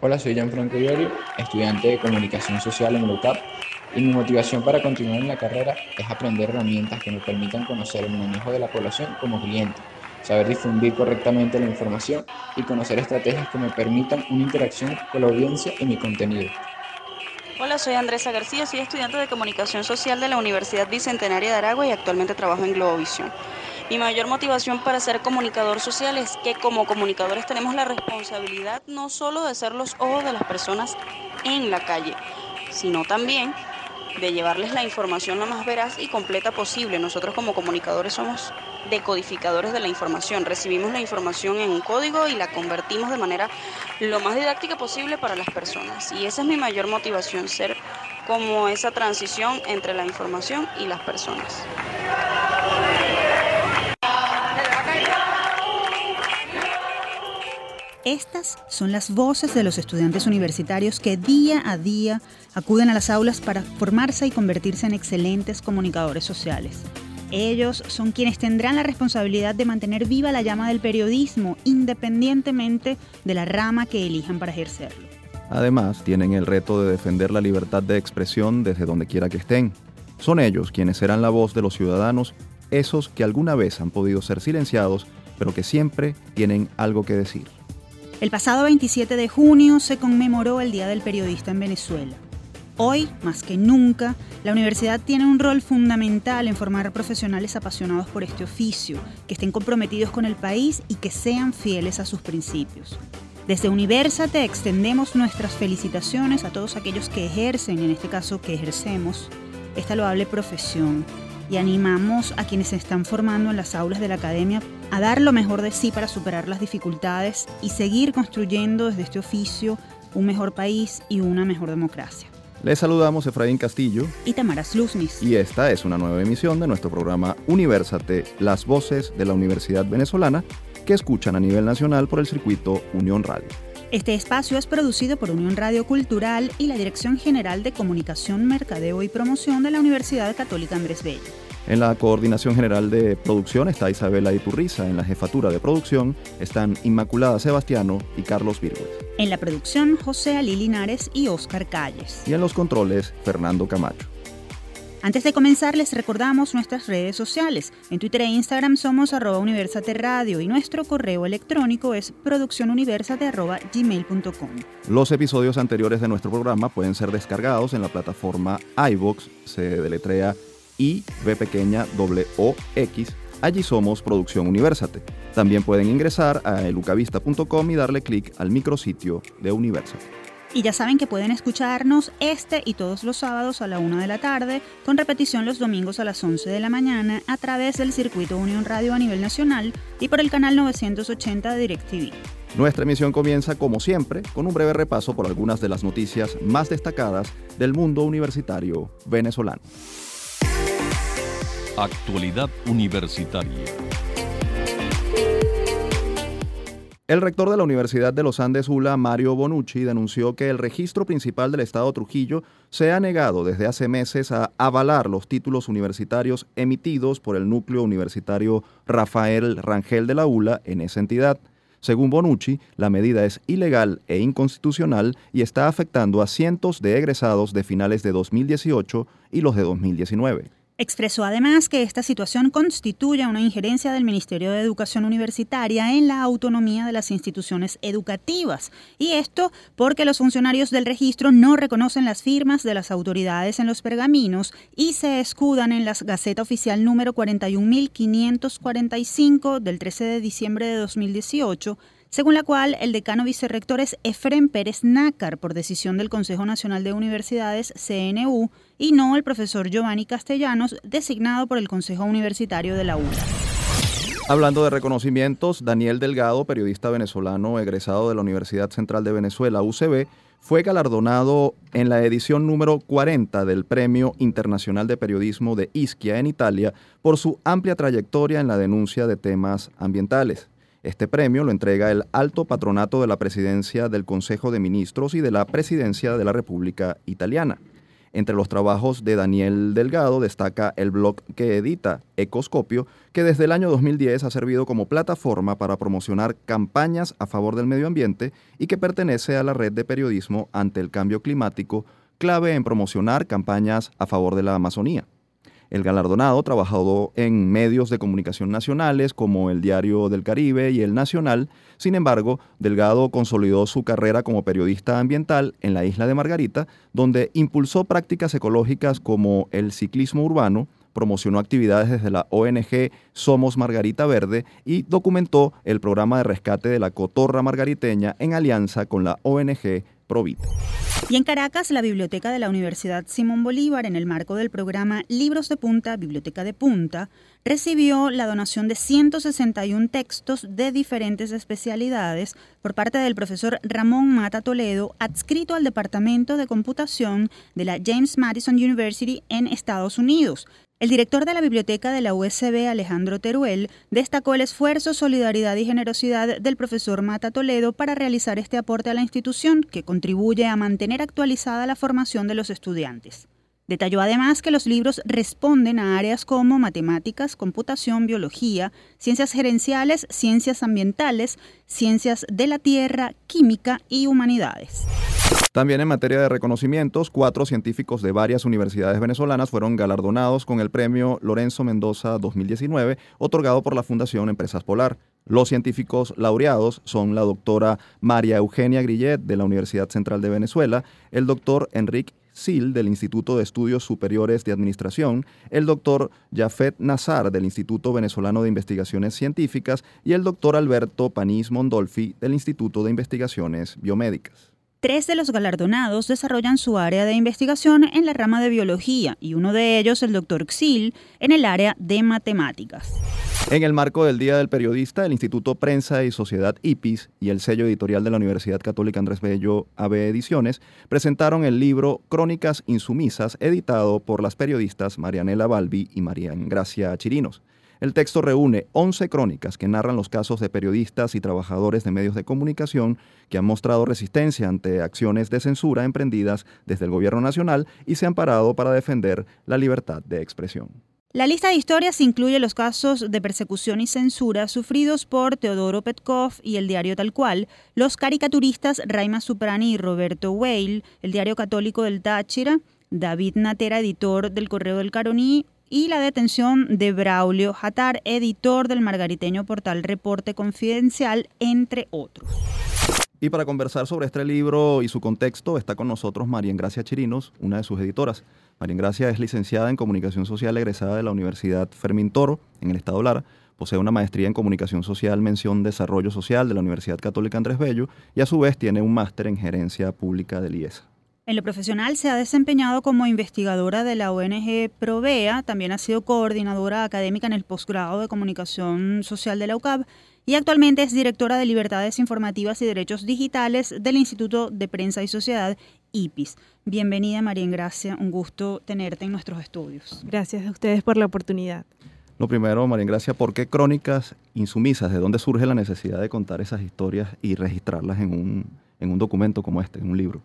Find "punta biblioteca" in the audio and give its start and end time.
335.56-336.44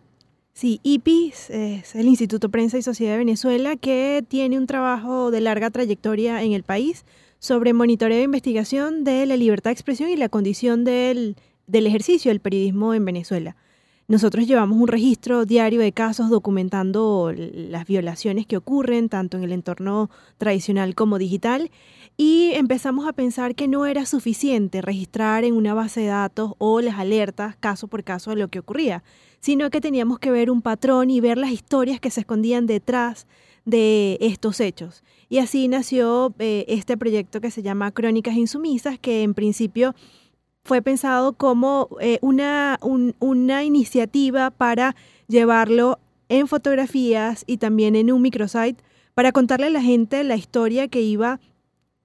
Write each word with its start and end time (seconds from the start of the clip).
Sí, 0.56 0.78
IPIS 0.84 1.50
es 1.50 1.96
el 1.96 2.06
Instituto 2.06 2.48
Prensa 2.48 2.78
y 2.78 2.82
Sociedad 2.82 3.14
de 3.14 3.18
Venezuela 3.18 3.74
que 3.74 4.24
tiene 4.28 4.56
un 4.56 4.68
trabajo 4.68 5.32
de 5.32 5.40
larga 5.40 5.68
trayectoria 5.70 6.44
en 6.44 6.52
el 6.52 6.62
país 6.62 7.04
sobre 7.40 7.72
monitoreo 7.72 8.20
e 8.20 8.22
investigación 8.22 9.02
de 9.02 9.26
la 9.26 9.36
libertad 9.36 9.70
de 9.70 9.72
expresión 9.72 10.10
y 10.10 10.16
la 10.16 10.28
condición 10.28 10.84
del, 10.84 11.34
del 11.66 11.88
ejercicio 11.88 12.30
del 12.30 12.38
periodismo 12.38 12.94
en 12.94 13.04
Venezuela. 13.04 13.56
Nosotros 14.06 14.46
llevamos 14.46 14.78
un 14.78 14.86
registro 14.86 15.44
diario 15.44 15.80
de 15.80 15.90
casos 15.90 16.30
documentando 16.30 17.32
las 17.34 17.84
violaciones 17.84 18.46
que 18.46 18.56
ocurren 18.56 19.08
tanto 19.08 19.36
en 19.36 19.42
el 19.42 19.50
entorno 19.50 20.08
tradicional 20.38 20.94
como 20.94 21.18
digital 21.18 21.72
y 22.16 22.52
empezamos 22.54 23.08
a 23.08 23.12
pensar 23.12 23.56
que 23.56 23.66
no 23.66 23.86
era 23.86 24.06
suficiente 24.06 24.82
registrar 24.82 25.42
en 25.42 25.54
una 25.54 25.74
base 25.74 26.02
de 26.02 26.08
datos 26.08 26.52
o 26.58 26.80
las 26.80 27.00
alertas 27.00 27.56
caso 27.56 27.88
por 27.88 28.04
caso 28.04 28.30
de 28.30 28.36
lo 28.36 28.48
que 28.48 28.60
ocurría, 28.60 29.02
sino 29.44 29.68
que 29.68 29.82
teníamos 29.82 30.18
que 30.18 30.30
ver 30.30 30.50
un 30.50 30.62
patrón 30.62 31.10
y 31.10 31.20
ver 31.20 31.36
las 31.36 31.50
historias 31.50 32.00
que 32.00 32.10
se 32.10 32.20
escondían 32.20 32.64
detrás 32.64 33.26
de 33.66 34.16
estos 34.22 34.58
hechos. 34.58 35.04
Y 35.28 35.36
así 35.36 35.68
nació 35.68 36.32
eh, 36.38 36.64
este 36.66 36.96
proyecto 36.96 37.42
que 37.42 37.50
se 37.50 37.62
llama 37.62 37.90
Crónicas 37.90 38.36
Insumisas, 38.36 38.98
que 38.98 39.22
en 39.22 39.34
principio 39.34 39.94
fue 40.64 40.80
pensado 40.80 41.34
como 41.34 41.90
eh, 42.00 42.18
una, 42.22 42.80
una 42.80 43.64
iniciativa 43.64 44.50
para 44.50 44.96
llevarlo 45.28 45.98
en 46.30 46.48
fotografías 46.48 47.44
y 47.46 47.58
también 47.58 47.96
en 47.96 48.12
un 48.12 48.22
microsite 48.22 48.82
para 49.12 49.30
contarle 49.30 49.66
a 49.66 49.70
la 49.70 49.82
gente 49.82 50.24
la 50.24 50.36
historia 50.36 50.88
que 50.88 51.02
iba 51.02 51.38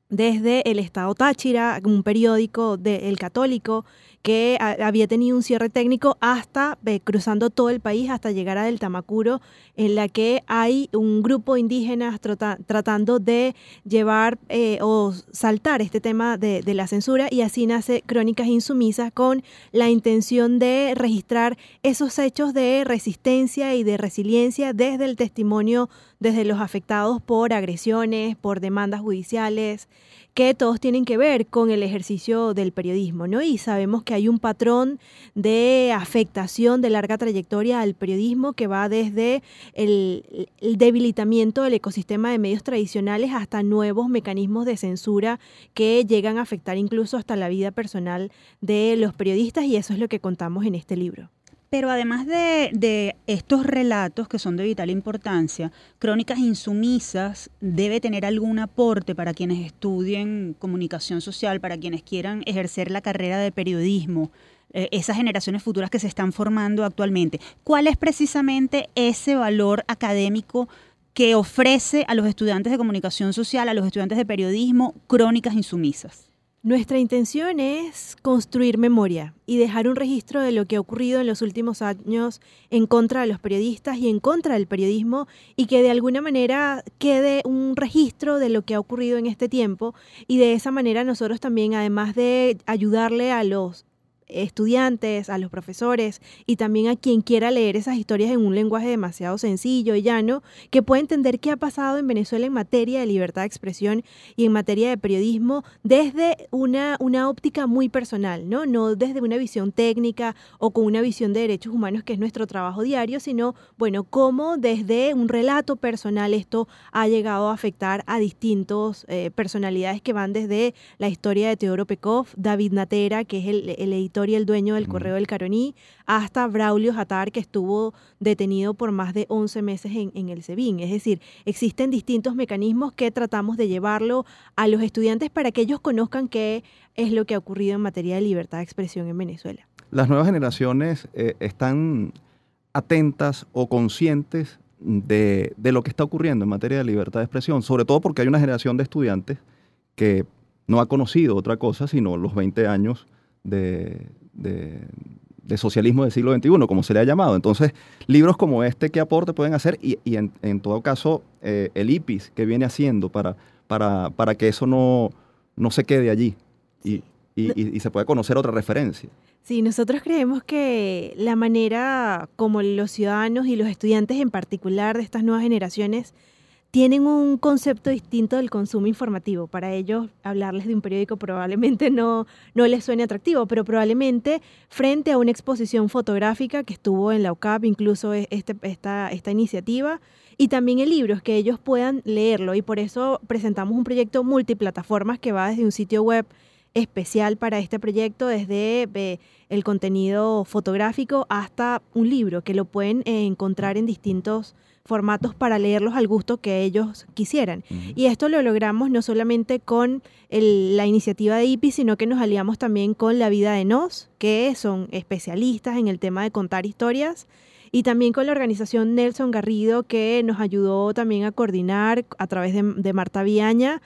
desde 0.09 0.69
el 0.69 0.77
Estado 0.79 1.15
Táchira, 1.15 1.79
un 1.85 2.03
periódico 2.03 2.75
del 2.75 3.17
Católico, 3.17 3.85
que 4.21 4.57
había 4.59 5.07
tenido 5.07 5.37
un 5.37 5.43
cierre 5.43 5.69
técnico 5.69 6.17
hasta 6.19 6.77
cruzando 7.03 7.49
todo 7.49 7.69
el 7.69 7.79
país 7.79 8.09
hasta 8.09 8.31
llegar 8.31 8.57
a 8.57 8.63
Del 8.63 8.79
Tamacuro, 8.79 9.41
en 9.77 9.95
la 9.95 10.09
que 10.09 10.43
hay 10.47 10.89
un 10.93 11.23
grupo 11.23 11.53
de 11.53 11.61
indígenas 11.61 12.19
tratando 12.19 13.19
de 13.19 13.55
llevar 13.85 14.37
o 14.81 15.13
saltar 15.31 15.81
este 15.81 16.01
tema 16.01 16.37
de, 16.37 16.61
de 16.61 16.73
la 16.73 16.87
censura 16.87 17.27
y 17.31 17.41
así 17.41 17.65
nace 17.65 18.03
Crónicas 18.05 18.47
Insumisas 18.47 19.11
con 19.13 19.43
la 19.71 19.89
intención 19.89 20.59
de 20.59 20.93
registrar 20.95 21.57
esos 21.83 22.19
hechos 22.19 22.53
de 22.53 22.83
resistencia 22.85 23.75
y 23.75 23.83
de 23.83 23.97
resiliencia 23.97 24.73
desde 24.73 25.05
el 25.05 25.15
testimonio, 25.15 25.89
desde 26.19 26.45
los 26.45 26.59
afectados 26.59 27.21
por 27.21 27.53
agresiones, 27.53 28.35
por 28.35 28.59
demandas 28.59 29.01
judiciales, 29.01 29.87
que 30.33 30.53
todos 30.53 30.79
tienen 30.79 31.05
que 31.05 31.17
ver 31.17 31.47
con 31.47 31.71
el 31.71 31.83
ejercicio 31.83 32.53
del 32.53 32.71
periodismo, 32.71 33.27
¿no? 33.27 33.41
Y 33.41 33.57
sabemos 33.57 34.03
que 34.03 34.08
hay 34.13 34.27
un 34.27 34.39
patrón 34.39 34.99
de 35.35 35.93
afectación 35.95 36.81
de 36.81 36.89
larga 36.89 37.17
trayectoria 37.17 37.81
al 37.81 37.93
periodismo 37.93 38.53
que 38.53 38.67
va 38.67 38.89
desde 38.89 39.43
el, 39.73 40.49
debilitamiento 40.61 41.63
del 41.63 41.73
ecosistema 41.73 42.31
de 42.31 42.39
medios 42.39 42.63
tradicionales 42.63 43.31
hasta 43.33 43.63
nuevos 43.63 44.09
mecanismos 44.09 44.65
de 44.65 44.77
censura 44.77 45.39
que 45.73 46.05
llegan 46.05 46.37
a 46.37 46.41
afectar 46.41 46.77
incluso 46.77 47.17
hasta 47.17 47.35
la 47.35 47.49
vida 47.49 47.71
personal 47.71 48.31
de 48.61 48.95
los 48.97 49.13
periodistas 49.13 49.65
y 49.65 49.75
eso 49.75 49.93
es 49.93 49.99
lo 49.99 50.07
que 50.07 50.19
contamos 50.19 50.65
en 50.65 50.75
este 50.75 50.95
libro. 50.95 51.29
Pero 51.69 51.91
además 51.91 52.25
de, 52.25 53.15
estos 53.27 53.65
relatos 53.65 54.27
que 54.27 54.39
son 54.39 54.57
de 54.57 54.63
vital 54.63 54.89
importancia, 54.89 55.71
Crónicas 55.99 56.39
Insumisas 56.39 57.51
debe 57.61 58.01
tener 58.01 58.25
algún 58.25 58.57
aporte 58.57 59.13
para 59.13 59.35
quienes 59.35 59.63
estudien 59.63 60.55
comunicación 60.57 61.21
social, 61.21 61.61
para 61.61 61.77
quienes 61.77 62.01
quieran 62.01 62.41
ejercer 62.47 62.89
la 62.89 63.01
carrera 63.01 63.37
de 63.37 63.51
periodismo, 63.51 64.31
eh, 64.73 64.89
esas 64.91 65.17
generaciones 65.17 65.61
futuras 65.61 65.91
que 65.91 65.99
se 65.99 66.07
están 66.07 66.33
formando 66.33 66.83
actualmente. 66.83 67.39
¿Cuál 67.63 67.85
es 67.85 67.97
precisamente 67.97 68.89
ese 68.95 69.35
valor 69.35 69.83
académico 69.87 70.69
que 71.13 71.35
ofrece 71.35 72.03
a 72.07 72.15
los 72.15 72.25
estudiantes 72.25 72.71
de 72.71 72.77
comunicación 72.79 73.33
social, 73.33 73.69
a 73.69 73.75
los 73.75 73.85
estudiantes 73.85 74.17
de 74.17 74.25
periodismo, 74.25 74.95
Crónicas 75.05 75.53
Insumisas? 75.53 76.28
Nuestra 76.61 76.99
intención 76.99 77.61
es 77.61 78.17
construir 78.21 78.77
memoria 78.77 79.33
y 79.45 79.57
dejar 79.57 79.87
un 79.87 79.95
registro 79.95 80.41
de 80.41 80.51
lo 80.51 80.65
que 80.65 80.75
ha 80.75 80.81
ocurrido 80.81 81.21
en 81.21 81.27
los 81.27 81.41
últimos 81.41 81.81
años 81.81 82.41
en 82.69 82.85
contra 82.85 83.21
de 83.21 83.27
los 83.27 83.39
periodistas 83.39 83.97
y 83.97 84.09
en 84.09 84.19
contra 84.19 84.55
del 84.55 84.67
periodismo 84.67 85.29
y 85.55 85.67
que 85.67 85.81
de 85.81 85.89
alguna 85.89 86.19
manera 86.19 86.83
quede 86.97 87.43
un 87.45 87.77
registro 87.77 88.39
de 88.39 88.49
lo 88.49 88.63
que 88.63 88.75
ha 88.75 88.79
ocurrido 88.81 89.17
en 89.17 89.25
este 89.25 89.47
tiempo. 89.47 89.95
Y 90.27 90.37
de 90.37 90.51
esa 90.51 90.69
manera 90.69 91.05
nosotros 91.05 91.39
también, 91.39 91.75
además 91.75 92.13
de 92.13 92.57
ayudarle 92.65 93.31
a 93.31 93.45
los 93.45 93.85
estudiantes, 94.29 95.29
a 95.29 95.37
los 95.37 95.51
profesores 95.51 96.21
y 96.45 96.55
también 96.55 96.87
a 96.87 96.95
quien 96.95 97.21
quiera 97.21 97.51
leer 97.51 97.75
esas 97.75 97.97
historias 97.97 98.31
en 98.31 98.45
un 98.45 98.55
lenguaje 98.55 98.87
demasiado 98.87 99.37
sencillo 99.37 99.95
y 99.95 100.01
llano, 100.01 100.43
que 100.69 100.81
pueda 100.81 101.01
entender 101.01 101.39
qué 101.39 101.51
ha 101.51 101.57
pasado 101.57 101.97
en 101.97 102.07
Venezuela 102.07 102.45
en 102.45 102.53
materia 102.53 102.99
de 102.99 103.05
libertad 103.05 103.41
de 103.41 103.47
expresión 103.47 104.03
y 104.35 104.45
en 104.45 104.51
materia 104.51 104.89
de 104.89 104.97
periodismo 104.97 105.63
desde 105.83 106.47
una, 106.51 106.97
una 106.99 107.29
óptica 107.29 107.67
muy 107.67 107.89
personal, 107.89 108.49
¿no? 108.49 108.65
No 108.65 108.95
desde 108.95 109.21
una 109.21 109.37
visión 109.37 109.71
técnica 109.71 110.35
o 110.59 110.71
con 110.71 110.85
una 110.85 111.01
visión 111.01 111.33
de 111.33 111.41
derechos 111.41 111.73
humanos 111.73 112.03
que 112.03 112.13
es 112.13 112.19
nuestro 112.19 112.47
trabajo 112.47 112.83
diario, 112.83 113.19
sino, 113.19 113.55
bueno, 113.77 114.03
cómo 114.03 114.57
desde 114.57 115.13
un 115.13 115.29
relato 115.29 115.75
personal 115.75 116.33
esto 116.33 116.67
ha 116.91 117.07
llegado 117.07 117.49
a 117.49 117.53
afectar 117.53 118.03
a 118.07 118.19
distintos 118.19 119.05
eh, 119.07 119.31
personalidades 119.33 120.01
que 120.01 120.13
van 120.13 120.33
desde 120.33 120.73
la 120.97 121.09
historia 121.09 121.49
de 121.49 121.57
Teodoro 121.57 121.85
Pekov, 121.85 122.27
David 122.35 122.73
Natera, 122.73 123.23
que 123.23 123.39
es 123.39 123.47
el, 123.47 123.69
el 123.77 123.93
editor 123.93 124.18
y 124.27 124.35
el 124.35 124.45
dueño 124.45 124.75
del 124.75 124.87
Correo 124.87 125.15
del 125.15 125.27
Caroní, 125.27 125.75
hasta 126.05 126.47
Braulio 126.47 126.93
Jatar, 126.93 127.31
que 127.31 127.39
estuvo 127.39 127.93
detenido 128.19 128.73
por 128.73 128.91
más 128.91 129.13
de 129.13 129.25
11 129.29 129.61
meses 129.61 129.91
en, 129.95 130.29
el 130.29 130.43
SEBIN. 130.43 130.79
Es 130.79 130.89
decir, 130.91 131.21
existen 131.45 131.91
distintos 131.91 132.35
mecanismos 132.35 132.91
que 132.91 133.11
tratamos 133.11 133.55
de 133.55 133.67
llevarlo 133.67 134.25
a 134.55 134.67
los 134.67 134.81
estudiantes 134.81 135.29
para 135.29 135.51
que 135.51 135.61
ellos 135.61 135.79
conozcan 135.79 136.27
qué 136.27 136.63
es 136.95 137.13
lo 137.13 137.25
que 137.25 137.35
ha 137.35 137.37
ocurrido 137.37 137.75
en 137.75 137.81
materia 137.81 138.15
de 138.15 138.21
libertad 138.21 138.57
de 138.57 138.63
expresión 138.63 139.07
en 139.07 139.17
Venezuela. 139.17 139.67
Las 139.91 140.09
nuevas 140.09 140.25
generaciones 140.25 141.07
eh, 141.13 141.35
están 141.39 142.11
atentas 142.73 143.47
o 143.53 143.69
conscientes 143.69 144.59
de, 144.79 145.53
de, 145.55 145.71
lo 145.71 145.83
que 145.83 145.89
está 145.89 146.03
ocurriendo 146.03 146.43
en 146.43 146.49
materia 146.49 146.79
de 146.79 146.83
libertad 146.83 147.19
de 147.19 147.25
expresión, 147.25 147.61
sobre 147.61 147.85
todo 147.85 148.01
porque 148.01 148.21
hay 148.21 148.27
una 148.27 148.39
generación 148.39 148.77
de 148.77 148.83
estudiantes 148.83 149.37
que 149.95 150.25
no 150.69 150.79
ha 150.79 150.85
conocido 150.85 151.35
otra 151.35 151.57
cosa 151.57 151.87
sino 151.87 152.15
los 152.15 152.35
20 152.35 152.67
años 152.67 153.07
de, 153.43 154.07
socialismo 155.55 156.03
del 156.03 156.11
siglo 156.11 156.33
XXI, 156.33 156.67
como 156.67 156.83
se 156.83 156.93
le 156.93 156.99
ha 156.99 157.03
llamado. 157.03 157.35
Entonces, 157.35 157.73
libros 158.07 158.37
como 158.37 158.63
este, 158.63 158.89
¿qué 158.89 158.99
aporte 158.99 159.33
pueden 159.33 159.53
hacer? 159.53 159.77
Y, 159.81 159.97
en, 160.05 160.59
todo 160.61 160.81
caso, 160.81 161.23
eh, 161.41 161.69
el 161.73 161.89
IPIS, 161.89 162.31
que 162.35 162.45
viene 162.45 162.65
haciendo 162.65 163.09
para, 163.09 163.35
para, 163.67 164.09
para 164.11 164.35
que 164.35 164.47
eso 164.47 164.65
no, 164.65 165.09
no 165.55 165.71
se 165.71 165.83
quede 165.83 166.09
allí 166.09 166.35
y, 166.83 167.03
y, 167.35 167.79
se 167.79 167.91
pueda 167.91 168.05
conocer 168.05 168.37
otra 168.37 168.51
referencia. 168.51 169.09
Sí, 169.43 169.61
nosotros 169.61 170.01
creemos 170.03 170.43
que 170.43 171.13
la 171.17 171.35
manera 171.35 172.29
como 172.35 172.61
los 172.61 172.91
ciudadanos 172.91 173.47
y 173.47 173.55
los 173.55 173.67
estudiantes 173.67 174.19
en 174.19 174.29
particular 174.29 174.97
de 174.97 175.03
estas 175.03 175.23
nuevas 175.23 175.43
generaciones 175.43 176.13
tienen 176.71 177.07
un 177.07 177.37
concepto 177.37 177.89
distinto 177.89 178.35
del 178.35 178.49
consumo 178.49 178.85
informativo. 178.85 179.47
Para 179.47 179.73
ellos, 179.73 180.07
hablarles 180.23 180.67
de 180.67 180.75
un 180.75 180.81
periódico 180.81 181.17
probablemente 181.17 181.89
no, 181.89 182.27
no 182.53 182.67
les 182.67 182.83
suene 182.83 183.03
atractivo, 183.03 183.47
pero 183.47 183.65
probablemente 183.65 184.41
frente 184.69 185.11
a 185.11 185.17
una 185.17 185.31
exposición 185.31 185.89
fotográfica 185.89 186.63
que 186.63 186.73
estuvo 186.73 187.11
en 187.11 187.23
la 187.23 187.31
UCAP, 187.31 187.65
incluso 187.65 188.13
este, 188.13 188.55
esta, 188.61 189.09
esta 189.11 189.31
iniciativa, 189.31 189.99
y 190.37 190.47
también 190.47 190.79
el 190.79 190.89
libro, 190.89 191.15
es 191.15 191.21
que 191.21 191.35
ellos 191.35 191.59
puedan 191.59 192.01
leerlo. 192.05 192.55
Y 192.55 192.61
por 192.61 192.79
eso 192.79 193.19
presentamos 193.27 193.75
un 193.75 193.83
proyecto 193.83 194.23
multiplataformas 194.23 195.19
que 195.19 195.31
va 195.31 195.49
desde 195.49 195.65
un 195.65 195.71
sitio 195.71 196.03
web 196.03 196.25
especial 196.75 197.35
para 197.35 197.59
este 197.59 197.79
proyecto, 197.79 198.27
desde 198.27 198.87
eh, 198.93 199.19
el 199.49 199.63
contenido 199.63 200.45
fotográfico 200.45 201.25
hasta 201.29 201.81
un 201.93 202.09
libro 202.09 202.43
que 202.43 202.53
lo 202.53 202.65
pueden 202.65 203.01
eh, 203.05 203.25
encontrar 203.25 203.75
en 203.75 203.87
distintos 203.87 204.55
formatos 204.89 205.35
para 205.35 205.59
leerlos 205.59 205.93
al 205.95 206.07
gusto 206.07 206.37
que 206.37 206.63
ellos 206.63 207.05
quisieran. 207.13 207.63
Y 207.95 208.07
esto 208.07 208.27
lo 208.27 208.41
logramos 208.41 208.89
no 208.89 209.03
solamente 209.03 209.59
con 209.59 210.01
la 210.31 210.87
iniciativa 210.87 211.37
de 211.37 211.45
IPI, 211.45 211.71
sino 211.71 211.95
que 211.95 212.07
nos 212.07 212.19
aliamos 212.19 212.57
también 212.57 212.95
con 212.95 213.19
La 213.19 213.29
Vida 213.29 213.53
de 213.53 213.65
Nos, 213.65 214.09
que 214.17 214.51
son 214.55 214.87
especialistas 214.91 215.77
en 215.77 215.87
el 215.87 215.99
tema 215.99 216.23
de 216.23 216.31
contar 216.31 216.65
historias, 216.65 217.27
y 217.71 217.83
también 217.83 218.13
con 218.13 218.25
la 218.25 218.31
organización 218.31 218.95
Nelson 218.95 219.29
Garrido, 219.29 219.83
que 219.83 220.23
nos 220.25 220.39
ayudó 220.39 220.91
también 220.95 221.23
a 221.23 221.31
coordinar 221.31 222.03
a 222.17 222.25
través 222.25 222.55
de, 222.55 222.93
Marta 222.93 223.21
Viaña. 223.21 223.81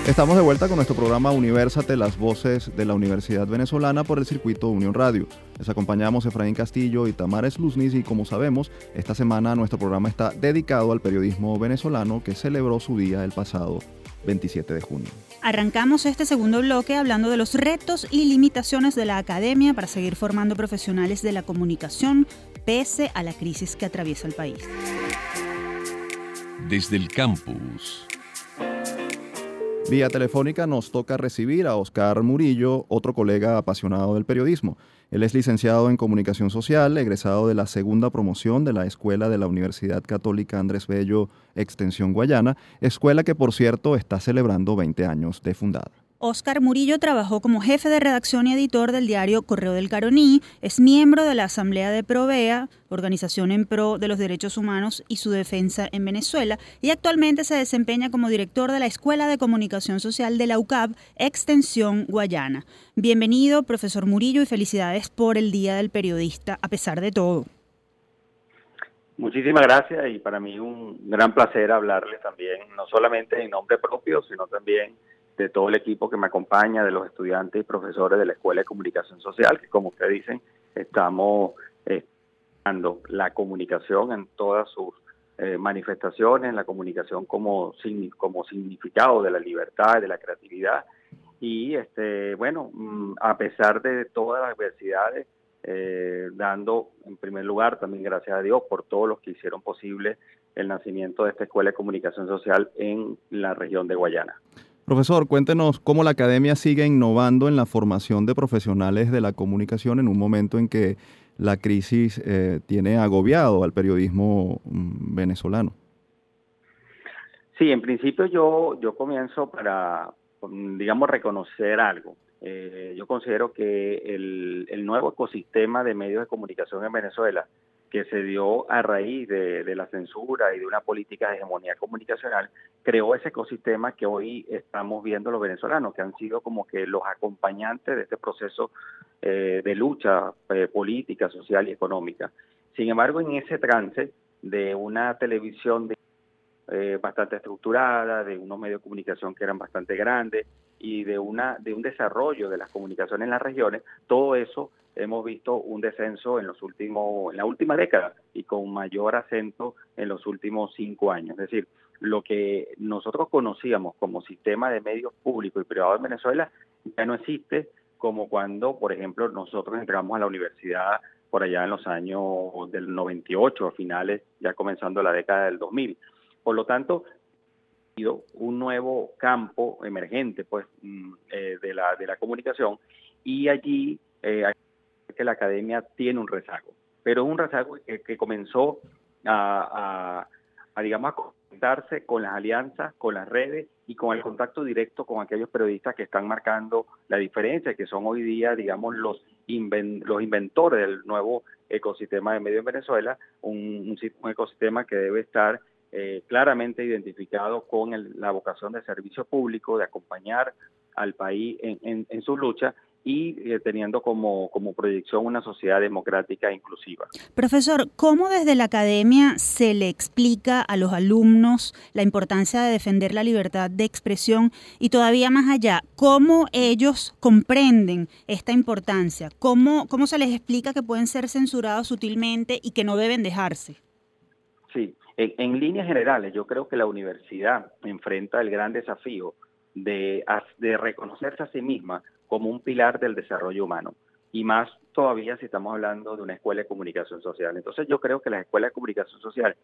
Estamos 0.09 0.35
de 0.35 0.41
vuelta 0.41 0.67
con 0.67 0.77
nuestro 0.77 0.95
programa 0.95 1.29
Universate, 1.29 1.95
las 1.95 2.17
voces 2.17 2.71
de 2.75 2.83
la 2.83 2.95
Universidad 2.95 3.45
Venezolana 3.45 4.03
por 4.03 4.17
el 4.17 4.25
circuito 4.25 4.69
Unión 4.69 4.95
Radio. 4.95 5.27
Les 5.59 5.69
acompañamos 5.69 6.25
Efraín 6.25 6.55
Castillo 6.55 7.07
y 7.07 7.13
Tamara 7.13 7.51
Sluznis 7.51 7.93
y 7.93 8.01
como 8.01 8.25
sabemos, 8.25 8.71
esta 8.95 9.13
semana 9.13 9.55
nuestro 9.55 9.77
programa 9.77 10.09
está 10.09 10.31
dedicado 10.31 10.91
al 10.91 10.99
periodismo 10.99 11.59
venezolano 11.59 12.23
que 12.23 12.33
celebró 12.33 12.79
su 12.79 12.97
día 12.97 13.23
el 13.23 13.33
pasado 13.33 13.79
27 14.25 14.73
de 14.73 14.81
junio. 14.81 15.09
Arrancamos 15.41 16.05
este 16.05 16.25
segundo 16.25 16.61
bloque 16.61 16.95
hablando 16.95 17.29
de 17.29 17.37
los 17.37 17.55
retos 17.55 18.07
y 18.11 18.25
limitaciones 18.25 18.95
de 18.95 19.05
la 19.05 19.17
academia 19.17 19.73
para 19.73 19.87
seguir 19.87 20.15
formando 20.15 20.55
profesionales 20.55 21.21
de 21.21 21.31
la 21.31 21.43
comunicación 21.43 22.27
pese 22.65 23.11
a 23.13 23.23
la 23.23 23.33
crisis 23.33 23.75
que 23.75 23.85
atraviesa 23.85 24.27
el 24.27 24.33
país. 24.33 24.59
Desde 26.67 26.97
el 26.97 27.07
campus. 27.07 28.05
Vía 29.89 30.07
telefónica 30.09 30.67
nos 30.67 30.91
toca 30.91 31.17
recibir 31.17 31.65
a 31.65 31.75
Oscar 31.75 32.21
Murillo, 32.21 32.85
otro 32.89 33.15
colega 33.15 33.57
apasionado 33.57 34.13
del 34.13 34.25
periodismo. 34.25 34.77
Él 35.11 35.23
es 35.23 35.33
licenciado 35.33 35.89
en 35.89 35.97
Comunicación 35.97 36.51
Social, 36.51 36.95
egresado 36.97 37.47
de 37.47 37.55
la 37.55 37.65
segunda 37.65 38.11
promoción 38.11 38.63
de 38.63 38.73
la 38.73 38.85
Escuela 38.85 39.27
de 39.27 39.39
la 39.39 39.47
Universidad 39.47 40.03
Católica 40.03 40.59
Andrés 40.59 40.85
Bello, 40.85 41.29
Extensión 41.55 42.13
Guayana, 42.13 42.57
escuela 42.79 43.23
que 43.23 43.33
por 43.33 43.51
cierto 43.51 43.95
está 43.95 44.19
celebrando 44.19 44.75
20 44.75 45.05
años 45.07 45.41
de 45.41 45.55
fundada. 45.55 46.08
Oscar 46.21 46.59
Murillo 46.59 46.99
trabajó 46.99 47.39
como 47.39 47.61
jefe 47.61 47.87
de 47.87 48.01
redacción 48.01 48.45
y 48.45 48.53
editor 48.53 48.91
del 48.91 49.07
diario 49.07 49.41
Correo 49.41 49.71
del 49.71 49.87
Caroní, 49.87 50.41
es 50.61 50.81
miembro 50.81 51.23
de 51.23 51.33
la 51.33 51.45
Asamblea 51.45 51.91
de 51.91 52.03
Provea, 52.03 52.67
organización 52.89 53.53
en 53.53 53.65
pro 53.65 53.97
de 53.97 54.09
los 54.09 54.17
derechos 54.17 54.57
humanos 54.57 55.01
y 55.07 55.15
su 55.15 55.31
defensa 55.31 55.87
en 55.93 56.03
Venezuela, 56.03 56.59
y 56.81 56.89
actualmente 56.89 57.45
se 57.45 57.55
desempeña 57.55 58.11
como 58.11 58.27
director 58.27 58.69
de 58.69 58.79
la 58.79 58.85
Escuela 58.85 59.29
de 59.29 59.37
Comunicación 59.37 60.01
Social 60.01 60.37
de 60.37 60.47
la 60.47 60.59
UCAP, 60.59 60.91
Extensión 61.15 62.03
Guayana. 62.09 62.65
Bienvenido, 62.97 63.63
profesor 63.63 64.05
Murillo, 64.05 64.41
y 64.41 64.45
felicidades 64.45 65.09
por 65.09 65.37
el 65.37 65.53
Día 65.53 65.75
del 65.75 65.89
Periodista, 65.89 66.57
a 66.61 66.67
pesar 66.67 66.99
de 66.99 67.13
todo. 67.13 67.45
Muchísimas 69.15 69.63
gracias 69.63 70.09
y 70.09 70.19
para 70.19 70.41
mí 70.41 70.59
un 70.59 70.99
gran 71.09 71.33
placer 71.33 71.71
hablarles 71.71 72.21
también, 72.21 72.59
no 72.75 72.85
solamente 72.87 73.41
en 73.41 73.51
nombre 73.51 73.77
propio, 73.77 74.21
sino 74.23 74.47
también 74.47 74.95
de 75.43 75.49
todo 75.49 75.69
el 75.69 75.75
equipo 75.75 76.09
que 76.09 76.17
me 76.17 76.27
acompaña, 76.27 76.83
de 76.83 76.91
los 76.91 77.05
estudiantes 77.05 77.61
y 77.61 77.63
profesores 77.63 78.19
de 78.19 78.25
la 78.25 78.33
Escuela 78.33 78.61
de 78.61 78.65
Comunicación 78.65 79.21
Social, 79.21 79.59
que 79.59 79.69
como 79.69 79.87
ustedes 79.87 80.11
dicen, 80.11 80.41
estamos 80.75 81.53
eh, 81.85 82.03
dando 82.65 82.99
la 83.07 83.31
comunicación 83.31 84.11
en 84.11 84.27
todas 84.35 84.69
sus 84.69 84.93
eh, 85.37 85.57
manifestaciones, 85.57 86.53
la 86.53 86.65
comunicación 86.65 87.25
como, 87.25 87.73
como 88.17 88.43
significado 88.43 89.21
de 89.23 89.31
la 89.31 89.39
libertad, 89.39 90.01
de 90.01 90.09
la 90.09 90.17
creatividad. 90.17 90.83
Y 91.39 91.75
este 91.75 92.35
bueno, 92.35 92.69
mm, 92.73 93.13
a 93.21 93.37
pesar 93.37 93.81
de 93.81 94.05
todas 94.05 94.41
las 94.41 94.53
adversidades, 94.55 95.25
eh, 95.63 96.29
dando 96.33 96.89
en 97.05 97.15
primer 97.15 97.45
lugar 97.45 97.79
también 97.79 98.03
gracias 98.03 98.37
a 98.37 98.41
Dios 98.41 98.63
por 98.69 98.83
todos 98.83 99.07
los 99.07 99.19
que 99.21 99.31
hicieron 99.31 99.61
posible 99.61 100.17
el 100.55 100.67
nacimiento 100.67 101.23
de 101.23 101.31
esta 101.31 101.45
Escuela 101.45 101.69
de 101.69 101.75
Comunicación 101.75 102.27
Social 102.27 102.69
en 102.75 103.17
la 103.29 103.53
región 103.53 103.87
de 103.87 103.95
Guayana. 103.95 104.35
Profesor, 104.89 105.27
cuéntenos 105.27 105.79
cómo 105.79 106.03
la 106.03 106.09
academia 106.09 106.55
sigue 106.55 106.83
innovando 106.83 107.47
en 107.47 107.55
la 107.55 107.67
formación 107.67 108.25
de 108.25 108.33
profesionales 108.33 109.11
de 109.11 109.21
la 109.21 109.33
comunicación 109.33 109.99
en 109.99 110.07
un 110.07 110.17
momento 110.17 110.57
en 110.57 110.67
que 110.67 110.97
la 111.37 111.57
crisis 111.57 112.19
eh, 112.25 112.59
tiene 112.65 112.97
agobiado 112.97 113.63
al 113.63 113.71
periodismo 113.71 114.61
mm, 114.65 115.13
venezolano. 115.13 115.73
Sí, 117.59 117.71
en 117.71 117.81
principio 117.81 118.25
yo, 118.25 118.79
yo 118.81 118.95
comienzo 118.95 119.51
para, 119.51 120.09
digamos, 120.49 121.07
reconocer 121.07 121.79
algo. 121.79 122.15
Eh, 122.41 122.95
yo 122.97 123.05
considero 123.05 123.53
que 123.53 123.97
el, 123.97 124.65
el 124.71 124.87
nuevo 124.87 125.11
ecosistema 125.11 125.83
de 125.83 125.93
medios 125.93 126.21
de 126.23 126.27
comunicación 126.27 126.83
en 126.83 126.91
Venezuela 126.91 127.45
que 127.89 128.05
se 128.05 128.21
dio 128.23 128.69
a 128.71 128.81
raíz 128.81 129.27
de, 129.27 129.75
la 129.75 129.87
censura 129.87 130.55
y 130.55 130.59
de 130.59 130.65
una 130.65 130.81
política 130.81 131.29
de 131.29 131.37
hegemonía 131.37 131.75
comunicacional, 131.75 132.49
creó 132.83 133.15
ese 133.15 133.29
ecosistema 133.29 133.93
que 133.93 134.05
hoy 134.05 134.45
estamos 134.49 135.03
viendo 135.03 135.31
los 135.31 135.41
venezolanos, 135.41 135.93
que 135.93 136.01
han 136.01 136.15
sido 136.15 136.41
como 136.41 136.65
que 136.65 136.85
los 136.85 137.01
acompañantes 137.05 137.95
de 137.95 138.03
este 138.03 138.17
proceso 138.17 138.71
eh, 139.21 139.61
de 139.63 139.75
lucha 139.75 140.31
eh, 140.49 140.67
política, 140.71 141.29
social 141.29 141.67
y 141.67 141.71
económica. 141.71 142.31
Sin 142.75 142.89
embargo, 142.89 143.21
en 143.21 143.33
ese 143.33 143.57
trance 143.57 144.11
de 144.41 144.75
una 144.75 145.17
televisión 145.17 145.87
de, 145.87 145.97
eh, 146.71 146.99
bastante 147.01 147.37
estructurada, 147.37 148.23
de 148.23 148.37
unos 148.37 148.59
medios 148.59 148.79
de 148.79 148.83
comunicación 148.83 149.33
que 149.33 149.43
eran 149.43 149.57
bastante 149.57 149.95
grandes 149.95 150.45
y 150.79 151.03
de, 151.03 151.19
una, 151.19 151.57
de 151.59 151.73
un 151.73 151.81
desarrollo 151.81 152.49
de 152.49 152.57
las 152.57 152.71
comunicaciones 152.71 153.25
en 153.25 153.31
las 153.31 153.41
regiones, 153.41 153.83
todo 154.07 154.35
eso 154.35 154.71
hemos 154.95 155.23
visto 155.23 155.55
un 155.55 155.81
descenso 155.81 156.39
en 156.39 156.47
los 156.47 156.61
últimos, 156.61 157.31
en 157.31 157.37
la 157.37 157.45
última 157.45 157.75
década 157.75 158.13
y 158.33 158.43
con 158.43 158.71
mayor 158.71 159.15
acento 159.15 159.75
en 159.97 160.09
los 160.09 160.25
últimos 160.25 160.73
cinco 160.75 161.11
años. 161.11 161.37
Es 161.37 161.49
decir, 161.49 161.67
lo 161.99 162.21
que 162.21 162.69
nosotros 162.77 163.29
conocíamos 163.29 163.95
como 163.99 164.21
sistema 164.21 164.71
de 164.71 164.81
medios 164.81 165.13
públicos 165.21 165.61
y 165.61 165.65
privados 165.65 165.97
en 165.97 166.03
Venezuela 166.03 166.51
ya 166.97 167.05
no 167.05 167.13
existe 167.13 167.69
como 167.97 168.29
cuando, 168.29 168.79
por 168.79 168.93
ejemplo, 168.93 169.27
nosotros 169.29 169.77
entramos 169.77 170.15
a 170.15 170.19
la 170.19 170.27
universidad 170.27 171.01
por 171.29 171.43
allá 171.43 171.65
en 171.65 171.69
los 171.69 171.85
años 171.85 172.71
del 172.71 172.93
98, 172.93 173.67
a 173.67 173.71
finales, 173.71 174.23
ya 174.39 174.53
comenzando 174.53 175.03
la 175.03 175.11
década 175.11 175.45
del 175.45 175.59
2000. 175.59 175.97
Por 176.41 176.55
lo 176.55 176.65
tanto, 176.65 177.03
un 178.05 178.59
nuevo 178.59 179.11
campo 179.17 179.79
emergente 179.83 180.43
pues 180.43 180.65
mm, 180.81 181.13
eh, 181.31 181.57
de, 181.61 181.73
la, 181.73 181.95
de 181.95 182.07
la 182.07 182.15
comunicación 182.17 182.77
y 183.23 183.47
allí 183.47 183.99
eh, 184.21 184.45
que 185.15 185.23
la 185.23 185.33
academia 185.33 185.81
tiene 185.95 186.19
un 186.19 186.27
rezago, 186.27 186.73
pero 187.03 187.23
un 187.23 187.37
rezago 187.37 187.77
que, 187.85 188.17
comenzó 188.17 188.79
a, 189.25 190.27
digamos, 190.81 191.11
a 191.11 191.15
conectarse 191.15 192.05
con 192.05 192.21
las 192.21 192.33
alianzas, 192.33 192.93
con 192.97 193.15
las 193.15 193.27
redes 193.27 193.67
y 193.87 193.95
con 193.95 194.15
el 194.15 194.23
contacto 194.23 194.63
directo 194.63 195.05
con 195.05 195.21
aquellos 195.21 195.49
periodistas 195.49 195.95
que 195.95 196.03
están 196.03 196.27
marcando 196.27 196.85
la 197.07 197.17
diferencia, 197.17 197.73
que 197.73 197.85
son 197.85 198.05
hoy 198.05 198.21
día, 198.21 198.55
digamos, 198.55 198.95
los, 198.95 199.21
los 199.47 200.21
inventores 200.21 200.87
del 200.87 201.01
nuevo 201.05 201.43
ecosistema 201.69 202.33
de 202.33 202.39
medio 202.39 202.59
en 202.59 202.65
Venezuela, 202.65 203.17
un, 203.41 203.97
ecosistema 204.25 204.85
que 204.85 204.95
debe 204.95 205.21
estar 205.21 205.59
eh, 205.91 206.23
claramente 206.27 206.83
identificado 206.83 207.61
con 207.67 208.19
la 208.19 208.31
vocación 208.31 208.73
de 208.73 208.83
servicio 208.83 209.25
público, 209.25 209.77
de 209.77 209.85
acompañar 209.85 210.53
al 210.95 211.13
país 211.13 211.57
en, 211.61 211.79
en, 211.81 212.07
en 212.09 212.21
su 212.21 212.37
lucha 212.37 212.75
y 213.03 213.35
eh, 213.49 213.59
teniendo 213.63 214.01
como, 214.01 214.49
como 214.49 214.73
proyección 214.73 215.25
una 215.25 215.41
sociedad 215.41 215.79
democrática 215.79 216.49
e 216.49 216.55
inclusiva. 216.55 217.07
Profesor, 217.33 217.89
¿cómo 217.95 218.29
desde 218.29 218.55
la 218.55 218.65
academia 218.65 219.37
se 219.37 219.73
le 219.73 219.89
explica 219.89 220.61
a 220.61 220.75
los 220.75 220.91
alumnos 220.91 221.73
la 221.93 222.01
importancia 222.01 222.61
de 222.61 222.71
defender 222.71 223.13
la 223.13 223.23
libertad 223.23 223.69
de 223.71 223.85
expresión 223.85 224.51
y 224.79 224.89
todavía 224.89 225.29
más 225.29 225.49
allá, 225.49 225.81
cómo 225.95 226.47
ellos 226.51 227.15
comprenden 227.19 228.09
esta 228.27 228.51
importancia? 228.51 229.29
¿Cómo, 229.39 229.87
cómo 229.87 230.05
se 230.05 230.17
les 230.17 230.35
explica 230.35 230.73
que 230.73 230.83
pueden 230.83 231.07
ser 231.07 231.29
censurados 231.29 231.87
sutilmente 231.87 232.59
y 232.61 232.71
que 232.71 232.83
no 232.83 232.97
deben 232.97 233.23
dejarse? 233.23 233.77
Sí, 234.73 234.93
en, 235.19 235.59
líneas 235.59 235.85
generales 235.85 236.33
yo 236.33 236.47
creo 236.47 236.69
que 236.69 236.77
la 236.77 236.85
universidad 236.85 237.73
enfrenta 237.83 238.39
el 238.39 238.49
gran 238.49 238.71
desafío 238.71 239.35
de, 239.75 240.23
de 240.57 240.77
reconocerse 240.77 241.43
a 241.43 241.51
sí 241.51 241.61
misma 241.61 242.01
como 242.27 242.49
un 242.49 242.61
pilar 242.61 242.99
del 242.99 243.15
desarrollo 243.15 243.65
humano. 243.65 243.95
Y 244.31 244.45
más 244.45 244.69
todavía 244.93 245.35
si 245.37 245.45
estamos 245.45 245.73
hablando 245.73 246.15
de 246.15 246.21
una 246.21 246.35
escuela 246.35 246.61
de 246.61 246.67
comunicación 246.67 247.21
social. 247.21 247.57
Entonces 247.57 247.85
yo 247.89 247.99
creo 247.99 248.21
que 248.21 248.29
las 248.29 248.41
escuelas 248.41 248.69
de 248.69 248.73
comunicación 248.73 249.19
social 249.19 249.55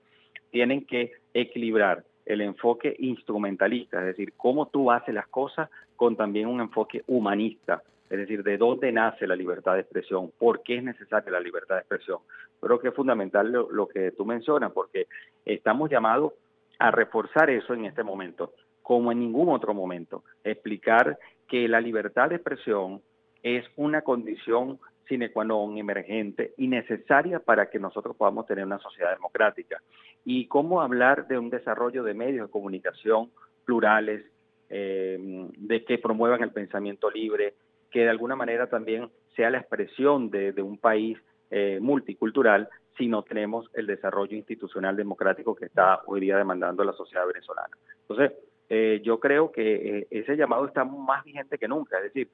tienen 0.51 0.85
que 0.85 1.13
equilibrar 1.33 2.03
el 2.25 2.41
enfoque 2.41 2.93
instrumentalista, 2.99 3.99
es 3.99 4.07
decir, 4.07 4.33
cómo 4.35 4.67
tú 4.67 4.91
haces 4.91 5.15
las 5.15 5.27
cosas 5.27 5.69
con 5.95 6.17
también 6.17 6.47
un 6.47 6.59
enfoque 6.59 7.01
humanista, 7.07 7.81
es 8.09 8.17
decir, 8.17 8.43
de 8.43 8.57
dónde 8.57 8.91
nace 8.91 9.27
la 9.27 9.35
libertad 9.35 9.73
de 9.73 9.81
expresión, 9.81 10.31
por 10.37 10.61
qué 10.61 10.77
es 10.77 10.83
necesaria 10.83 11.31
la 11.31 11.39
libertad 11.39 11.75
de 11.75 11.81
expresión. 11.81 12.19
Creo 12.59 12.79
que 12.79 12.89
es 12.89 12.93
fundamental 12.93 13.51
lo, 13.51 13.87
que 13.87 14.11
tú 14.11 14.25
mencionas, 14.25 14.71
porque 14.71 15.07
estamos 15.45 15.89
llamados 15.89 16.33
a 16.79 16.91
reforzar 16.91 17.49
eso 17.49 17.73
en 17.73 17.85
este 17.85 18.03
momento, 18.03 18.53
como 18.81 19.11
en 19.11 19.19
ningún 19.19 19.49
otro 19.49 19.73
momento, 19.73 20.23
explicar 20.43 21.17
que 21.47 21.67
la 21.67 21.81
libertad 21.81 22.29
de 22.29 22.35
expresión 22.35 23.01
es 23.41 23.65
una 23.75 24.01
condición 24.01 24.79
sine 25.07 25.29
qua 25.29 25.45
non 25.45 25.77
emergente 25.77 26.53
y 26.57 26.67
necesaria 26.67 27.39
para 27.39 27.69
que 27.69 27.77
nosotros 27.77 28.15
podamos 28.15 28.47
tener 28.47 28.65
una 28.65 28.79
sociedad 28.79 29.13
democrática. 29.13 29.81
Y 30.25 30.47
cómo 30.47 30.81
hablar 30.81 31.27
de 31.27 31.37
un 31.37 31.51
desarrollo 31.51 32.03
de 32.03 32.15
medios 32.15 32.47
de 32.47 32.51
comunicación 32.51 33.29
plurales, 33.65 34.25
eh, 34.69 35.47
de 35.57 35.85
que 35.85 35.99
promuevan 35.99 36.41
el 36.41 36.51
pensamiento 36.51 37.09
libre, 37.11 37.53
que 37.95 38.01
de 38.01 38.10
alguna 38.10 38.36
manera 38.36 38.67
también 38.67 39.10
sea 39.38 39.49
la 39.49 39.60
expresión 39.60 40.29
de, 40.29 40.51
un 40.62 40.77
país 40.77 41.17
eh, 41.49 41.79
multicultural 41.81 42.67
si 42.97 43.08
no 43.08 43.23
tenemos 43.23 43.69
el 43.73 43.88
desarrollo 43.88 44.36
institucional 44.36 44.97
democrático 44.97 45.55
que 45.55 45.67
está 45.67 46.01
hoy 46.05 46.19
día 46.19 46.36
demandando 46.36 46.84
la 46.84 46.91
sociedad 46.91 47.25
venezolana. 47.25 47.69
Entonces, 48.01 48.34
eh, 48.67 48.99
yo 49.01 49.21
creo 49.21 49.49
que 49.49 49.99
eh, 49.99 50.08
ese 50.10 50.36
llamado 50.36 50.65
está 50.65 50.84
más 50.84 51.23
vigente 51.23 51.58
que 51.58 51.69
nunca. 51.69 51.99
Es 51.99 52.13
decir, 52.13 52.27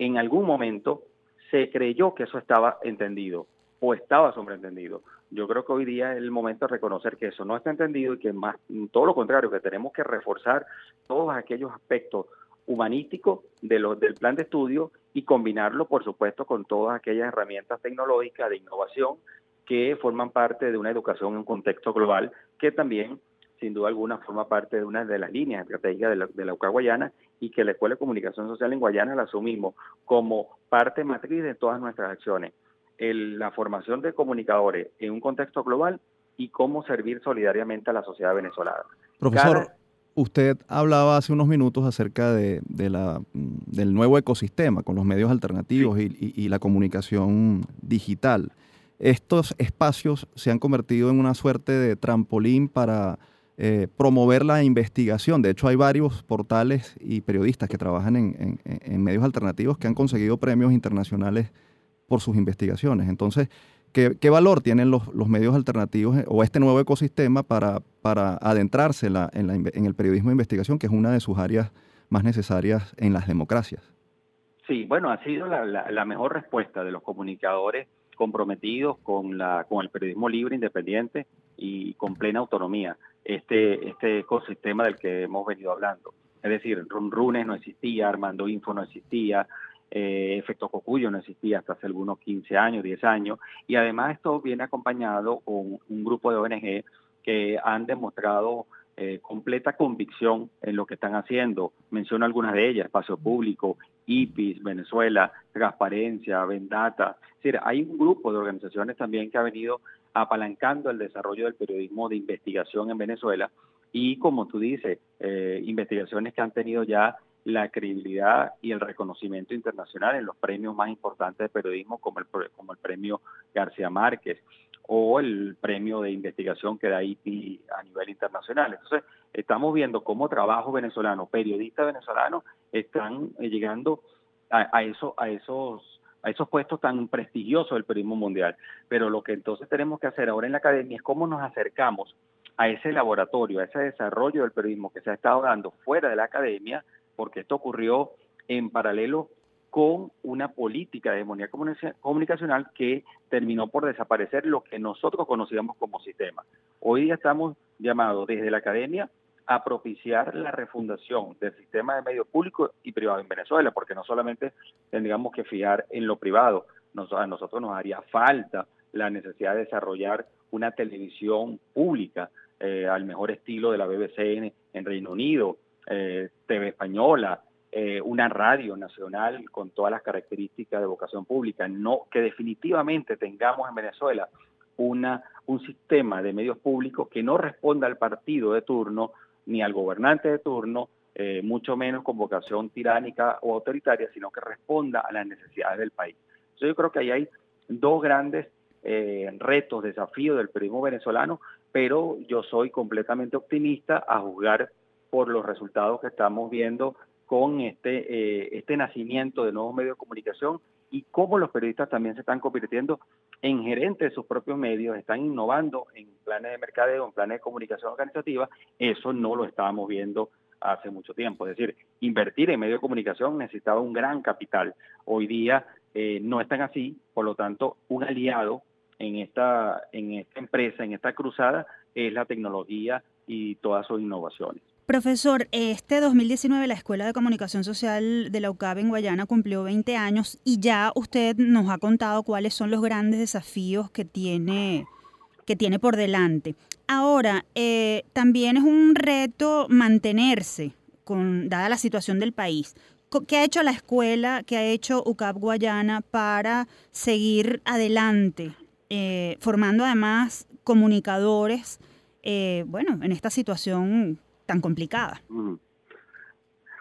en 0.00 0.18
algún 0.18 0.46
momento 0.46 1.04
se 1.52 1.70
creyó 1.70 2.12
que 2.16 2.24
eso 2.24 2.38
estaba 2.38 2.78
entendido 2.82 3.46
o 3.78 3.94
estaba 3.94 4.34
sobreentendido. 4.34 5.02
Yo 5.30 5.46
creo 5.46 5.64
que 5.64 5.72
hoy 5.72 5.84
día 5.84 6.10
es 6.10 6.18
el 6.18 6.32
momento 6.32 6.66
de 6.66 6.72
reconocer 6.72 7.18
que 7.18 7.28
eso 7.28 7.44
no 7.44 7.56
está 7.56 7.70
entendido 7.70 8.14
y 8.14 8.18
que 8.18 8.32
más 8.32 8.56
todo 8.90 9.06
lo 9.06 9.14
contrario, 9.14 9.48
que 9.48 9.60
tenemos 9.60 9.92
que 9.92 10.02
reforzar 10.02 10.66
todos 11.06 11.32
aquellos 11.36 11.70
aspectos 11.70 12.26
humanístico 12.66 13.44
de 13.62 13.78
los, 13.78 13.98
del 14.00 14.14
plan 14.14 14.36
de 14.36 14.42
estudio 14.42 14.90
y 15.12 15.22
combinarlo, 15.22 15.86
por 15.86 16.04
supuesto, 16.04 16.44
con 16.44 16.64
todas 16.64 16.96
aquellas 16.96 17.28
herramientas 17.28 17.80
tecnológicas 17.80 18.50
de 18.50 18.56
innovación 18.56 19.16
que 19.66 19.96
forman 20.00 20.30
parte 20.30 20.70
de 20.70 20.78
una 20.78 20.90
educación 20.90 21.32
en 21.32 21.38
un 21.38 21.44
contexto 21.44 21.92
global, 21.92 22.32
que 22.58 22.72
también, 22.72 23.20
sin 23.60 23.72
duda 23.72 23.88
alguna, 23.88 24.18
forma 24.18 24.48
parte 24.48 24.76
de 24.76 24.84
una 24.84 25.04
de 25.04 25.18
las 25.18 25.32
líneas 25.32 25.62
estratégicas 25.62 26.10
de 26.10 26.16
la, 26.16 26.26
de 26.26 26.44
la 26.44 26.54
UCA 26.54 26.68
Guayana 26.68 27.12
y 27.40 27.50
que 27.50 27.64
la 27.64 27.72
Escuela 27.72 27.94
de 27.94 27.98
Comunicación 27.98 28.48
Social 28.48 28.72
en 28.72 28.80
Guayana 28.80 29.14
la 29.14 29.22
asumimos 29.22 29.74
como 30.04 30.58
parte 30.68 31.04
matriz 31.04 31.42
de 31.42 31.54
todas 31.54 31.80
nuestras 31.80 32.10
acciones. 32.10 32.52
la 32.98 33.50
formación 33.52 34.02
de 34.02 34.12
comunicadores 34.12 34.88
en 34.98 35.12
un 35.12 35.20
contexto 35.20 35.64
global 35.64 36.00
y 36.36 36.48
cómo 36.48 36.84
servir 36.84 37.20
solidariamente 37.22 37.90
a 37.90 37.92
la 37.92 38.02
sociedad 38.02 38.34
venezolana. 38.34 38.84
Profesor, 39.18 39.68
Usted 40.16 40.58
hablaba 40.68 41.16
hace 41.16 41.32
unos 41.32 41.48
minutos 41.48 41.84
acerca 41.84 42.32
de, 42.32 42.62
la, 42.88 43.20
del 43.32 43.94
nuevo 43.94 44.16
ecosistema 44.16 44.84
con 44.84 44.94
los 44.94 45.04
medios 45.04 45.30
alternativos 45.30 45.98
y, 45.98 46.48
la 46.48 46.60
comunicación 46.60 47.66
digital. 47.82 48.52
Estos 49.00 49.56
espacios 49.58 50.28
se 50.36 50.52
han 50.52 50.60
convertido 50.60 51.10
en 51.10 51.18
una 51.18 51.34
suerte 51.34 51.72
de 51.72 51.96
trampolín 51.96 52.68
para 52.68 53.18
eh, 53.56 53.88
promover 53.96 54.44
la 54.44 54.62
investigación. 54.62 55.42
De 55.42 55.50
hecho, 55.50 55.66
hay 55.66 55.74
varios 55.74 56.22
portales 56.22 56.94
y 57.00 57.22
periodistas 57.22 57.68
que 57.68 57.76
trabajan 57.76 58.14
en, 58.14 58.60
en 58.64 59.02
medios 59.02 59.24
alternativos 59.24 59.78
que 59.78 59.88
han 59.88 59.94
conseguido 59.94 60.36
premios 60.36 60.72
internacionales 60.72 61.50
por 62.06 62.20
sus 62.20 62.36
investigaciones. 62.36 63.08
Entonces, 63.08 63.48
¿Qué, 63.94 64.28
valor 64.28 64.60
tienen 64.60 64.90
los, 64.90 65.28
medios 65.28 65.54
alternativos 65.54 66.18
eh, 66.18 66.24
o 66.26 66.42
este 66.42 66.58
nuevo 66.58 66.80
ecosistema 66.80 67.44
para, 67.44 67.78
para 68.02 68.36
adentrarse 68.38 69.06
en, 69.06 69.50
en, 69.72 69.86
el 69.86 69.94
periodismo 69.94 70.30
de 70.30 70.34
investigación, 70.34 70.80
que 70.80 70.86
es 70.86 70.92
una 70.92 71.12
de 71.12 71.20
sus 71.20 71.38
áreas 71.38 71.70
más 72.08 72.24
necesarias 72.24 72.92
en 72.98 73.12
las 73.12 73.28
democracias? 73.28 73.94
Sí, 74.66 74.84
bueno, 74.84 75.10
ha 75.10 75.22
sido 75.22 75.46
la, 75.46 76.04
mejor 76.06 76.32
respuesta 76.32 76.82
de 76.82 76.90
los 76.90 77.02
comunicadores 77.04 77.86
comprometidos 78.16 78.98
con, 78.98 79.38
la, 79.38 79.64
con 79.68 79.84
el 79.84 79.90
periodismo 79.90 80.28
libre, 80.28 80.56
independiente 80.56 81.28
y 81.56 81.94
con 81.94 82.16
plena 82.16 82.40
autonomía, 82.40 82.96
este, 83.24 83.90
este 83.90 84.18
ecosistema 84.20 84.84
del 84.84 84.96
que 84.96 85.22
hemos 85.22 85.46
venido 85.46 85.70
hablando. 85.70 86.14
Es 86.42 86.50
decir, 86.50 86.84
Runrunes 86.88 87.46
no 87.46 87.54
existía, 87.54 88.08
Armando 88.08 88.48
Info 88.48 88.74
no 88.74 88.82
existía, 88.82 89.46
eh, 89.96 90.36
efecto 90.38 90.68
Cocuyo 90.68 91.08
no 91.08 91.18
existía 91.18 91.60
hasta 91.60 91.74
hace 91.74 91.86
algunos 91.86 92.18
15 92.18 92.56
años, 92.56 92.82
10 92.82 93.04
años, 93.04 93.38
y 93.68 93.76
además 93.76 94.16
esto 94.16 94.40
viene 94.40 94.64
acompañado 94.64 95.38
con 95.44 95.78
un 95.88 96.04
grupo 96.04 96.32
de 96.32 96.36
ONG 96.36 96.84
que 97.22 97.56
han 97.62 97.86
demostrado 97.86 98.66
eh, 98.96 99.20
completa 99.22 99.74
convicción 99.74 100.50
en 100.62 100.74
lo 100.74 100.84
que 100.84 100.94
están 100.94 101.14
haciendo. 101.14 101.72
Menciono 101.90 102.24
algunas 102.24 102.54
de 102.54 102.68
ellas, 102.68 102.86
Espacio 102.86 103.16
Público, 103.16 103.78
IPIS, 104.06 104.64
Venezuela, 104.64 105.32
Transparencia, 105.52 106.44
Vendata. 106.44 107.16
Es 107.40 107.54
hay 107.62 107.82
un 107.82 107.96
grupo 107.96 108.32
de 108.32 108.38
organizaciones 108.38 108.96
también 108.96 109.30
que 109.30 109.38
ha 109.38 109.42
venido 109.42 109.80
apalancando 110.12 110.90
el 110.90 110.98
desarrollo 110.98 111.44
del 111.44 111.54
periodismo 111.54 112.08
de 112.08 112.16
investigación 112.16 112.90
en 112.90 112.98
Venezuela 112.98 113.48
y, 113.92 114.16
como 114.18 114.46
tú 114.48 114.58
dices, 114.58 114.98
eh, 115.20 115.62
investigaciones 115.64 116.34
que 116.34 116.40
han 116.40 116.50
tenido 116.50 116.82
ya 116.82 117.16
la 117.44 117.68
credibilidad 117.68 118.54
y 118.62 118.72
el 118.72 118.80
reconocimiento 118.80 119.54
internacional 119.54 120.16
en 120.16 120.24
los 120.24 120.36
premios 120.36 120.74
más 120.74 120.88
importantes 120.88 121.38
de 121.38 121.48
periodismo 121.48 121.98
como 121.98 122.20
el, 122.20 122.26
como 122.56 122.72
el 122.72 122.78
premio 122.78 123.20
García 123.54 123.90
Márquez 123.90 124.42
o 124.86 125.20
el 125.20 125.56
premio 125.60 126.00
de 126.00 126.10
investigación 126.10 126.78
que 126.78 126.88
da 126.88 127.02
IPI 127.02 127.60
a 127.78 127.82
nivel 127.82 128.10
internacional. 128.10 128.72
Entonces, 128.74 129.02
estamos 129.32 129.72
viendo 129.72 130.02
cómo 130.02 130.28
trabajo 130.28 130.72
venezolano, 130.72 131.26
periodistas 131.26 131.86
venezolanos 131.86 132.44
están 132.72 133.30
eh, 133.38 133.48
llegando 133.48 134.02
a, 134.50 134.82
eso, 134.84 135.14
a 135.16 135.28
esos 135.30 136.00
a 136.22 136.30
esos 136.30 136.48
puestos 136.48 136.80
tan 136.80 137.08
prestigiosos 137.08 137.72
del 137.72 137.84
periodismo 137.84 138.16
mundial. 138.16 138.56
Pero 138.88 139.10
lo 139.10 139.22
que 139.22 139.32
entonces 139.32 139.68
tenemos 139.68 140.00
que 140.00 140.06
hacer 140.06 140.30
ahora 140.30 140.46
en 140.46 140.52
la 140.52 140.58
academia 140.58 140.96
es 140.96 141.02
cómo 141.02 141.26
nos 141.26 141.42
acercamos 141.42 142.16
a 142.56 142.68
ese 142.68 142.92
laboratorio, 142.92 143.60
a 143.60 143.64
ese 143.64 143.78
desarrollo 143.78 144.42
del 144.42 144.52
periodismo 144.52 144.90
que 144.90 145.02
se 145.02 145.10
ha 145.10 145.14
estado 145.14 145.42
dando 145.42 145.72
fuera 145.84 146.08
de 146.08 146.16
la 146.16 146.24
academia, 146.24 146.82
porque 147.16 147.40
esto 147.40 147.54
ocurrió 147.54 148.10
en 148.48 148.70
paralelo 148.70 149.28
con 149.70 150.12
una 150.22 150.52
política 150.52 151.10
de 151.10 151.16
hegemonía 151.16 151.48
comunicacional 152.00 152.68
que 152.74 153.02
terminó 153.28 153.66
por 153.66 153.86
desaparecer 153.86 154.46
lo 154.46 154.62
que 154.62 154.78
nosotros 154.78 155.26
conocíamos 155.26 155.76
como 155.76 155.98
sistema. 156.00 156.44
Hoy 156.78 157.02
día 157.02 157.14
estamos 157.14 157.56
llamados 157.80 158.26
desde 158.28 158.52
la 158.52 158.58
academia 158.58 159.10
a 159.46 159.64
propiciar 159.64 160.34
la 160.34 160.52
refundación 160.52 161.36
del 161.40 161.56
sistema 161.56 161.96
de 161.96 162.02
medios 162.02 162.26
públicos 162.28 162.70
y 162.82 162.92
privados 162.92 163.22
en 163.22 163.28
Venezuela, 163.28 163.72
porque 163.72 163.94
no 163.94 164.04
solamente 164.04 164.52
tendríamos 164.90 165.32
que 165.32 165.44
fijar 165.44 165.86
en 165.90 166.06
lo 166.06 166.16
privado, 166.16 166.66
a 166.94 167.26
nosotros 167.26 167.60
nos 167.60 167.76
haría 167.76 168.00
falta 168.02 168.66
la 168.92 169.10
necesidad 169.10 169.54
de 169.54 169.64
desarrollar 169.64 170.26
una 170.52 170.70
televisión 170.70 171.58
pública 171.72 172.30
eh, 172.60 172.86
al 172.86 173.04
mejor 173.04 173.32
estilo 173.32 173.72
de 173.72 173.78
la 173.78 173.86
BBC 173.86 174.52
en 174.72 174.84
Reino 174.84 175.10
Unido, 175.10 175.56
eh, 175.86 176.30
TV 176.46 176.68
Española, 176.68 177.42
eh, 177.70 178.00
una 178.00 178.28
radio 178.28 178.76
nacional 178.76 179.50
con 179.50 179.70
todas 179.70 179.90
las 179.90 180.02
características 180.02 180.80
de 180.80 180.86
vocación 180.86 181.24
pública, 181.24 181.68
no 181.68 182.02
que 182.10 182.20
definitivamente 182.20 183.16
tengamos 183.16 183.68
en 183.68 183.74
Venezuela 183.74 184.28
un 184.76 185.60
sistema 185.66 186.22
de 186.22 186.32
medios 186.32 186.58
públicos 186.58 187.08
que 187.08 187.22
no 187.22 187.36
responda 187.36 187.86
al 187.86 187.96
partido 187.96 188.54
de 188.54 188.62
turno 188.62 189.12
ni 189.46 189.62
al 189.62 189.72
gobernante 189.72 190.28
de 190.28 190.38
turno, 190.38 190.88
eh, 191.14 191.42
mucho 191.44 191.76
menos 191.76 192.02
con 192.02 192.16
vocación 192.16 192.70
tiránica 192.70 193.38
o 193.42 193.54
autoritaria, 193.54 194.08
sino 194.12 194.30
que 194.30 194.40
responda 194.40 195.00
a 195.00 195.12
las 195.12 195.26
necesidades 195.26 195.78
del 195.78 195.90
país. 195.90 196.16
yo 196.58 196.74
creo 196.74 196.90
que 196.90 197.00
ahí 197.00 197.10
hay 197.10 197.28
dos 197.68 198.02
grandes 198.02 198.48
retos, 199.38 199.82
desafíos 199.82 200.36
del 200.36 200.50
periodismo 200.50 200.82
venezolano, 200.82 201.40
pero 201.72 202.18
yo 202.28 202.42
soy 202.42 202.68
completamente 202.68 203.36
optimista 203.36 204.04
a 204.06 204.20
juzgar 204.20 204.70
por 205.14 205.28
los 205.28 205.46
resultados 205.46 206.00
que 206.00 206.08
estamos 206.08 206.50
viendo 206.50 206.96
con 207.24 207.60
este, 207.60 207.98
eh, 207.98 208.48
este 208.50 208.76
nacimiento 208.76 209.44
de 209.44 209.52
nuevos 209.52 209.72
medios 209.72 209.94
de 209.94 209.98
comunicación 210.00 210.58
y 210.90 211.02
cómo 211.08 211.38
los 211.38 211.52
periodistas 211.52 211.88
también 211.88 212.16
se 212.16 212.22
están 212.22 212.40
convirtiendo 212.40 212.98
en 213.40 213.62
gerentes 213.62 214.08
de 214.08 214.14
sus 214.16 214.26
propios 214.26 214.58
medios, 214.58 214.96
están 214.96 215.24
innovando 215.24 215.86
en 215.94 216.08
planes 216.24 216.50
de 216.50 216.58
mercadeo, 216.58 217.06
en 217.06 217.12
planes 217.12 217.36
de 217.36 217.42
comunicación 217.42 217.92
organizativa, 217.92 218.48
eso 218.76 219.12
no 219.12 219.36
lo 219.36 219.44
estábamos 219.44 219.86
viendo 219.86 220.30
hace 220.60 220.90
mucho 220.90 221.14
tiempo. 221.14 221.46
Es 221.46 221.56
decir, 221.56 221.76
invertir 222.00 222.50
en 222.50 222.58
medios 222.58 222.78
de 222.78 222.80
comunicación 222.80 223.38
necesitaba 223.38 223.80
un 223.80 223.92
gran 223.92 224.20
capital. 224.20 224.74
Hoy 225.04 225.28
día 225.28 225.64
eh, 225.94 226.18
no 226.24 226.40
están 226.40 226.60
así, 226.60 226.98
por 227.14 227.24
lo 227.24 227.36
tanto, 227.36 227.76
un 227.86 228.02
aliado 228.02 228.62
en 228.98 229.18
esta, 229.18 229.80
en 229.92 230.14
esta 230.14 230.40
empresa, 230.40 230.82
en 230.82 230.92
esta 230.92 231.12
cruzada, 231.12 231.68
es 231.94 232.12
la 232.12 232.24
tecnología 232.24 233.04
y 233.28 233.54
todas 233.54 233.86
sus 233.86 234.00
innovaciones. 234.00 234.73
Profesor, 234.86 235.48
este 235.50 236.00
2019 236.00 236.66
la 236.66 236.74
Escuela 236.74 237.06
de 237.06 237.14
Comunicación 237.14 237.64
Social 237.64 238.30
de 238.30 238.40
la 238.40 238.50
UCAB 238.50 238.80
en 238.80 238.90
Guayana 238.90 239.24
cumplió 239.24 239.62
20 239.62 239.96
años 239.96 240.38
y 240.44 240.60
ya 240.60 240.92
usted 240.94 241.36
nos 241.38 241.70
ha 241.70 241.78
contado 241.78 242.22
cuáles 242.22 242.52
son 242.52 242.70
los 242.70 242.82
grandes 242.82 243.18
desafíos 243.18 243.90
que 243.90 244.04
tiene 244.04 244.84
que 245.46 245.56
tiene 245.56 245.78
por 245.78 245.96
delante. 245.96 246.54
Ahora, 246.86 247.46
eh, 247.54 248.04
también 248.12 248.58
es 248.58 248.62
un 248.62 248.94
reto 248.94 249.66
mantenerse, 249.70 250.74
con, 251.04 251.48
dada 251.48 251.70
la 251.70 251.78
situación 251.78 252.20
del 252.20 252.32
país. 252.32 252.74
¿Qué 253.26 253.38
ha 253.38 253.44
hecho 253.44 253.62
la 253.62 253.70
escuela, 253.70 254.42
qué 254.44 254.58
ha 254.58 254.64
hecho 254.64 255.02
UCAP 255.06 255.38
Guayana 255.38 256.02
para 256.02 256.68
seguir 256.90 257.62
adelante, 257.64 258.52
eh, 258.90 259.38
formando 259.40 259.84
además 259.86 260.46
comunicadores, 260.62 261.78
eh, 262.22 262.64
bueno, 262.66 262.98
en 263.02 263.12
esta 263.12 263.30
situación 263.30 264.18
tan 264.46 264.60
complicada? 264.60 265.20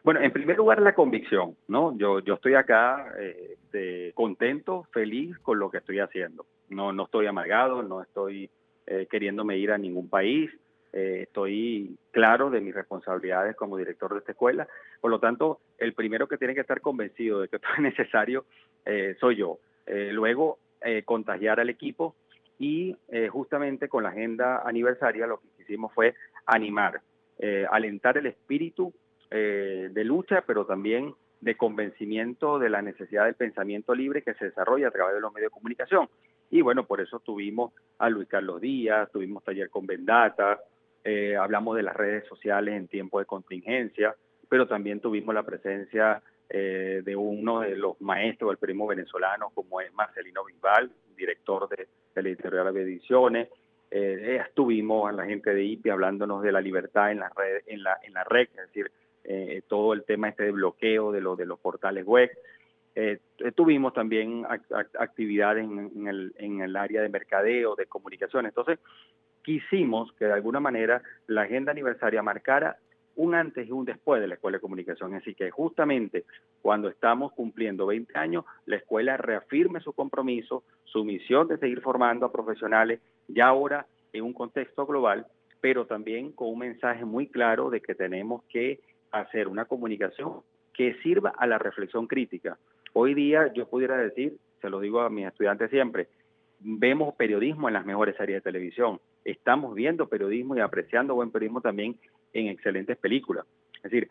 Bueno, 0.04 0.20
en 0.22 0.32
primer 0.32 0.58
lugar 0.58 0.82
la 0.82 0.96
convicción, 0.96 1.56
¿no? 1.68 1.98
Yo, 1.98 2.20
yo 2.20 2.34
estoy 2.36 2.56
acá 2.56 3.14
este, 3.18 4.12
contento, 4.14 4.86
feliz 4.92 5.38
con 5.40 5.60
lo 5.60 5.72
que 5.72 5.78
estoy 5.78 6.00
haciendo. 6.00 6.46
No, 6.70 6.92
no 6.92 7.06
estoy 7.06 7.26
amargado, 7.28 7.84
no 7.84 8.02
estoy 8.02 8.50
eh, 8.86 9.08
queriéndome 9.10 9.58
ir 9.58 9.72
a 9.72 9.78
ningún 9.78 10.10
país. 10.10 10.52
Eh, 10.92 11.22
estoy 11.24 11.98
claro 12.12 12.50
de 12.50 12.62
mis 12.62 12.76
responsabilidades 12.76 13.56
como 13.56 13.78
director 13.78 14.12
de 14.12 14.20
esta 14.20 14.34
escuela. 14.34 14.68
Por 15.00 15.10
lo 15.10 15.20
tanto, 15.20 15.60
el 15.78 15.94
primero 15.94 16.28
que 16.28 16.38
tiene 16.38 16.54
que 16.54 16.62
estar 16.62 16.82
convencido 16.82 17.40
de 17.40 17.48
que 17.48 17.56
esto 17.56 17.68
es 17.76 17.82
necesario 17.82 18.46
eh, 18.86 19.16
soy 19.20 19.38
yo. 19.38 19.60
luego, 19.88 20.60
contagiar 21.06 21.62
al 21.62 21.70
equipo 21.70 22.14
y 22.60 22.94
justamente 23.30 23.88
con 23.88 24.04
la 24.04 24.10
agenda 24.10 24.62
aniversaria 24.66 25.28
lo 25.28 25.40
que 25.40 25.64
hicimos 25.64 25.94
fue 25.94 26.14
animar, 26.46 27.00
alentar 27.70 28.18
el 28.18 28.28
espíritu 28.28 28.94
de 29.30 30.04
lucha, 30.04 30.44
pero 30.46 30.66
también 30.66 31.14
de 31.42 31.58
convencimiento 31.58 32.58
de 32.58 32.70
la 32.70 32.82
necesidad 32.82 33.26
del 33.26 33.36
pensamiento 33.36 33.94
libre 33.94 34.22
que 34.22 34.34
se 34.36 34.46
desarrolla 34.46 34.88
a 34.88 34.92
través 34.92 35.16
de 35.16 35.22
los 35.22 35.34
medios 35.34 35.52
de 35.52 35.54
comunicación. 35.54 36.08
Y 36.50 36.62
bueno, 36.62 36.86
por 36.86 37.02
eso 37.02 37.20
tuvimos 37.20 37.74
a 37.98 38.10
Luis 38.10 38.28
Carlos 38.28 38.62
Díaz, 38.62 39.12
tuvimos 39.12 39.44
taller 39.44 39.70
con 39.70 39.86
Vendata, 39.86 40.62
eh, 41.04 41.36
hablamos 41.36 41.76
de 41.76 41.84
las 41.84 41.96
redes 41.96 42.26
sociales 42.28 42.76
en 42.76 42.88
tiempo 42.88 43.20
de 43.20 43.26
contingencia, 43.26 44.16
pero 44.48 44.68
también 44.68 45.02
tuvimos 45.02 45.36
la 45.36 45.44
presencia 45.44 46.22
eh, 46.50 47.02
de 47.04 47.16
uno 47.16 47.62
de 47.62 47.76
los 47.76 48.00
maestros 48.00 48.52
del 48.52 48.58
periodismo 48.58 48.88
venezolano, 48.88 49.50
como 49.54 49.82
es 49.82 49.92
Marcelino 49.94 50.46
Bisbal, 50.46 50.92
director 51.16 51.68
de, 51.68 51.88
la 52.22 52.30
editorial 52.30 52.74
de 52.74 52.84
Ediciones. 52.84 53.50
Eh, 53.96 54.42
estuvimos 54.48 55.08
a 55.08 55.12
la 55.12 55.26
gente 55.26 55.54
de 55.54 55.64
IPI 55.64 55.92
hablándonos 55.92 56.42
de 56.42 56.52
la 56.52 56.62
libertad 56.62 57.12
en 57.12 57.20
la 57.20 57.30
red, 57.30 57.62
en 57.68 57.84
la, 57.84 58.00
en 58.02 58.14
la 58.14 58.24
red 58.24 58.48
es 58.50 58.74
decir, 58.74 58.92
todo 59.68 59.94
el 59.94 60.04
tema 60.04 60.28
este 60.30 60.44
de 60.44 60.52
bloqueo 60.52 61.12
de, 61.12 61.22
lo, 61.22 61.36
de 61.36 61.46
los 61.46 61.60
portales 61.60 62.06
web. 62.06 62.30
Eh, 62.96 63.20
tuvimos 63.56 63.94
también 63.94 64.46
actividades 65.00 65.64
en, 65.64 66.08
el, 66.08 66.34
en 66.38 66.62
el 66.62 66.76
área 66.76 67.02
de 67.02 67.10
mercadeo, 67.10 67.76
de 67.76 67.88
comunicación. 67.88 68.46
Entonces, 68.46 68.80
quisimos 69.44 70.12
que 70.14 70.26
de 70.26 70.34
alguna 70.34 70.60
manera 70.60 71.02
la 71.28 71.44
agenda 71.44 71.72
aniversaria 71.72 72.22
marcara 72.22 72.78
un 73.16 73.36
antes 73.36 73.68
y 73.68 73.72
un 73.72 73.86
después 73.86 74.22
de 74.22 74.28
la 74.28 74.36
Escuela 74.36 74.58
de 74.58 74.62
Comunicación. 74.62 75.14
Así 75.14 75.36
que 75.36 75.52
justamente 75.52 76.26
cuando 76.62 76.90
estamos 76.90 77.32
cumpliendo 77.34 77.86
20 77.86 78.18
años, 78.18 78.46
la 78.66 78.78
escuela 78.78 79.18
reafirme 79.18 79.80
su 79.82 79.94
compromiso, 79.94 80.64
su 80.86 81.04
misión 81.04 81.48
de 81.48 81.58
seguir 81.58 81.82
formando 81.82 82.26
a 82.26 82.32
profesionales, 82.32 83.00
ya 83.28 83.48
ahora 83.48 83.86
en 84.12 84.24
un 84.24 84.34
contexto 84.34 84.86
global, 84.86 85.28
pero 85.62 85.86
también 85.86 86.32
con 86.32 86.50
un 86.50 86.60
mensaje 86.60 87.06
muy 87.06 87.28
claro 87.28 87.70
de 87.70 87.82
que 87.82 87.96
tenemos 87.96 88.44
que 88.46 88.80
hacer 89.12 89.48
una 89.48 89.66
comunicación 89.66 90.42
que 90.74 90.96
sirva 91.04 91.34
a 91.38 91.46
la 91.46 91.60
reflexión 91.60 92.08
crítica, 92.08 92.58
Hoy 92.96 93.16
día 93.16 93.52
yo 93.54 93.68
pudiera 93.68 93.98
decir, 93.98 94.38
se 94.62 94.70
lo 94.70 94.80
digo 94.80 95.02
a 95.02 95.10
mis 95.10 95.26
estudiantes 95.26 95.72
siempre, 95.72 96.08
vemos 96.60 97.16
periodismo 97.16 97.68
en 97.68 97.74
las 97.74 97.88
mejores 97.88 98.16
series 98.16 98.38
de 98.38 98.52
televisión, 98.52 99.00
estamos 99.26 99.74
viendo 99.74 100.08
periodismo 100.08 100.56
y 100.56 100.60
apreciando 100.60 101.16
buen 101.16 101.32
periodismo 101.32 101.62
también 101.62 101.98
en 102.34 102.48
excelentes 102.48 102.98
películas. 102.98 103.46
Es 103.78 103.92
decir, 103.92 104.10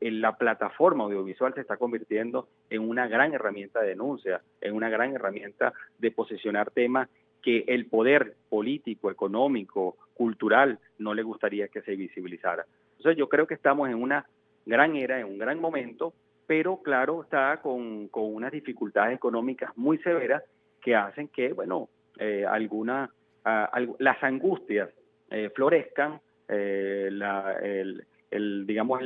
en 0.00 0.20
la 0.20 0.36
plataforma 0.36 1.04
audiovisual 1.04 1.52
se 1.54 1.60
está 1.60 1.76
convirtiendo 1.76 2.48
en 2.70 2.88
una 2.88 3.06
gran 3.06 3.34
herramienta 3.34 3.80
de 3.80 3.88
denuncia, 3.88 4.40
en 4.60 4.74
una 4.74 4.88
gran 4.88 5.14
herramienta 5.14 5.74
de 5.98 6.10
posicionar 6.10 6.70
temas 6.70 7.08
que 7.42 7.64
el 7.68 7.86
poder 7.86 8.34
político, 8.48 9.10
económico, 9.10 9.98
cultural 10.14 10.78
no 10.98 11.12
le 11.12 11.22
gustaría 11.22 11.68
que 11.68 11.82
se 11.82 11.96
visibilizara. 11.96 12.64
Entonces 12.96 13.18
yo 13.18 13.28
creo 13.28 13.46
que 13.46 13.54
estamos 13.54 13.90
en 13.90 13.96
una 13.96 14.24
gran 14.64 14.96
era, 14.96 15.20
en 15.20 15.26
un 15.26 15.38
gran 15.38 15.60
momento 15.60 16.14
pero 16.46 16.78
claro, 16.82 17.22
está 17.22 17.60
con, 17.62 18.08
unas 18.12 18.52
dificultades 18.52 19.16
económicas 19.16 19.76
muy 19.76 19.98
severas 19.98 20.42
que 20.80 20.94
hacen 20.94 21.28
que, 21.28 21.52
bueno, 21.52 21.88
eh, 22.18 22.44
alguna, 22.46 23.10
las 23.98 24.22
angustias 24.22 24.90
eh, 25.30 25.50
florezcan, 25.54 26.20
eh, 26.48 27.08
el, 28.30 28.66
digamos, 28.66 29.00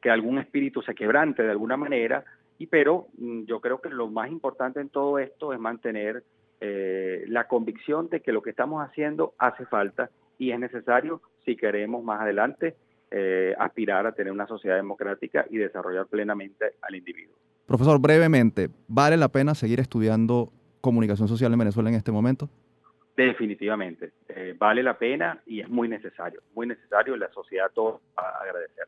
que 0.00 0.10
algún 0.10 0.38
espíritu 0.38 0.82
se 0.82 0.94
quebrante 0.94 1.42
de 1.42 1.50
alguna 1.50 1.76
manera, 1.76 2.24
y 2.58 2.66
pero 2.66 3.08
mm, 3.18 3.44
yo 3.44 3.60
creo 3.60 3.80
que 3.80 3.90
lo 3.90 4.08
más 4.08 4.30
importante 4.30 4.80
en 4.80 4.88
todo 4.88 5.18
esto 5.18 5.52
es 5.52 5.60
mantener 5.60 6.22
la 6.58 7.46
convicción 7.46 8.08
de 8.08 8.20
que 8.20 8.32
lo 8.32 8.40
que 8.40 8.48
estamos 8.48 8.82
haciendo 8.82 9.34
hace 9.38 9.66
falta 9.66 10.10
y 10.38 10.52
es 10.52 10.58
necesario 10.58 11.20
si 11.44 11.54
queremos 11.54 12.02
más 12.02 12.20
adelante 12.22 12.74
eh, 13.10 13.54
aspirar 13.58 14.04
a 14.06 14.12
tener 14.12 14.32
una 14.32 14.48
sociedad 14.48 14.74
democrática 14.74 15.46
y 15.48 15.58
desarrollar 15.58 16.06
plenamente 16.06 16.72
al 16.82 16.96
individuo. 16.96 17.36
Profesor, 17.64 18.00
brevemente, 18.00 18.68
¿vale 18.88 19.16
la 19.16 19.28
pena 19.28 19.54
seguir 19.54 19.78
estudiando 19.78 20.52
comunicación 20.80 21.28
social 21.28 21.52
en 21.52 21.58
Venezuela 21.58 21.88
en 21.88 21.94
este 21.94 22.10
momento? 22.10 22.48
Definitivamente, 23.16 24.12
eh, 24.28 24.54
vale 24.58 24.82
la 24.82 24.98
pena 24.98 25.40
y 25.46 25.60
es 25.60 25.68
muy 25.68 25.88
necesario, 25.88 26.42
muy 26.54 26.66
necesario, 26.66 27.16
la 27.16 27.32
sociedad 27.32 27.70
todo 27.74 28.02
a 28.14 28.42
agradecer. 28.42 28.86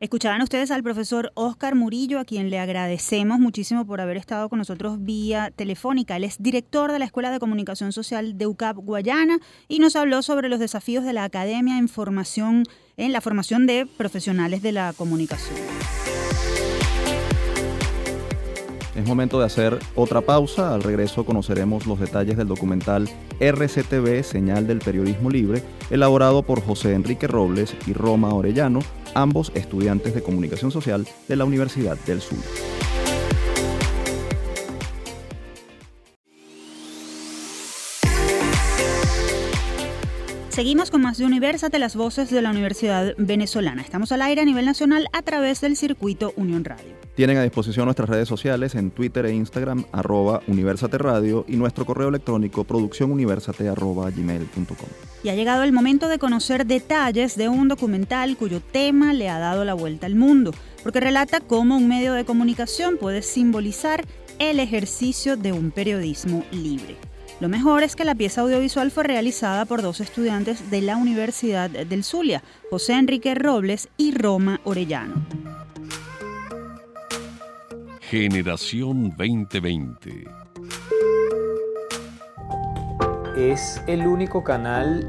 Escuchaban 0.00 0.40
ustedes 0.40 0.70
al 0.70 0.82
profesor 0.82 1.30
Oscar 1.34 1.74
Murillo, 1.74 2.18
a 2.18 2.24
quien 2.24 2.48
le 2.48 2.58
agradecemos 2.58 3.38
muchísimo 3.38 3.86
por 3.86 4.00
haber 4.00 4.16
estado 4.16 4.48
con 4.48 4.58
nosotros 4.58 5.04
vía 5.04 5.50
telefónica. 5.54 6.16
Él 6.16 6.24
es 6.24 6.42
director 6.42 6.90
de 6.90 6.98
la 6.98 7.04
Escuela 7.04 7.30
de 7.30 7.38
Comunicación 7.38 7.92
Social 7.92 8.38
de 8.38 8.46
UCAP 8.46 8.78
Guayana 8.78 9.38
y 9.68 9.78
nos 9.78 9.96
habló 9.96 10.22
sobre 10.22 10.48
los 10.48 10.58
desafíos 10.58 11.04
de 11.04 11.12
la 11.12 11.24
Academia 11.24 11.76
en 11.76 11.88
formación 11.88 12.62
en 12.96 13.12
la 13.12 13.20
formación 13.20 13.66
de 13.66 13.86
profesionales 13.98 14.62
de 14.62 14.72
la 14.72 14.94
comunicación. 14.96 15.58
Es 19.00 19.06
momento 19.06 19.38
de 19.38 19.46
hacer 19.46 19.78
otra 19.94 20.20
pausa. 20.20 20.74
Al 20.74 20.82
regreso 20.82 21.24
conoceremos 21.24 21.86
los 21.86 21.98
detalles 21.98 22.36
del 22.36 22.48
documental 22.48 23.08
RCTV, 23.40 24.22
Señal 24.22 24.66
del 24.66 24.80
Periodismo 24.80 25.30
Libre, 25.30 25.62
elaborado 25.88 26.42
por 26.42 26.60
José 26.60 26.92
Enrique 26.92 27.26
Robles 27.26 27.74
y 27.86 27.94
Roma 27.94 28.34
Orellano 28.34 28.80
ambos 29.14 29.52
estudiantes 29.54 30.14
de 30.14 30.22
comunicación 30.22 30.70
social 30.70 31.06
de 31.28 31.36
la 31.36 31.46
Universidad 31.46 31.96
del 32.04 32.20
Sur. 32.20 32.38
Seguimos 40.60 40.90
con 40.90 41.00
más 41.00 41.16
de 41.16 41.24
Universate, 41.24 41.78
las 41.78 41.96
voces 41.96 42.28
de 42.28 42.42
la 42.42 42.50
Universidad 42.50 43.14
Venezolana. 43.16 43.80
Estamos 43.80 44.12
al 44.12 44.20
aire 44.20 44.42
a 44.42 44.44
nivel 44.44 44.66
nacional 44.66 45.08
a 45.14 45.22
través 45.22 45.62
del 45.62 45.74
circuito 45.74 46.34
Unión 46.36 46.66
Radio. 46.66 46.92
Tienen 47.14 47.38
a 47.38 47.42
disposición 47.42 47.86
nuestras 47.86 48.10
redes 48.10 48.28
sociales 48.28 48.74
en 48.74 48.90
Twitter 48.90 49.24
e 49.24 49.32
Instagram, 49.32 49.86
arroba 49.90 50.42
Universate 50.48 50.98
Radio 50.98 51.46
y 51.48 51.56
nuestro 51.56 51.86
correo 51.86 52.10
electrónico 52.10 52.64
producciónuniversate 52.64 53.70
arroba 53.70 54.10
gmail.com. 54.10 54.88
Y 55.24 55.30
ha 55.30 55.34
llegado 55.34 55.62
el 55.62 55.72
momento 55.72 56.08
de 56.08 56.18
conocer 56.18 56.66
detalles 56.66 57.38
de 57.38 57.48
un 57.48 57.68
documental 57.68 58.36
cuyo 58.36 58.60
tema 58.60 59.14
le 59.14 59.30
ha 59.30 59.38
dado 59.38 59.64
la 59.64 59.72
vuelta 59.72 60.04
al 60.04 60.14
mundo, 60.14 60.52
porque 60.82 61.00
relata 61.00 61.40
cómo 61.40 61.78
un 61.78 61.88
medio 61.88 62.12
de 62.12 62.26
comunicación 62.26 62.98
puede 62.98 63.22
simbolizar 63.22 64.04
el 64.38 64.60
ejercicio 64.60 65.38
de 65.38 65.52
un 65.52 65.70
periodismo 65.70 66.44
libre. 66.52 66.98
Lo 67.40 67.48
mejor 67.48 67.82
es 67.82 67.96
que 67.96 68.04
la 68.04 68.14
pieza 68.14 68.42
audiovisual 68.42 68.90
fue 68.90 69.04
realizada 69.04 69.64
por 69.64 69.80
dos 69.80 70.00
estudiantes 70.00 70.70
de 70.70 70.82
la 70.82 70.98
Universidad 70.98 71.70
del 71.70 72.04
Zulia, 72.04 72.42
José 72.68 72.92
Enrique 72.92 73.34
Robles 73.34 73.88
y 73.96 74.12
Roma 74.12 74.60
Orellano. 74.64 75.14
Generación 78.02 79.14
2020 79.16 80.24
Es 83.38 83.80
el 83.86 84.06
único 84.06 84.44
canal 84.44 85.06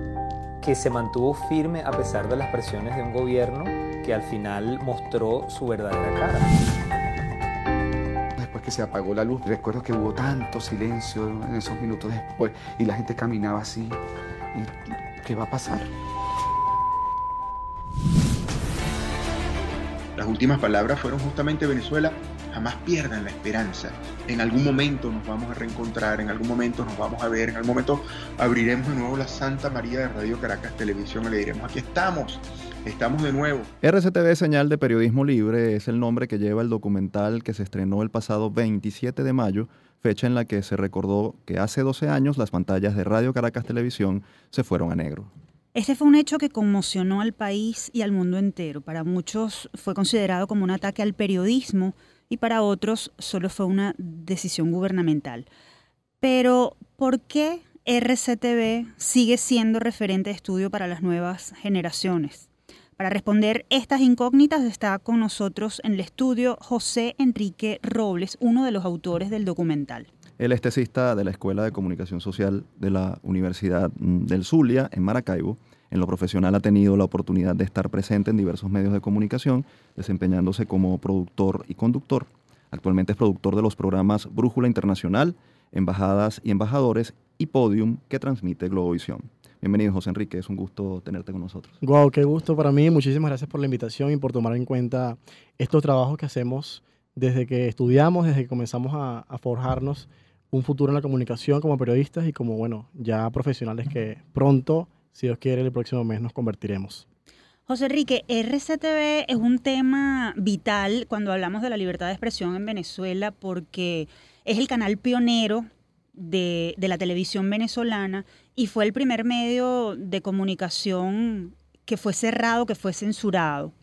que 0.63 0.73
se 0.75 0.89
mantuvo 0.89 1.33
firme 1.49 1.81
a 1.81 1.91
pesar 1.91 2.29
de 2.29 2.37
las 2.37 2.47
presiones 2.49 2.95
de 2.95 3.01
un 3.01 3.11
gobierno 3.11 3.65
que 4.05 4.13
al 4.13 4.23
final 4.23 4.79
mostró 4.83 5.49
su 5.49 5.67
verdadera 5.67 6.13
cara 6.17 7.00
se 8.71 8.81
apagó 8.81 9.13
la 9.13 9.23
luz. 9.23 9.41
Recuerdo 9.45 9.83
que 9.83 9.93
hubo 9.93 10.13
tanto 10.13 10.59
silencio 10.59 11.27
en 11.27 11.55
esos 11.55 11.79
minutos 11.79 12.11
después 12.11 12.51
y 12.79 12.85
la 12.85 12.95
gente 12.95 13.15
caminaba 13.15 13.61
así. 13.61 13.89
¿Qué 15.25 15.35
va 15.35 15.43
a 15.43 15.49
pasar? 15.49 15.79
Las 20.17 20.27
últimas 20.27 20.59
palabras 20.59 20.99
fueron 20.99 21.19
justamente 21.19 21.65
Venezuela 21.65 22.11
jamás 22.53 22.75
pierdan 22.85 23.23
la 23.23 23.29
esperanza. 23.29 23.89
En 24.27 24.41
algún 24.41 24.63
momento 24.63 25.11
nos 25.11 25.25
vamos 25.25 25.51
a 25.51 25.53
reencontrar, 25.53 26.21
en 26.21 26.29
algún 26.29 26.47
momento 26.47 26.85
nos 26.85 26.97
vamos 26.97 27.21
a 27.23 27.27
ver, 27.27 27.49
en 27.49 27.55
algún 27.55 27.69
momento 27.69 28.03
abriremos 28.37 28.87
de 28.87 28.95
nuevo 28.95 29.17
la 29.17 29.27
Santa 29.27 29.69
María 29.69 29.99
de 29.99 30.07
Radio 30.09 30.39
Caracas 30.39 30.75
Televisión 30.77 31.25
y 31.25 31.29
le 31.29 31.37
diremos, 31.37 31.69
aquí 31.69 31.79
estamos, 31.79 32.39
estamos 32.85 33.21
de 33.23 33.31
nuevo. 33.33 33.61
RCTV 33.81 34.35
Señal 34.35 34.69
de 34.69 34.77
Periodismo 34.77 35.25
Libre 35.25 35.75
es 35.75 35.87
el 35.87 35.99
nombre 35.99 36.27
que 36.27 36.39
lleva 36.39 36.61
el 36.61 36.69
documental 36.69 37.43
que 37.43 37.53
se 37.53 37.63
estrenó 37.63 38.01
el 38.01 38.09
pasado 38.09 38.51
27 38.51 39.23
de 39.23 39.33
mayo, 39.33 39.67
fecha 39.99 40.27
en 40.27 40.35
la 40.35 40.45
que 40.45 40.63
se 40.63 40.75
recordó 40.75 41.35
que 41.45 41.59
hace 41.59 41.81
12 41.81 42.09
años 42.09 42.37
las 42.37 42.51
pantallas 42.51 42.95
de 42.95 43.03
Radio 43.03 43.33
Caracas 43.33 43.65
Televisión 43.65 44.23
se 44.49 44.63
fueron 44.63 44.91
a 44.91 44.95
negro. 44.95 45.25
Este 45.73 45.95
fue 45.95 46.07
un 46.07 46.15
hecho 46.15 46.37
que 46.37 46.49
conmocionó 46.49 47.21
al 47.21 47.31
país 47.31 47.89
y 47.93 48.01
al 48.01 48.11
mundo 48.11 48.37
entero. 48.37 48.81
Para 48.81 49.05
muchos 49.05 49.69
fue 49.73 49.93
considerado 49.93 50.47
como 50.47 50.65
un 50.65 50.71
ataque 50.71 51.01
al 51.01 51.13
periodismo 51.13 51.95
y 52.27 52.37
para 52.37 52.61
otros 52.61 53.13
solo 53.17 53.49
fue 53.49 53.65
una 53.65 53.95
decisión 53.97 54.71
gubernamental. 54.71 55.45
Pero, 56.19 56.75
¿por 56.97 57.21
qué 57.21 57.61
RCTV 57.85 58.93
sigue 58.97 59.37
siendo 59.37 59.79
referente 59.79 60.29
de 60.29 60.35
estudio 60.35 60.69
para 60.69 60.87
las 60.87 61.01
nuevas 61.01 61.53
generaciones? 61.61 62.50
Para 63.01 63.09
responder 63.09 63.65
estas 63.71 63.99
incógnitas 63.99 64.61
está 64.61 64.99
con 64.99 65.19
nosotros 65.19 65.81
en 65.83 65.93
el 65.93 66.01
estudio 66.01 66.55
José 66.61 67.15
Enrique 67.17 67.79
Robles, 67.81 68.37
uno 68.39 68.63
de 68.63 68.69
los 68.69 68.85
autores 68.85 69.31
del 69.31 69.43
documental. 69.43 70.05
Él 70.37 70.51
es 70.51 70.61
tesista 70.61 71.15
de 71.15 71.23
la 71.23 71.31
Escuela 71.31 71.63
de 71.63 71.71
Comunicación 71.71 72.21
Social 72.21 72.63
de 72.77 72.91
la 72.91 73.17
Universidad 73.23 73.89
mm, 73.97 74.25
del 74.25 74.45
Zulia, 74.45 74.87
en 74.93 75.01
Maracaibo. 75.01 75.57
En 75.89 75.99
lo 75.99 76.05
profesional 76.05 76.53
ha 76.53 76.59
tenido 76.59 76.95
la 76.95 77.05
oportunidad 77.05 77.55
de 77.55 77.63
estar 77.63 77.89
presente 77.89 78.29
en 78.29 78.37
diversos 78.37 78.69
medios 78.69 78.93
de 78.93 79.01
comunicación, 79.01 79.65
desempeñándose 79.95 80.67
como 80.67 80.99
productor 80.99 81.65
y 81.67 81.73
conductor. 81.73 82.27
Actualmente 82.69 83.13
es 83.13 83.17
productor 83.17 83.55
de 83.55 83.63
los 83.63 83.75
programas 83.75 84.29
Brújula 84.31 84.67
Internacional, 84.67 85.35
Embajadas 85.71 86.39
y 86.43 86.51
Embajadores 86.51 87.15
y 87.39 87.47
Podium, 87.47 87.97
que 88.09 88.19
transmite 88.19 88.69
Globovisión. 88.69 89.21
Bienvenido, 89.61 89.93
José 89.93 90.09
Enrique, 90.09 90.39
es 90.39 90.49
un 90.49 90.55
gusto 90.55 91.01
tenerte 91.05 91.31
con 91.31 91.39
nosotros. 91.39 91.77
Guau, 91.81 92.09
qué 92.09 92.23
gusto 92.23 92.55
para 92.55 92.71
mí. 92.71 92.89
Muchísimas 92.89 93.29
gracias 93.29 93.47
por 93.47 93.59
la 93.59 93.67
invitación 93.67 94.11
y 94.11 94.17
por 94.17 94.31
tomar 94.31 94.55
en 94.55 94.65
cuenta 94.65 95.19
estos 95.59 95.83
trabajos 95.83 96.17
que 96.17 96.25
hacemos 96.25 96.83
desde 97.13 97.45
que 97.45 97.67
estudiamos, 97.67 98.25
desde 98.25 98.41
que 98.41 98.47
comenzamos 98.47 98.91
a, 98.95 99.19
a 99.19 99.37
forjarnos 99.37 100.09
un 100.49 100.63
futuro 100.63 100.89
en 100.89 100.95
la 100.95 101.01
comunicación 101.03 101.61
como 101.61 101.77
periodistas 101.77 102.27
y 102.27 102.33
como, 102.33 102.57
bueno, 102.57 102.89
ya 102.95 103.29
profesionales 103.29 103.87
que 103.87 104.17
pronto, 104.33 104.87
si 105.11 105.27
Dios 105.27 105.37
quiere, 105.37 105.61
el 105.61 105.71
próximo 105.71 106.03
mes 106.03 106.21
nos 106.21 106.33
convertiremos. 106.33 107.07
José 107.65 107.85
Enrique, 107.85 108.25
RCTV 108.27 109.25
es 109.27 109.35
un 109.35 109.59
tema 109.59 110.33
vital 110.37 111.05
cuando 111.07 111.31
hablamos 111.31 111.61
de 111.61 111.69
la 111.69 111.77
libertad 111.77 112.07
de 112.07 112.13
expresión 112.13 112.55
en 112.55 112.65
Venezuela 112.65 113.31
porque 113.31 114.07
es 114.43 114.57
el 114.57 114.67
canal 114.67 114.97
pionero 114.97 115.65
de, 116.13 116.75
de 116.77 116.87
la 116.87 116.97
televisión 116.97 117.49
venezolana 117.49 118.25
y 118.55 118.67
fue 118.67 118.85
el 118.85 118.93
primer 118.93 119.23
medio 119.23 119.95
de 119.95 120.21
comunicación 120.21 121.55
que 121.85 121.97
fue 121.97 122.13
cerrado, 122.13 122.65
que 122.65 122.75
fue 122.75 122.93
censurado. 122.93 123.73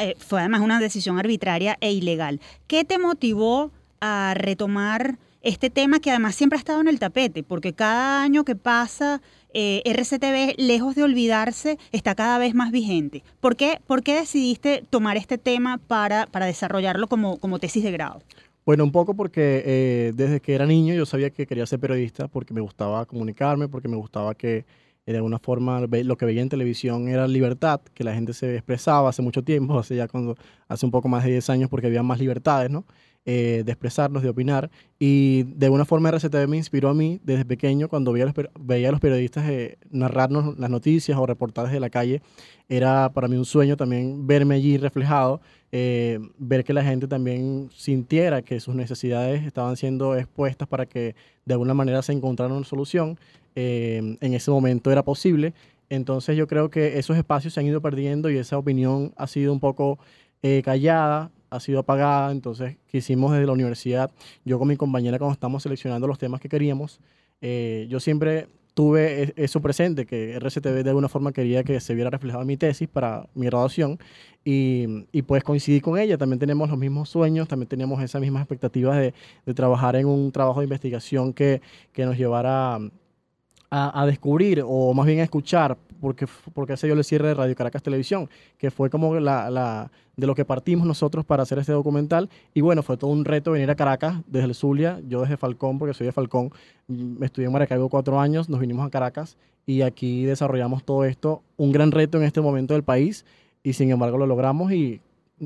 Eh, 0.00 0.14
fue 0.18 0.40
además 0.40 0.60
una 0.60 0.80
decisión 0.80 1.18
arbitraria 1.18 1.78
e 1.80 1.92
ilegal. 1.92 2.40
¿Qué 2.66 2.84
te 2.84 2.98
motivó 2.98 3.72
a 4.00 4.34
retomar 4.36 5.18
este 5.46 5.70
tema 5.70 6.00
que 6.00 6.10
además 6.10 6.34
siempre 6.34 6.56
ha 6.56 6.58
estado 6.58 6.80
en 6.80 6.88
el 6.88 6.98
tapete, 6.98 7.44
porque 7.44 7.72
cada 7.72 8.20
año 8.20 8.44
que 8.44 8.56
pasa, 8.56 9.22
eh, 9.54 9.80
RCTV, 9.84 10.56
lejos 10.58 10.96
de 10.96 11.04
olvidarse, 11.04 11.78
está 11.92 12.16
cada 12.16 12.38
vez 12.38 12.54
más 12.54 12.72
vigente. 12.72 13.22
¿Por 13.40 13.54
qué, 13.54 13.80
por 13.86 14.02
qué 14.02 14.16
decidiste 14.16 14.82
tomar 14.90 15.16
este 15.16 15.38
tema 15.38 15.78
para, 15.78 16.26
para 16.26 16.46
desarrollarlo 16.46 17.06
como, 17.06 17.38
como 17.38 17.60
tesis 17.60 17.84
de 17.84 17.92
grado? 17.92 18.22
Bueno, 18.66 18.82
un 18.82 18.90
poco 18.90 19.14
porque 19.14 19.62
eh, 19.64 20.12
desde 20.16 20.40
que 20.40 20.52
era 20.52 20.66
niño 20.66 20.92
yo 20.92 21.06
sabía 21.06 21.30
que 21.30 21.46
quería 21.46 21.64
ser 21.66 21.78
periodista 21.78 22.26
porque 22.26 22.52
me 22.52 22.60
gustaba 22.60 23.06
comunicarme, 23.06 23.68
porque 23.68 23.86
me 23.86 23.94
gustaba 23.96 24.34
que 24.34 24.66
de 25.06 25.16
alguna 25.16 25.38
forma 25.38 25.82
lo 25.82 26.16
que 26.16 26.26
veía 26.26 26.42
en 26.42 26.48
televisión 26.48 27.06
era 27.06 27.28
libertad, 27.28 27.80
que 27.94 28.02
la 28.02 28.12
gente 28.12 28.32
se 28.32 28.56
expresaba 28.56 29.08
hace 29.10 29.22
mucho 29.22 29.44
tiempo, 29.44 29.78
hace 29.78 29.94
ya 29.94 30.08
cuando, 30.08 30.36
hace 30.66 30.84
un 30.84 30.90
poco 30.90 31.08
más 31.08 31.22
de 31.24 31.30
10 31.30 31.48
años 31.48 31.70
porque 31.70 31.86
había 31.86 32.02
más 32.02 32.18
libertades, 32.18 32.68
¿no? 32.68 32.84
Eh, 33.28 33.64
de 33.66 33.72
expresarnos, 33.72 34.22
de 34.22 34.28
opinar. 34.28 34.70
Y 35.00 35.42
de 35.56 35.66
alguna 35.66 35.84
forma 35.84 36.10
RCTV 36.10 36.46
me 36.46 36.58
inspiró 36.58 36.90
a 36.90 36.94
mí 36.94 37.18
desde 37.24 37.44
pequeño 37.44 37.88
cuando 37.88 38.12
veía 38.12 38.22
a 38.22 38.26
los, 38.28 38.34
veía 38.60 38.92
los 38.92 39.00
periodistas 39.00 39.50
eh, 39.50 39.78
narrarnos 39.90 40.56
las 40.60 40.70
noticias 40.70 41.18
o 41.18 41.26
reportajes 41.26 41.72
de 41.72 41.80
la 41.80 41.90
calle. 41.90 42.22
Era 42.68 43.10
para 43.12 43.26
mí 43.26 43.36
un 43.36 43.44
sueño 43.44 43.76
también 43.76 44.28
verme 44.28 44.54
allí 44.54 44.78
reflejado, 44.78 45.40
eh, 45.72 46.20
ver 46.38 46.62
que 46.62 46.72
la 46.72 46.84
gente 46.84 47.08
también 47.08 47.68
sintiera 47.74 48.42
que 48.42 48.60
sus 48.60 48.76
necesidades 48.76 49.44
estaban 49.44 49.76
siendo 49.76 50.14
expuestas 50.14 50.68
para 50.68 50.86
que 50.86 51.16
de 51.44 51.54
alguna 51.54 51.74
manera 51.74 52.02
se 52.02 52.12
encontrara 52.12 52.54
una 52.54 52.64
solución. 52.64 53.18
en 53.56 54.34
ese 54.34 54.52
momento 54.52 54.92
era 54.92 55.02
posible. 55.02 55.52
Entonces 55.88 56.36
yo 56.36 56.46
creo 56.46 56.70
que 56.70 56.98
esos 56.98 57.16
espacios 57.16 57.54
se 57.54 57.60
han 57.60 57.66
ido 57.66 57.80
perdiendo 57.80 58.30
y 58.30 58.36
esa 58.36 58.56
opinión 58.56 59.12
ha 59.16 59.26
sido 59.26 59.52
un 59.52 59.58
poco 59.58 59.98
callada, 60.62 61.32
ha 61.50 61.60
sido 61.60 61.80
apagada, 61.80 62.32
entonces 62.32 62.76
quisimos 62.90 63.32
desde 63.32 63.46
la 63.46 63.52
universidad, 63.52 64.10
yo 64.44 64.58
con 64.58 64.68
mi 64.68 64.76
compañera 64.76 65.18
cuando 65.18 65.32
estamos 65.32 65.62
seleccionando 65.62 66.06
los 66.06 66.18
temas 66.18 66.40
que 66.40 66.48
queríamos, 66.48 67.00
eh, 67.40 67.86
yo 67.88 68.00
siempre 68.00 68.48
tuve 68.74 69.22
e, 69.22 69.34
eso 69.36 69.60
presente, 69.62 70.04
que 70.04 70.34
RCTV 70.38 70.82
de 70.82 70.90
alguna 70.90 71.08
forma 71.08 71.32
quería 71.32 71.64
que 71.64 71.80
se 71.80 71.94
viera 71.94 72.10
reflejado 72.10 72.42
en 72.42 72.48
mi 72.48 72.58
tesis 72.58 72.86
para 72.88 73.26
mi 73.34 73.46
graduación 73.46 73.98
y, 74.44 75.06
y, 75.12 75.22
pues 75.22 75.42
coincidí 75.42 75.80
con 75.80 75.98
ella, 75.98 76.18
también 76.18 76.38
tenemos 76.38 76.68
los 76.68 76.78
mismos 76.78 77.08
sueños, 77.08 77.48
también 77.48 77.68
tenemos 77.68 78.02
esas 78.02 78.20
mismas 78.20 78.42
expectativas 78.42 78.98
de, 78.98 79.14
de 79.46 79.54
trabajar 79.54 79.96
en 79.96 80.06
un 80.06 80.30
trabajo 80.30 80.60
de 80.60 80.64
investigación 80.64 81.32
que, 81.32 81.62
que 81.92 82.04
nos 82.04 82.18
llevara 82.18 82.76
a, 83.70 84.02
a, 84.02 84.06
descubrir 84.06 84.62
o 84.64 84.92
más 84.94 85.06
bien 85.06 85.20
a 85.20 85.24
escuchar 85.24 85.76
porque, 86.00 86.26
porque 86.54 86.76
se 86.76 86.86
dio 86.86 86.94
el 86.94 87.04
cierre 87.04 87.28
de 87.28 87.34
Radio 87.34 87.54
Caracas 87.54 87.82
Televisión, 87.82 88.28
que 88.58 88.70
fue 88.70 88.90
como 88.90 89.14
la, 89.18 89.50
la, 89.50 89.90
de 90.16 90.26
lo 90.26 90.34
que 90.34 90.44
partimos 90.44 90.86
nosotros 90.86 91.24
para 91.24 91.42
hacer 91.42 91.58
este 91.58 91.72
documental. 91.72 92.28
Y 92.54 92.60
bueno, 92.60 92.82
fue 92.82 92.96
todo 92.96 93.10
un 93.10 93.24
reto 93.24 93.52
venir 93.52 93.70
a 93.70 93.74
Caracas 93.74 94.22
desde 94.26 94.46
el 94.46 94.54
Zulia, 94.54 95.00
yo 95.06 95.22
desde 95.22 95.36
Falcón, 95.36 95.78
porque 95.78 95.94
soy 95.94 96.06
de 96.06 96.12
Falcón, 96.12 96.50
mm, 96.88 97.22
estudié 97.22 97.46
en 97.46 97.52
Maracaibo 97.52 97.88
cuatro 97.88 98.20
años, 98.20 98.48
nos 98.48 98.60
vinimos 98.60 98.86
a 98.86 98.90
Caracas 98.90 99.36
y 99.66 99.82
aquí 99.82 100.24
desarrollamos 100.24 100.84
todo 100.84 101.04
esto, 101.04 101.42
un 101.56 101.72
gran 101.72 101.90
reto 101.90 102.18
en 102.18 102.24
este 102.24 102.40
momento 102.40 102.74
del 102.74 102.84
país 102.84 103.24
y 103.62 103.72
sin 103.72 103.90
embargo 103.90 104.16
lo 104.16 104.26
logramos 104.26 104.72
y 104.72 105.00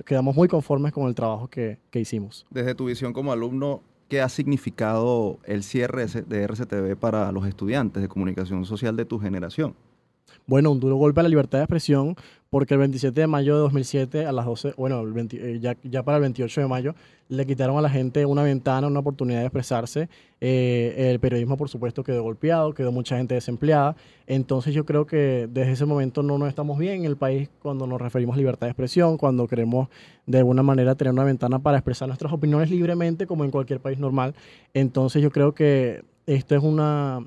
quedamos 0.05 0.37
muy 0.37 0.47
conformes 0.47 0.93
con 0.93 1.09
el 1.09 1.15
trabajo 1.15 1.49
que, 1.49 1.79
que 1.91 2.01
hicimos. 2.01 2.47
Desde 2.51 2.75
tu 2.75 2.85
visión 2.85 3.13
como 3.13 3.33
alumno, 3.33 3.83
¿qué 4.09 4.21
ha 4.21 4.29
significado 4.29 5.39
el 5.45 5.63
cierre 5.63 6.07
de 6.07 6.43
RCTV 6.43 6.97
para 6.97 7.33
los 7.33 7.47
estudiantes 7.47 8.03
de 8.03 8.09
comunicación 8.09 8.65
social 8.67 8.97
de 8.97 9.07
tu 9.07 9.19
generación? 9.19 9.75
Bueno, 10.51 10.73
un 10.73 10.81
duro 10.81 10.97
golpe 10.97 11.21
a 11.21 11.23
la 11.23 11.29
libertad 11.29 11.59
de 11.59 11.65
expresión, 11.65 12.17
porque 12.51 12.75
el 12.75 12.81
27 12.81 13.21
de 13.21 13.27
mayo 13.29 13.55
de 13.55 13.61
2007 13.61 14.27
a 14.27 14.33
las 14.33 14.47
12, 14.47 14.75
bueno, 14.77 15.05
eh, 15.17 15.59
ya, 15.61 15.77
ya, 15.85 16.03
para 16.03 16.17
el 16.17 16.23
28 16.23 16.63
de 16.63 16.67
mayo, 16.67 16.95
le 17.29 17.47
quitaron 17.47 17.79
a 17.79 17.81
la 17.81 17.89
gente 17.89 18.27
una 18.27 18.43
ventana, 18.43 18.89
una 18.89 18.99
oportunidad 18.99 19.39
de 19.39 19.47
expresarse. 19.47 20.09
Eh, 20.41 21.11
el 21.13 21.21
periodismo, 21.21 21.57
por 21.57 21.69
supuesto, 21.69 22.03
quedó 22.03 22.25
golpeado, 22.25 22.75
quedó 22.75 22.91
mucha 22.91 23.17
gente 23.17 23.37
desempleada. 23.37 23.95
Entonces 24.27 24.75
yo 24.75 24.85
creo 24.85 25.07
que 25.07 25.49
desde 25.49 25.71
ese 25.71 25.87
momento 25.87 26.25
no 26.25 26.37
nos 26.37 26.49
estamos 26.49 26.81
bien 26.81 26.95
en 26.95 27.05
el 27.05 27.17
país 27.17 27.49
cuando 27.63 27.87
nos 27.87 28.01
referimos 28.01 28.35
a 28.35 28.39
libertad 28.39 28.67
de 28.67 28.73
expresión, 28.73 29.19
cuando 29.19 29.47
queremos 29.47 29.87
de 30.27 30.39
alguna 30.39 30.65
manera 30.65 30.97
tener 30.97 31.13
una 31.13 31.23
ventana 31.23 31.61
para 31.61 31.79
expresar 31.79 32.09
nuestras 32.09 32.33
opiniones 32.33 32.71
libremente, 32.71 33.29
como 33.29 33.45
en 33.45 33.53
cualquier 33.53 33.79
país 33.79 34.01
normal. 34.01 34.35
Entonces 34.75 35.23
yo 35.23 35.31
creo 35.31 35.55
que 35.55 36.03
esto 36.27 36.57
es 36.57 36.63
una 36.65 37.25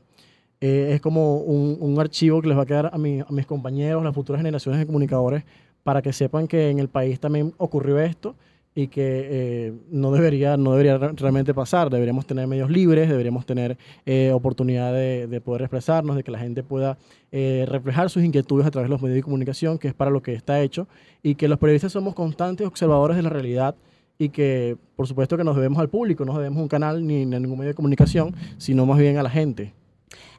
eh, 0.66 0.94
es 0.94 1.02
como 1.02 1.40
un, 1.40 2.00
archivo 2.00 2.42
que 2.42 2.48
les 2.48 2.58
va 2.58 2.62
a 2.62 2.66
quedar 2.66 2.90
a, 2.94 2.98
mis 2.98 3.46
compañeros, 3.46 4.02
las 4.02 4.16
futuras 4.16 4.40
generaciones 4.40 4.80
de 4.80 4.86
comunicadores, 4.86 5.44
para 5.84 6.02
que 6.02 6.14
sepan 6.14 6.48
que 6.48 6.70
en 6.70 6.80
el 6.80 6.88
país 6.88 7.20
también 7.20 7.54
ocurrió 7.58 8.00
esto 8.00 8.38
y 8.74 8.88
que 8.88 9.28
eh, 9.30 9.74
no, 9.92 10.14
debería, 10.14 10.56
no 10.56 10.72
debería 10.72 10.98
realmente 10.98 11.54
pasar. 11.54 11.90
Deberíamos 11.90 12.26
tener 12.26 12.48
medios 12.48 12.70
libres, 12.70 13.10
deberíamos 13.10 13.46
tener 13.46 13.78
eh, 14.06 14.32
oportunidad 14.34 14.94
de, 14.94 15.42
poder 15.44 15.64
expresarnos, 15.64 16.16
de 16.16 16.24
que 16.24 16.32
la 16.32 16.40
gente 16.40 16.64
pueda 16.64 16.98
reflejar 17.30 18.10
sus 18.10 18.24
inquietudes 18.24 18.66
a 18.66 18.72
través 18.72 18.88
de 18.88 18.94
los 18.94 19.02
medios 19.02 19.18
de 19.18 19.24
comunicación, 19.24 19.78
que 19.78 19.90
es 19.90 19.94
para 19.94 20.12
lo 20.12 20.22
que 20.22 20.34
está 20.34 20.62
hecho, 20.62 20.88
y 21.22 21.36
que 21.36 21.50
los 21.50 21.60
periodistas 21.60 21.92
somos 21.92 22.16
constantes 22.16 22.66
observadores 22.66 23.18
de 23.18 23.24
la 23.24 23.30
realidad 23.30 23.76
y 24.18 24.30
que 24.30 24.78
por 24.96 25.08
supuesto 25.08 25.36
que 25.36 25.44
nos 25.44 25.58
debemos 25.58 25.80
al 25.80 25.90
público, 25.90 26.24
no 26.24 26.38
debemos 26.38 26.60
a 26.60 26.62
un 26.62 26.70
canal 26.70 27.06
ni 27.06 27.24
a 27.24 27.40
ningún 27.40 27.58
medio 27.58 27.72
de 27.72 27.76
comunicación, 27.76 28.34
sino 28.58 28.86
más 28.86 28.98
bien 28.98 29.18
a 29.18 29.24
la 29.24 29.30
gente. 29.30 29.74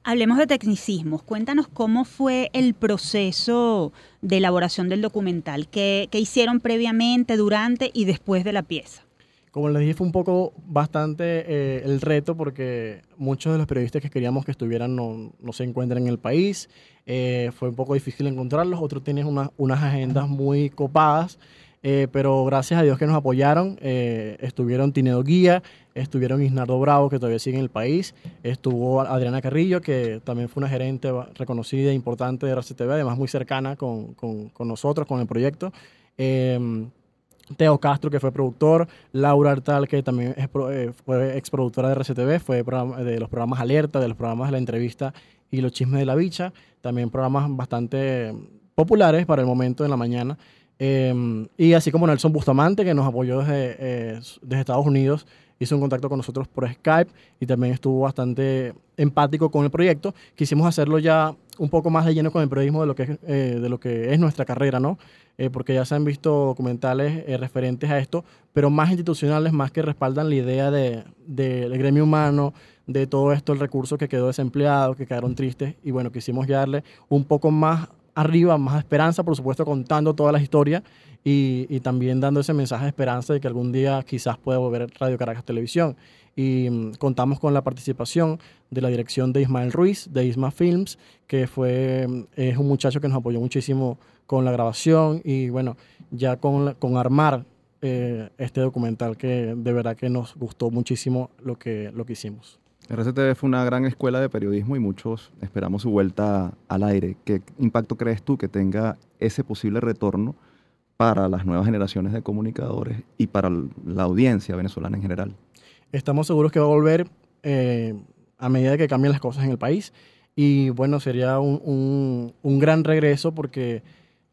Hablemos 0.06 0.36
de 0.36 0.46
tecnicismos. 0.46 1.22
Cuéntanos 1.22 1.66
cómo 1.66 2.04
fue 2.04 2.50
el 2.52 2.74
proceso 2.74 3.90
de 4.20 4.36
elaboración 4.36 4.90
del 4.90 5.00
documental. 5.00 5.66
¿Qué, 5.66 6.10
hicieron 6.12 6.60
previamente, 6.60 7.38
durante 7.38 7.90
y 7.94 8.04
después 8.04 8.44
de 8.44 8.52
la 8.52 8.62
pieza? 8.62 9.02
Como 9.50 9.70
les 9.70 9.80
dije, 9.80 9.94
fue 9.94 10.06
un 10.06 10.12
poco 10.12 10.52
bastante 10.66 11.24
eh, 11.24 11.82
el 11.86 12.02
reto 12.02 12.36
porque 12.36 13.00
muchos 13.16 13.54
de 13.54 13.58
los 13.58 13.66
periodistas 13.66 14.02
que 14.02 14.10
queríamos 14.10 14.44
que 14.44 14.50
estuvieran 14.50 14.94
no, 14.94 15.32
se 15.52 15.64
encuentran 15.64 16.02
en 16.02 16.08
el 16.08 16.18
país. 16.18 16.68
Eh, 17.06 17.50
fue 17.56 17.70
un 17.70 17.74
poco 17.74 17.94
difícil 17.94 18.26
encontrarlos. 18.26 18.82
Otros 18.82 19.02
tienen 19.02 19.26
unas 19.26 19.82
agendas 19.82 20.28
muy 20.28 20.68
copadas. 20.68 21.38
Eh, 21.86 22.08
pero 22.10 22.46
gracias 22.46 22.80
a 22.80 22.82
Dios 22.82 22.98
que 22.98 23.06
nos 23.06 23.14
apoyaron. 23.14 23.78
Eh, 23.82 24.38
estuvieron 24.40 24.94
Tinedo 24.94 25.22
Guía, 25.22 25.62
estuvieron 25.94 26.42
Isnardo 26.42 26.80
Bravo, 26.80 27.10
que 27.10 27.18
todavía 27.18 27.38
sigue 27.38 27.58
en 27.58 27.62
el 27.62 27.68
país, 27.68 28.14
estuvo 28.42 29.02
Adriana 29.02 29.42
Carrillo, 29.42 29.82
que 29.82 30.22
también 30.24 30.48
fue 30.48 30.62
una 30.62 30.70
gerente 30.70 31.12
reconocida 31.34 31.90
e 31.90 31.92
importante 31.92 32.46
de 32.46 32.52
RCTV, 32.52 32.90
además 32.90 33.18
muy 33.18 33.28
cercana 33.28 33.76
con, 33.76 34.14
con, 34.14 34.48
con 34.48 34.66
nosotros, 34.66 35.06
con 35.06 35.20
el 35.20 35.26
proyecto. 35.26 35.74
Em, 36.16 36.88
Teo 37.58 37.78
Castro, 37.78 38.10
que 38.10 38.18
fue 38.18 38.32
productor, 38.32 38.88
Laura 39.12 39.50
Artal, 39.50 39.86
que 39.86 40.02
también 40.02 40.34
es, 40.38 40.48
eh, 40.70 40.92
fue 41.04 41.36
exproductora 41.36 41.88
de 41.88 41.96
RCTV, 41.96 42.40
fue 42.40 42.62
de 42.62 43.20
los 43.20 43.28
programas 43.28 43.60
Alerta, 43.60 44.00
de 44.00 44.08
los 44.08 44.16
programas 44.16 44.48
de 44.48 44.52
la 44.52 44.58
entrevista 44.58 45.12
y 45.50 45.60
los 45.60 45.72
chismes 45.72 46.00
de 46.00 46.06
la 46.06 46.14
bicha, 46.14 46.54
también 46.80 47.10
programas 47.10 47.54
bastante 47.54 48.32
populares 48.74 49.26
para 49.26 49.42
el 49.42 49.46
momento 49.46 49.84
en 49.84 49.90
la 49.90 49.98
mañana. 49.98 50.38
Em, 50.78 51.46
y 51.56 51.72
así 51.72 51.90
como 51.90 52.06
Nelson 52.06 52.32
Bustamante, 52.32 52.84
que 52.84 52.94
nos 52.94 53.06
apoyó 53.06 53.40
desde, 53.40 53.76
eh, 53.78 54.20
desde 54.42 54.60
Estados 54.60 54.86
Unidos, 54.86 55.26
hizo 55.58 55.74
un 55.74 55.80
contacto 55.80 56.08
con 56.08 56.18
nosotros 56.18 56.48
por 56.48 56.70
Skype 56.70 57.10
y 57.40 57.46
también 57.46 57.74
estuvo 57.74 58.00
bastante 58.00 58.74
empático 58.96 59.50
con 59.50 59.64
el 59.64 59.70
proyecto. 59.70 60.14
Quisimos 60.34 60.66
hacerlo 60.66 60.98
ya 60.98 61.34
un 61.58 61.68
poco 61.68 61.90
más 61.90 62.04
de 62.04 62.14
lleno 62.14 62.30
con 62.32 62.42
el 62.42 62.48
periodismo 62.48 62.80
de 62.80 62.86
lo 62.86 62.94
que 62.94 63.02
es, 63.04 63.10
eh, 63.26 63.58
de 63.60 63.68
lo 63.68 63.78
que 63.78 64.12
es 64.12 64.18
nuestra 64.18 64.44
carrera, 64.44 64.80
¿no? 64.80 64.98
Eh, 65.38 65.50
porque 65.50 65.74
ya 65.74 65.84
se 65.84 65.94
han 65.94 66.04
visto 66.04 66.30
documentales 66.46 67.24
eh, 67.26 67.36
referentes 67.36 67.90
a 67.90 67.98
esto, 67.98 68.24
pero 68.52 68.70
más 68.70 68.90
institucionales, 68.90 69.52
más 69.52 69.70
que 69.70 69.82
respaldan 69.82 70.28
la 70.28 70.34
idea 70.34 70.70
del 70.70 71.04
de, 71.26 71.68
gremio 71.76 72.04
humano, 72.04 72.54
de 72.86 73.06
todo 73.06 73.32
esto, 73.32 73.52
el 73.52 73.60
recurso 73.60 73.98
que 73.98 74.08
quedó 74.08 74.28
desempleado, 74.28 74.94
que 74.94 75.06
quedaron 75.06 75.34
tristes, 75.34 75.74
y 75.82 75.90
bueno, 75.90 76.12
quisimos 76.12 76.46
darle 76.46 76.84
un 77.08 77.24
poco 77.24 77.50
más 77.50 77.88
arriba, 78.14 78.58
más 78.58 78.78
esperanza, 78.78 79.22
por 79.22 79.36
supuesto, 79.36 79.64
contando 79.64 80.14
toda 80.14 80.32
la 80.32 80.40
historia 80.40 80.82
y, 81.24 81.66
y, 81.68 81.80
también 81.80 82.20
dando 82.20 82.40
ese 82.40 82.52
mensaje 82.52 82.84
de 82.84 82.88
esperanza 82.88 83.32
de 83.32 83.40
que 83.40 83.48
algún 83.48 83.72
día 83.72 84.02
quizás 84.06 84.36
pueda 84.38 84.58
volver 84.58 84.90
Radio 84.98 85.16
Caracas 85.18 85.44
Televisión. 85.44 85.96
Y 86.36 86.68
mm, 86.70 86.94
contamos 86.94 87.40
con 87.40 87.54
la 87.54 87.62
participación 87.62 88.38
de 88.70 88.80
la 88.80 88.88
dirección 88.88 89.32
de 89.32 89.42
Ismael 89.42 89.72
Ruiz, 89.72 90.08
de 90.12 90.26
Isma 90.26 90.50
Films, 90.50 90.98
que 91.26 91.46
fue, 91.46 92.06
mm, 92.08 92.24
es 92.36 92.56
un 92.56 92.68
muchacho 92.68 93.00
que 93.00 93.08
nos 93.08 93.18
apoyó 93.18 93.40
muchísimo 93.40 93.98
con 94.26 94.44
la 94.44 94.52
grabación 94.52 95.20
y 95.24 95.50
bueno, 95.50 95.76
ya 96.10 96.36
con, 96.36 96.74
con 96.74 96.96
armar 96.96 97.44
eh, 97.82 98.30
este 98.38 98.60
documental 98.60 99.16
que 99.16 99.54
de 99.54 99.72
verdad 99.72 99.96
que 99.96 100.08
nos 100.08 100.34
gustó 100.36 100.70
muchísimo 100.70 101.30
lo 101.42 101.58
que, 101.58 101.90
lo 101.94 102.06
que 102.06 102.14
hicimos. 102.14 102.58
RCTV 102.88 103.34
fue 103.34 103.48
una 103.48 103.64
gran 103.64 103.84
escuela 103.86 104.20
de 104.20 104.28
periodismo 104.28 104.76
y 104.76 104.78
muchos 104.78 105.32
esperamos 105.40 105.82
su 105.82 105.90
vuelta 105.90 106.52
al 106.68 106.82
aire. 106.82 107.16
¿Qué 107.24 107.40
impacto 107.58 107.96
crees 107.96 108.22
tú 108.22 108.36
que 108.36 108.48
tenga 108.48 108.96
ese 109.18 109.42
posible 109.42 109.80
retorno 109.80 110.34
para 110.96 111.28
las 111.28 111.46
nuevas 111.46 111.64
generaciones 111.64 112.12
de 112.12 112.22
comunicadores 112.22 113.02
y 113.16 113.26
para 113.26 113.50
la 113.50 114.02
audiencia 114.02 114.54
venezolana 114.54 114.96
en 114.96 115.02
general? 115.02 115.34
Estamos 115.92 116.26
seguros 116.26 116.52
que 116.52 116.60
va 116.60 116.66
a 116.66 116.68
volver 116.68 117.08
eh, 117.42 117.94
a 118.38 118.48
medida 118.48 118.76
que 118.76 118.88
cambien 118.88 119.12
las 119.12 119.20
cosas 119.20 119.44
en 119.44 119.50
el 119.50 119.58
país 119.58 119.92
y 120.36 120.70
bueno, 120.70 121.00
sería 121.00 121.38
un, 121.38 122.34
un, 122.42 122.58
gran 122.58 122.84
regreso 122.84 123.32
porque 123.32 123.82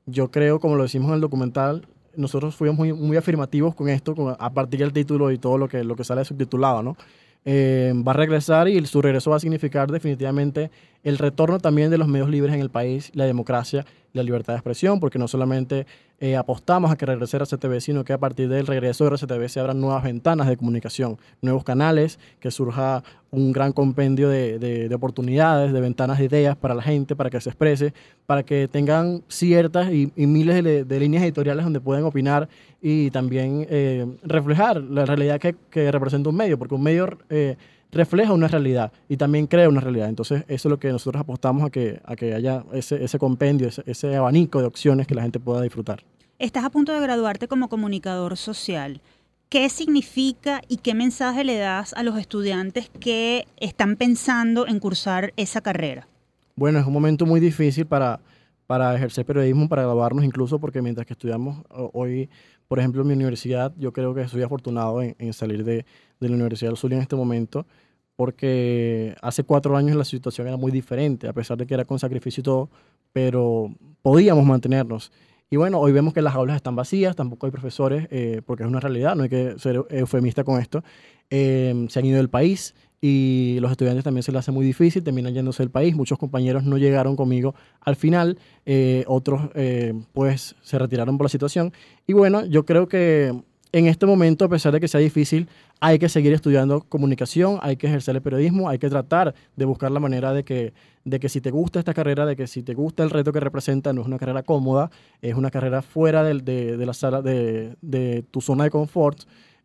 yo 0.06 0.32
creo, 0.32 0.60
como 0.60 0.76
lo 0.76 0.84
decimos 0.84 1.10
en 1.10 1.16
el 1.16 1.22
documental, 1.22 1.88
nosotros 2.16 2.56
fuimos 2.56 2.78
muy, 2.78 2.92
muy 2.94 3.18
afirmativos 3.18 3.76
con 3.76 3.88
esto, 3.88 4.36
a 4.40 4.54
partir 4.54 4.80
del 4.80 4.94
título 4.94 5.32
y 5.32 5.38
todo 5.38 5.58
lo 5.58 5.70
que, 5.70 5.84
lo 5.84 5.96
que 5.96 6.04
sale 6.04 6.26
subtitulado, 6.26 6.82
¿no? 6.82 6.98
Eh, 7.44 7.94
va 7.96 8.12
a 8.12 8.16
regresar 8.16 8.68
y 8.68 8.86
su 8.86 9.02
regreso 9.02 9.32
va 9.32 9.38
a 9.38 9.40
significar 9.40 9.92
definitivamente 9.92 10.70
el 11.04 11.18
retorno 11.18 11.60
también 11.60 11.90
de 11.90 11.98
los 11.98 12.08
medios 12.08 12.30
libres 12.30 12.54
en 12.54 12.62
el 12.62 12.70
país, 12.70 13.10
la 13.16 13.26
democracia 13.26 13.86
la 14.14 14.24
libertad 14.24 14.54
de 14.54 14.58
expresión, 14.58 15.00
porque 15.00 15.20
no 15.20 15.28
solamente 15.28 15.86
eh, 16.22 16.38
apostamos 16.38 16.92
a 16.92 16.96
que 16.96 17.08
regrese 17.08 17.38
RCTV, 17.38 17.82
sino 17.82 18.04
que 18.04 18.14
a 18.14 18.20
partir 18.20 18.48
del 18.48 18.68
regreso 18.68 19.04
de 19.04 19.10
RCTV 19.10 19.50
se 19.50 19.60
abran 19.60 19.82
nuevas 19.82 20.04
ventanas 20.04 20.48
de 20.48 20.56
comunicación, 20.56 21.18
nuevos 21.42 21.64
canales, 21.64 22.20
que 22.40 22.52
surja 22.52 23.04
un 23.32 23.52
gran 23.52 23.74
compendio 23.74 24.30
de, 24.30 24.60
de, 24.60 24.94
oportunidades, 24.94 25.74
de 25.74 25.82
ventanas 25.82 26.20
de 26.20 26.26
ideas 26.26 26.56
para 26.56 26.76
la 26.76 26.84
gente, 26.84 27.16
para 27.16 27.32
que 27.32 27.42
se 27.42 27.50
exprese, 27.50 27.96
para 28.28 28.44
que 28.44 28.68
tengan 28.68 29.24
ciertas 29.30 29.92
y, 29.92 30.12
miles 30.16 30.64
de, 30.64 31.00
líneas 31.00 31.24
editoriales 31.24 31.64
donde 31.64 31.82
pueden 31.82 32.04
opinar 32.04 32.48
y 32.84 33.10
también 33.10 33.66
eh, 33.68 34.06
reflejar 34.22 34.80
la 34.80 35.08
realidad 35.08 35.40
que, 35.40 35.56
que, 35.72 35.92
representa 35.92 36.30
un 36.30 36.36
medio, 36.36 36.60
porque 36.60 36.76
un 36.76 36.84
medio... 36.84 37.18
Eh, 37.32 37.58
refleja 37.92 38.32
una 38.32 38.48
realidad 38.48 38.92
y 39.10 39.18
también 39.18 39.48
crea 39.48 39.68
una 39.68 39.82
realidad. 39.82 40.08
Entonces, 40.08 40.46
eso 40.48 40.70
es 40.70 40.72
lo 40.72 40.80
que 40.80 40.90
nosotros 40.92 41.20
apostamos 41.20 41.66
a 41.66 41.70
que, 41.70 42.00
a 42.06 42.16
que 42.16 42.34
haya 42.34 42.64
ese, 42.72 43.04
ese 43.04 43.20
compendio, 43.20 43.68
ese, 43.68 43.84
ese 43.86 44.16
abanico 44.16 44.60
de 44.60 44.66
opciones 44.66 45.08
que 45.08 45.16
la 45.16 45.24
gente 45.24 45.42
pueda 45.42 45.62
disfrutar. 45.62 46.02
Estás 46.42 46.64
a 46.64 46.72
punto 46.72 46.92
de 46.92 47.00
graduarte 47.00 47.48
como 47.48 47.70
comunicador 47.70 48.36
social. 48.36 49.00
¿Qué 49.48 49.70
significa 49.70 50.64
y 50.68 50.78
qué 50.78 50.96
mensaje 50.96 51.44
le 51.44 51.56
das 51.60 51.94
a 51.94 52.02
los 52.02 52.18
estudiantes 52.18 52.90
que 53.00 53.46
están 53.58 53.96
pensando 53.96 54.66
en 54.66 54.80
cursar 54.80 55.34
esa 55.38 55.62
carrera? 55.62 56.08
Bueno, 56.56 56.80
es 56.80 56.88
un 56.88 56.94
momento 56.94 57.28
muy 57.28 57.40
difícil 57.40 57.86
para, 57.86 58.22
para 58.66 58.96
ejercer 58.96 59.24
periodismo, 59.24 59.70
para 59.70 59.84
graduarnos 59.84 60.26
incluso, 60.26 60.58
porque 60.58 60.82
mientras 60.82 61.06
que 61.06 61.14
estudiamos 61.14 61.64
hoy, 61.70 62.28
por 62.68 62.80
ejemplo, 62.80 63.04
en 63.04 63.10
mi 63.10 63.14
universidad, 63.14 63.72
yo 63.78 63.94
creo 63.94 64.16
que 64.16 64.28
soy 64.28 64.42
afortunado 64.42 65.00
en, 65.04 65.34
salir 65.34 65.64
de, 65.64 65.86
de, 66.20 66.28
la 66.28 66.34
Universidad 66.34 66.72
del 66.72 66.78
Zulia 66.78 66.96
en 66.96 67.04
este 67.04 67.16
momento, 67.16 67.68
porque 68.16 69.16
hace 69.22 69.44
cuatro 69.44 69.78
años 69.78 69.96
la 69.96 70.06
situación 70.06 70.48
era 70.48 70.58
muy 70.58 70.72
diferente, 70.72 71.28
a 71.28 71.34
pesar 71.34 71.56
de 71.60 71.68
que 71.68 71.76
era 71.76 71.86
con 71.86 72.00
sacrificio 72.00 72.42
y 72.42 72.44
todo, 72.46 72.70
pero 73.14 73.70
podíamos 74.02 74.44
mantenernos. 74.44 75.12
Y 75.54 75.58
bueno, 75.58 75.80
hoy 75.80 75.92
vemos 75.92 76.14
que 76.14 76.22
las 76.22 76.34
aulas 76.34 76.56
están 76.56 76.78
vacías, 76.78 77.14
tampoco 77.14 77.46
hay 77.46 77.52
profesores, 77.52 78.08
eh, 78.10 78.42
porque 78.46 78.64
es 78.64 78.70
una 78.70 78.80
realidad, 78.80 79.18
no 79.18 79.24
hay 79.24 79.30
que 79.30 79.60
ser 79.60 79.86
eufemista 79.90 80.46
con 80.46 80.62
esto. 80.62 80.82
Eh, 81.30 81.88
se 81.90 82.00
han 82.00 82.06
ido 82.06 82.16
del 82.16 82.30
país, 82.30 82.74
y 83.02 83.58
los 83.60 83.72
estudiantes 83.72 84.04
también 84.04 84.22
se 84.22 84.32
les 84.32 84.40
hace 84.40 84.52
muy 84.52 84.64
difícil, 84.64 85.04
terminan 85.04 85.34
yéndose 85.34 85.64
del 85.64 85.72
país. 85.72 85.96
Muchos 85.96 86.20
compañeros 86.20 86.64
no 86.64 86.78
llegaron 86.78 87.16
conmigo 87.16 87.56
al 87.82 87.96
final, 87.96 88.38
eh, 88.66 89.04
otros 89.08 89.50
eh, 89.56 89.94
pues 90.14 90.56
se 90.62 90.78
retiraron 90.78 91.18
por 91.18 91.26
la 91.26 91.30
situación. 91.30 91.74
Y 92.06 92.14
bueno, 92.14 92.46
yo 92.46 92.64
creo 92.64 92.88
que 92.88 93.34
en 93.74 93.88
este 93.88 94.06
momento, 94.06 94.46
a 94.46 94.50
pesar 94.50 94.74
de 94.74 94.80
que 94.80 94.88
sea 94.88 95.00
difícil, 95.00 95.48
hay 95.80 95.98
que 95.98 96.10
seguir 96.10 96.34
estudiando 96.34 96.82
comunicación, 96.82 97.58
hay 97.62 97.78
que 97.78 97.88
ejercer 97.88 98.16
el 98.16 98.22
periodismo, 98.22 98.70
hay 98.70 98.80
que 98.80 98.90
tratar 98.90 99.34
de 99.56 99.66
buscar 99.66 99.92
la 99.92 100.00
manera 100.00 100.34
de 100.34 100.44
que, 100.44 100.74
de 101.06 101.20
que 101.20 101.30
si 101.30 101.40
te 101.42 101.52
gusta 101.52 101.80
esta 101.80 101.94
carrera, 101.94 102.26
de 102.26 102.36
que 102.36 102.48
si 102.48 102.64
te 102.64 102.74
gusta 102.74 103.04
el 103.04 103.10
reto 103.10 103.32
que 103.32 103.40
representa, 103.40 103.94
no 103.94 104.02
es 104.02 104.08
una 104.08 104.18
carrera 104.18 104.44
cómoda, 104.44 104.92
es 105.22 105.36
una 105.36 105.52
carrera 105.52 105.82
fuera 105.82 106.24
de, 106.24 106.42
de, 106.42 106.86
la 106.86 106.94
sala, 106.94 107.22
de, 107.22 107.76
de 107.82 108.24
tu 108.30 108.42
zona 108.42 108.66
de 108.66 108.72
confort, 108.72 109.22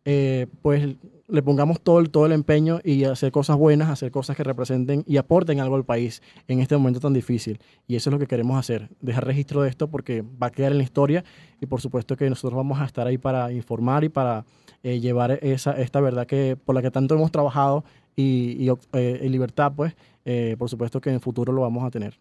eh, 0.08 0.46
pues 0.62 0.96
le 1.26 1.42
pongamos 1.42 1.80
todo, 1.80 2.04
todo 2.04 2.26
el 2.26 2.32
empeño 2.32 2.78
y 2.84 3.02
hacer 3.02 3.32
cosas 3.32 3.56
buenas, 3.56 3.90
hacer 3.90 4.12
cosas 4.12 4.36
que 4.36 4.44
representen 4.44 5.02
y 5.04 5.16
aporten 5.16 5.58
algo 5.58 5.74
al 5.74 5.84
país 5.84 6.22
en 6.46 6.60
este 6.60 6.76
momento 6.76 7.00
tan 7.00 7.12
difícil. 7.12 7.58
Y 7.88 7.96
eso 7.96 8.08
es 8.08 8.12
lo 8.12 8.20
que 8.20 8.28
queremos 8.28 8.56
hacer, 8.56 8.88
dejar 9.00 9.26
registro 9.26 9.62
de 9.62 9.68
esto 9.68 9.88
porque 9.88 10.22
va 10.22 10.46
a 10.46 10.50
quedar 10.52 10.70
en 10.70 10.78
la 10.78 10.84
historia 10.84 11.24
y 11.60 11.66
por 11.66 11.80
supuesto 11.80 12.16
que 12.16 12.30
nosotros 12.30 12.56
vamos 12.56 12.80
a 12.80 12.84
estar 12.84 13.04
ahí 13.08 13.18
para 13.18 13.50
informar 13.50 14.04
y 14.04 14.08
para 14.08 14.44
eh, 14.84 15.00
llevar 15.00 15.40
esa, 15.42 15.72
esta 15.72 16.00
verdad 16.00 16.24
que 16.28 16.56
por 16.56 16.76
la 16.76 16.82
que 16.82 16.92
tanto 16.92 17.16
hemos 17.16 17.32
trabajado 17.32 17.84
y, 18.14 18.70
eh, 18.70 19.18
en 19.22 19.32
libertad, 19.32 19.72
pues 19.74 19.94
por 20.58 20.70
supuesto 20.70 21.00
que 21.00 21.10
en 21.10 21.16
el 21.16 21.20
futuro 21.20 21.52
lo 21.52 21.62
vamos 21.62 21.84
a 21.84 21.90
tener. 21.90 22.16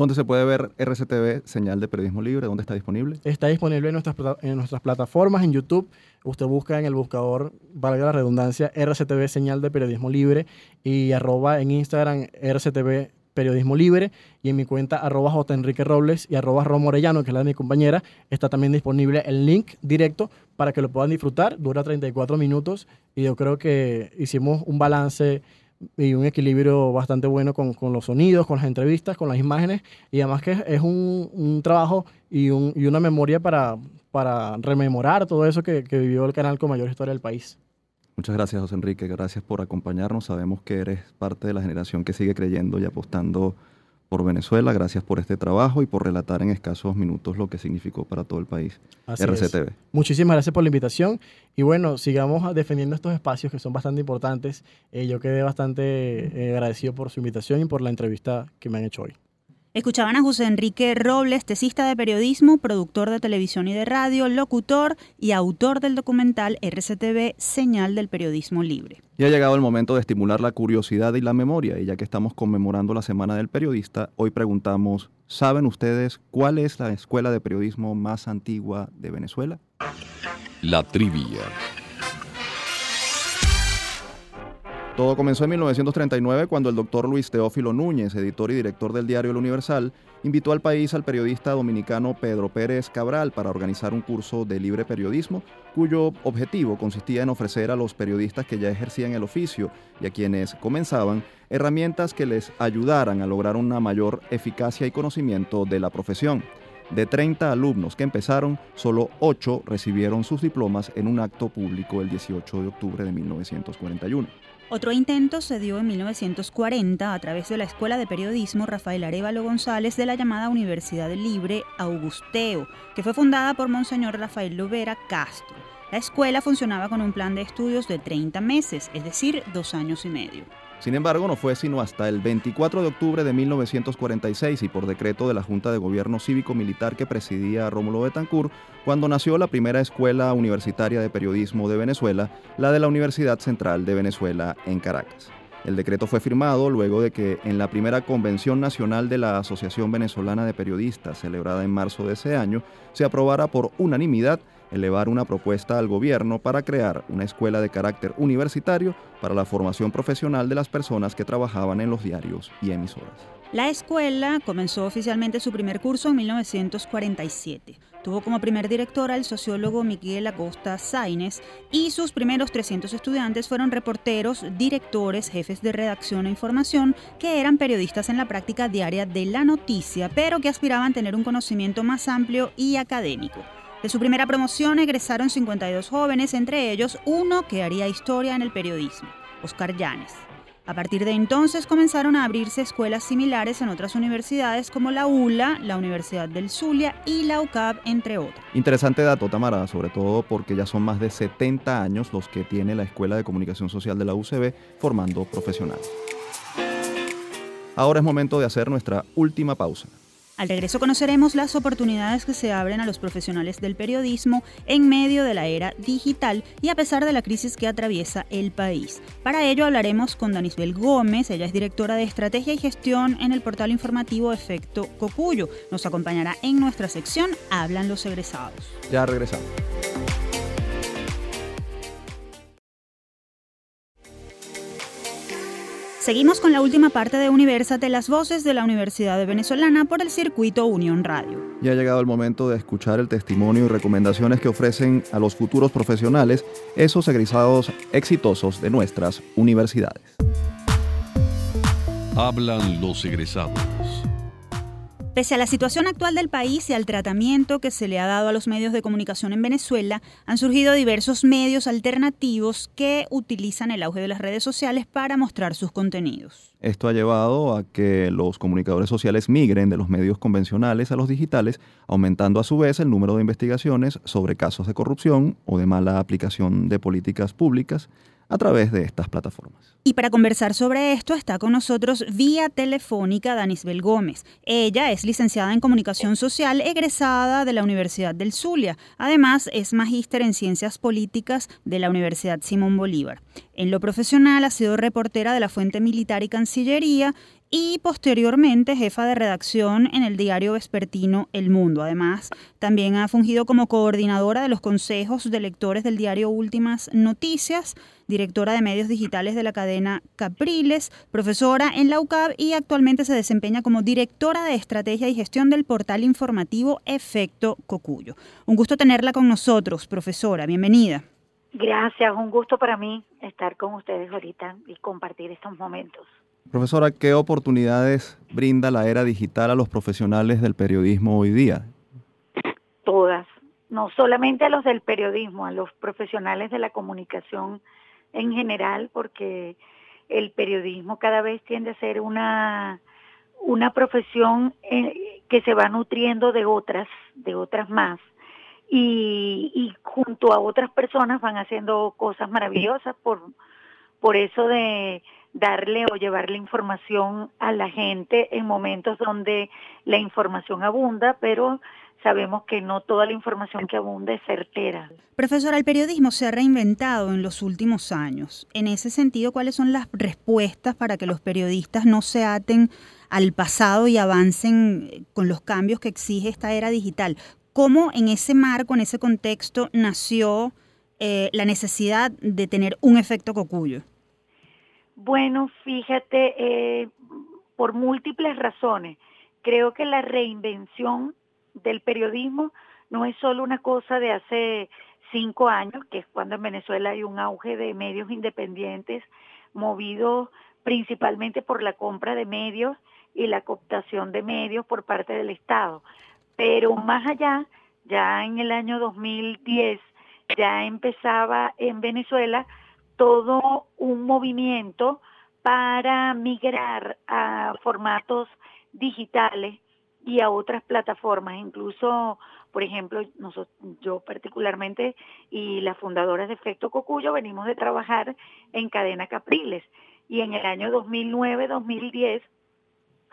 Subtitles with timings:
[0.00, 2.46] ¿Dónde se puede ver RCTV, señal de periodismo libre?
[2.46, 3.20] ¿Dónde está disponible?
[3.22, 5.90] Está disponible en nuestras, en nuestras plataformas, en YouTube.
[6.24, 10.46] Usted busca en el buscador, valga la redundancia, RCTV, señal de periodismo libre,
[10.82, 14.10] y arroba en Instagram RCTV Periodismo Libre
[14.42, 15.52] y en mi cuenta arroba J.
[15.52, 19.22] Enrique Robles y arroba Romo Orellano, que es la de mi compañera, está también disponible
[19.26, 21.58] el link directo para que lo puedan disfrutar.
[21.58, 25.42] Dura 34 minutos y yo creo que hicimos un balance
[25.96, 29.82] y un equilibrio bastante bueno con, con, los sonidos, con las entrevistas, con las imágenes.
[30.10, 33.76] Y además que es un, un trabajo y, un, y, una memoria para,
[34.10, 37.58] para rememorar todo eso que, que, vivió el canal con mayor historia del país.
[38.16, 42.12] Muchas gracias José Enrique, gracias por acompañarnos, sabemos que eres parte de la generación que
[42.12, 43.56] sigue creyendo y apostando
[44.10, 44.72] por Venezuela.
[44.72, 48.40] Gracias por este trabajo y por relatar en escasos minutos lo que significó para todo
[48.40, 49.70] el país RCTV.
[49.92, 51.20] Muchísimas gracias por la invitación
[51.54, 54.64] y bueno, sigamos defendiendo estos espacios que son bastante importantes.
[54.90, 55.82] Eh, yo quedé bastante
[56.34, 59.14] eh, agradecido por su invitación y por la entrevista que me han hecho hoy.
[59.72, 64.96] Escuchaban a José Enrique Robles, tesista de periodismo, productor de televisión y de radio, locutor
[65.16, 69.00] y autor del documental RCTV Señal del Periodismo Libre.
[69.16, 72.02] Y ha llegado el momento de estimular la curiosidad y la memoria, y ya que
[72.02, 77.40] estamos conmemorando la Semana del Periodista, hoy preguntamos, ¿saben ustedes cuál es la escuela de
[77.40, 79.60] periodismo más antigua de Venezuela?
[80.62, 81.42] La trivia.
[84.96, 89.30] Todo comenzó en 1939 cuando el doctor Luis Teófilo Núñez, editor y director del diario
[89.30, 89.92] El Universal,
[90.24, 94.84] invitó al país al periodista dominicano Pedro Pérez Cabral para organizar un curso de libre
[94.84, 95.42] periodismo
[95.74, 99.70] cuyo objetivo consistía en ofrecer a los periodistas que ya ejercían el oficio
[100.00, 105.64] y a quienes comenzaban herramientas que les ayudaran a lograr una mayor eficacia y conocimiento
[105.64, 106.42] de la profesión.
[106.90, 112.10] De 30 alumnos que empezaron, solo 8 recibieron sus diplomas en un acto público el
[112.10, 114.26] 18 de octubre de 1941.
[114.72, 119.42] Otro intento se dio en 1940 a través de la Escuela de Periodismo Rafael Arevalo
[119.42, 125.56] González de la llamada Universidad Libre Augusteo, que fue fundada por Monseñor Rafael Lovera Castro.
[125.90, 130.04] La escuela funcionaba con un plan de estudios de 30 meses, es decir, dos años
[130.04, 130.44] y medio.
[130.80, 135.28] Sin embargo, no fue sino hasta el 24 de octubre de 1946 y por decreto
[135.28, 138.50] de la Junta de Gobierno Cívico-Militar que presidía Rómulo Betancourt,
[138.86, 143.84] cuando nació la primera escuela universitaria de periodismo de Venezuela, la de la Universidad Central
[143.84, 145.30] de Venezuela en Caracas.
[145.66, 149.92] El decreto fue firmado luego de que en la primera Convención Nacional de la Asociación
[149.92, 152.62] Venezolana de Periodistas, celebrada en marzo de ese año,
[152.94, 154.40] se aprobara por unanimidad
[154.70, 159.90] elevar una propuesta al gobierno para crear una escuela de carácter universitario para la formación
[159.90, 163.28] profesional de las personas que trabajaban en los diarios y emisoras.
[163.52, 167.80] La escuela comenzó oficialmente su primer curso en 1947.
[168.04, 171.42] Tuvo como primer director al sociólogo Miguel Acosta Sainz
[171.72, 177.58] y sus primeros 300 estudiantes fueron reporteros, directores, jefes de redacción e información que eran
[177.58, 181.82] periodistas en la práctica diaria de la noticia, pero que aspiraban a tener un conocimiento
[181.82, 183.40] más amplio y académico.
[183.82, 188.52] De su primera promoción egresaron 52 jóvenes, entre ellos uno que haría historia en el
[188.52, 189.08] periodismo,
[189.42, 190.12] Oscar Llanes.
[190.66, 195.58] A partir de entonces comenzaron a abrirse escuelas similares en otras universidades como la ULA,
[195.60, 198.44] la Universidad del Zulia y la UCAP, entre otras.
[198.52, 202.74] Interesante dato, Tamara, sobre todo porque ya son más de 70 años los que tiene
[202.74, 205.90] la Escuela de Comunicación Social de la UCB formando profesionales.
[207.76, 209.88] Ahora es momento de hacer nuestra última pausa.
[210.40, 215.22] Al regreso conoceremos las oportunidades que se abren a los profesionales del periodismo en medio
[215.22, 219.02] de la era digital y a pesar de la crisis que atraviesa el país.
[219.22, 223.42] Para ello hablaremos con Danisbel Gómez, ella es directora de Estrategia y Gestión en el
[223.42, 225.50] portal informativo Efecto Cocuyo.
[225.70, 228.64] Nos acompañará en nuestra sección Hablan los egresados.
[228.90, 229.44] Ya regresamos.
[236.00, 240.00] Seguimos con la última parte de Universate, las voces de la Universidad de Venezolana por
[240.00, 241.38] el circuito Unión Radio.
[241.60, 245.36] Ya ha llegado el momento de escuchar el testimonio y recomendaciones que ofrecen a los
[245.36, 246.42] futuros profesionales
[246.74, 250.02] esos egresados exitosos de nuestras universidades.
[252.16, 253.60] Hablan los egresados.
[255.14, 258.28] Pese a la situación actual del país y al tratamiento que se le ha dado
[258.28, 263.82] a los medios de comunicación en Venezuela, han surgido diversos medios alternativos que utilizan el
[263.82, 266.54] auge de las redes sociales para mostrar sus contenidos.
[266.60, 271.08] Esto ha llevado a que los comunicadores sociales migren de los medios convencionales a los
[271.08, 271.58] digitales,
[271.88, 275.98] aumentando a su vez el número de investigaciones sobre casos de corrupción o de mala
[275.98, 277.88] aplicación de políticas públicas
[278.30, 279.76] a través de estas plataformas.
[279.82, 284.24] Y para conversar sobre esto está con nosotros vía telefónica Danisbel Gómez.
[284.44, 288.78] Ella es licenciada en Comunicación Social, egresada de la Universidad del Zulia.
[288.98, 293.20] Además, es magíster en Ciencias Políticas de la Universidad Simón Bolívar.
[293.54, 297.14] En lo profesional ha sido reportera de la Fuente Militar y Cancillería
[297.50, 301.82] y posteriormente jefa de redacción en el diario vespertino El Mundo.
[301.82, 302.30] Además,
[302.60, 307.74] también ha fungido como coordinadora de los consejos de lectores del diario Últimas Noticias,
[308.06, 313.14] directora de medios digitales de la cadena Capriles, profesora en la UCAB y actualmente se
[313.14, 318.14] desempeña como directora de estrategia y gestión del portal informativo Efecto Cocuyo.
[318.46, 320.46] Un gusto tenerla con nosotros, profesora.
[320.46, 321.02] Bienvenida.
[321.52, 326.06] Gracias, un gusto para mí estar con ustedes ahorita y compartir estos momentos.
[326.50, 331.66] Profesora, ¿qué oportunidades brinda la era digital a los profesionales del periodismo hoy día?
[332.84, 333.26] Todas,
[333.68, 337.60] no solamente a los del periodismo, a los profesionales de la comunicación
[338.12, 339.56] en general, porque
[340.08, 342.80] el periodismo cada vez tiende a ser una,
[343.40, 348.00] una profesión eh, que se va nutriendo de otras, de otras más.
[348.68, 353.22] Y, y junto a otras personas van haciendo cosas maravillosas por,
[354.00, 355.02] por eso de
[355.32, 359.50] darle o llevarle información a la gente en momentos donde
[359.84, 361.60] la información abunda, pero
[362.02, 364.90] sabemos que no toda la información que abunda es certera.
[365.16, 368.48] Profesora, el periodismo se ha reinventado en los últimos años.
[368.54, 372.70] En ese sentido, ¿cuáles son las respuestas para que los periodistas no se aten
[373.10, 377.16] al pasado y avancen con los cambios que exige esta era digital?
[377.52, 380.52] ¿Cómo en ese marco, en ese contexto, nació
[381.00, 383.82] eh, la necesidad de tener un efecto cocuyo?
[385.02, 386.88] Bueno, fíjate, eh,
[387.56, 388.98] por múltiples razones.
[389.40, 391.14] Creo que la reinvención
[391.54, 392.52] del periodismo
[392.90, 394.68] no es solo una cosa de hace
[395.10, 399.02] cinco años, que es cuando en Venezuela hay un auge de medios independientes
[399.54, 400.28] movidos
[400.64, 402.76] principalmente por la compra de medios
[403.14, 405.82] y la cooptación de medios por parte del Estado.
[406.36, 407.46] Pero más allá,
[407.86, 409.80] ya en el año 2010,
[410.36, 412.46] ya empezaba en Venezuela
[413.00, 415.00] todo un movimiento
[415.40, 418.28] para migrar a formatos
[418.74, 419.58] digitales
[420.04, 422.18] y a otras plataformas, incluso,
[422.52, 423.00] por ejemplo,
[423.80, 424.96] yo particularmente
[425.30, 428.16] y las fundadoras de Efecto Cocuyo venimos de trabajar
[428.52, 429.64] en Cadena Capriles
[430.06, 432.20] y en el año 2009-2010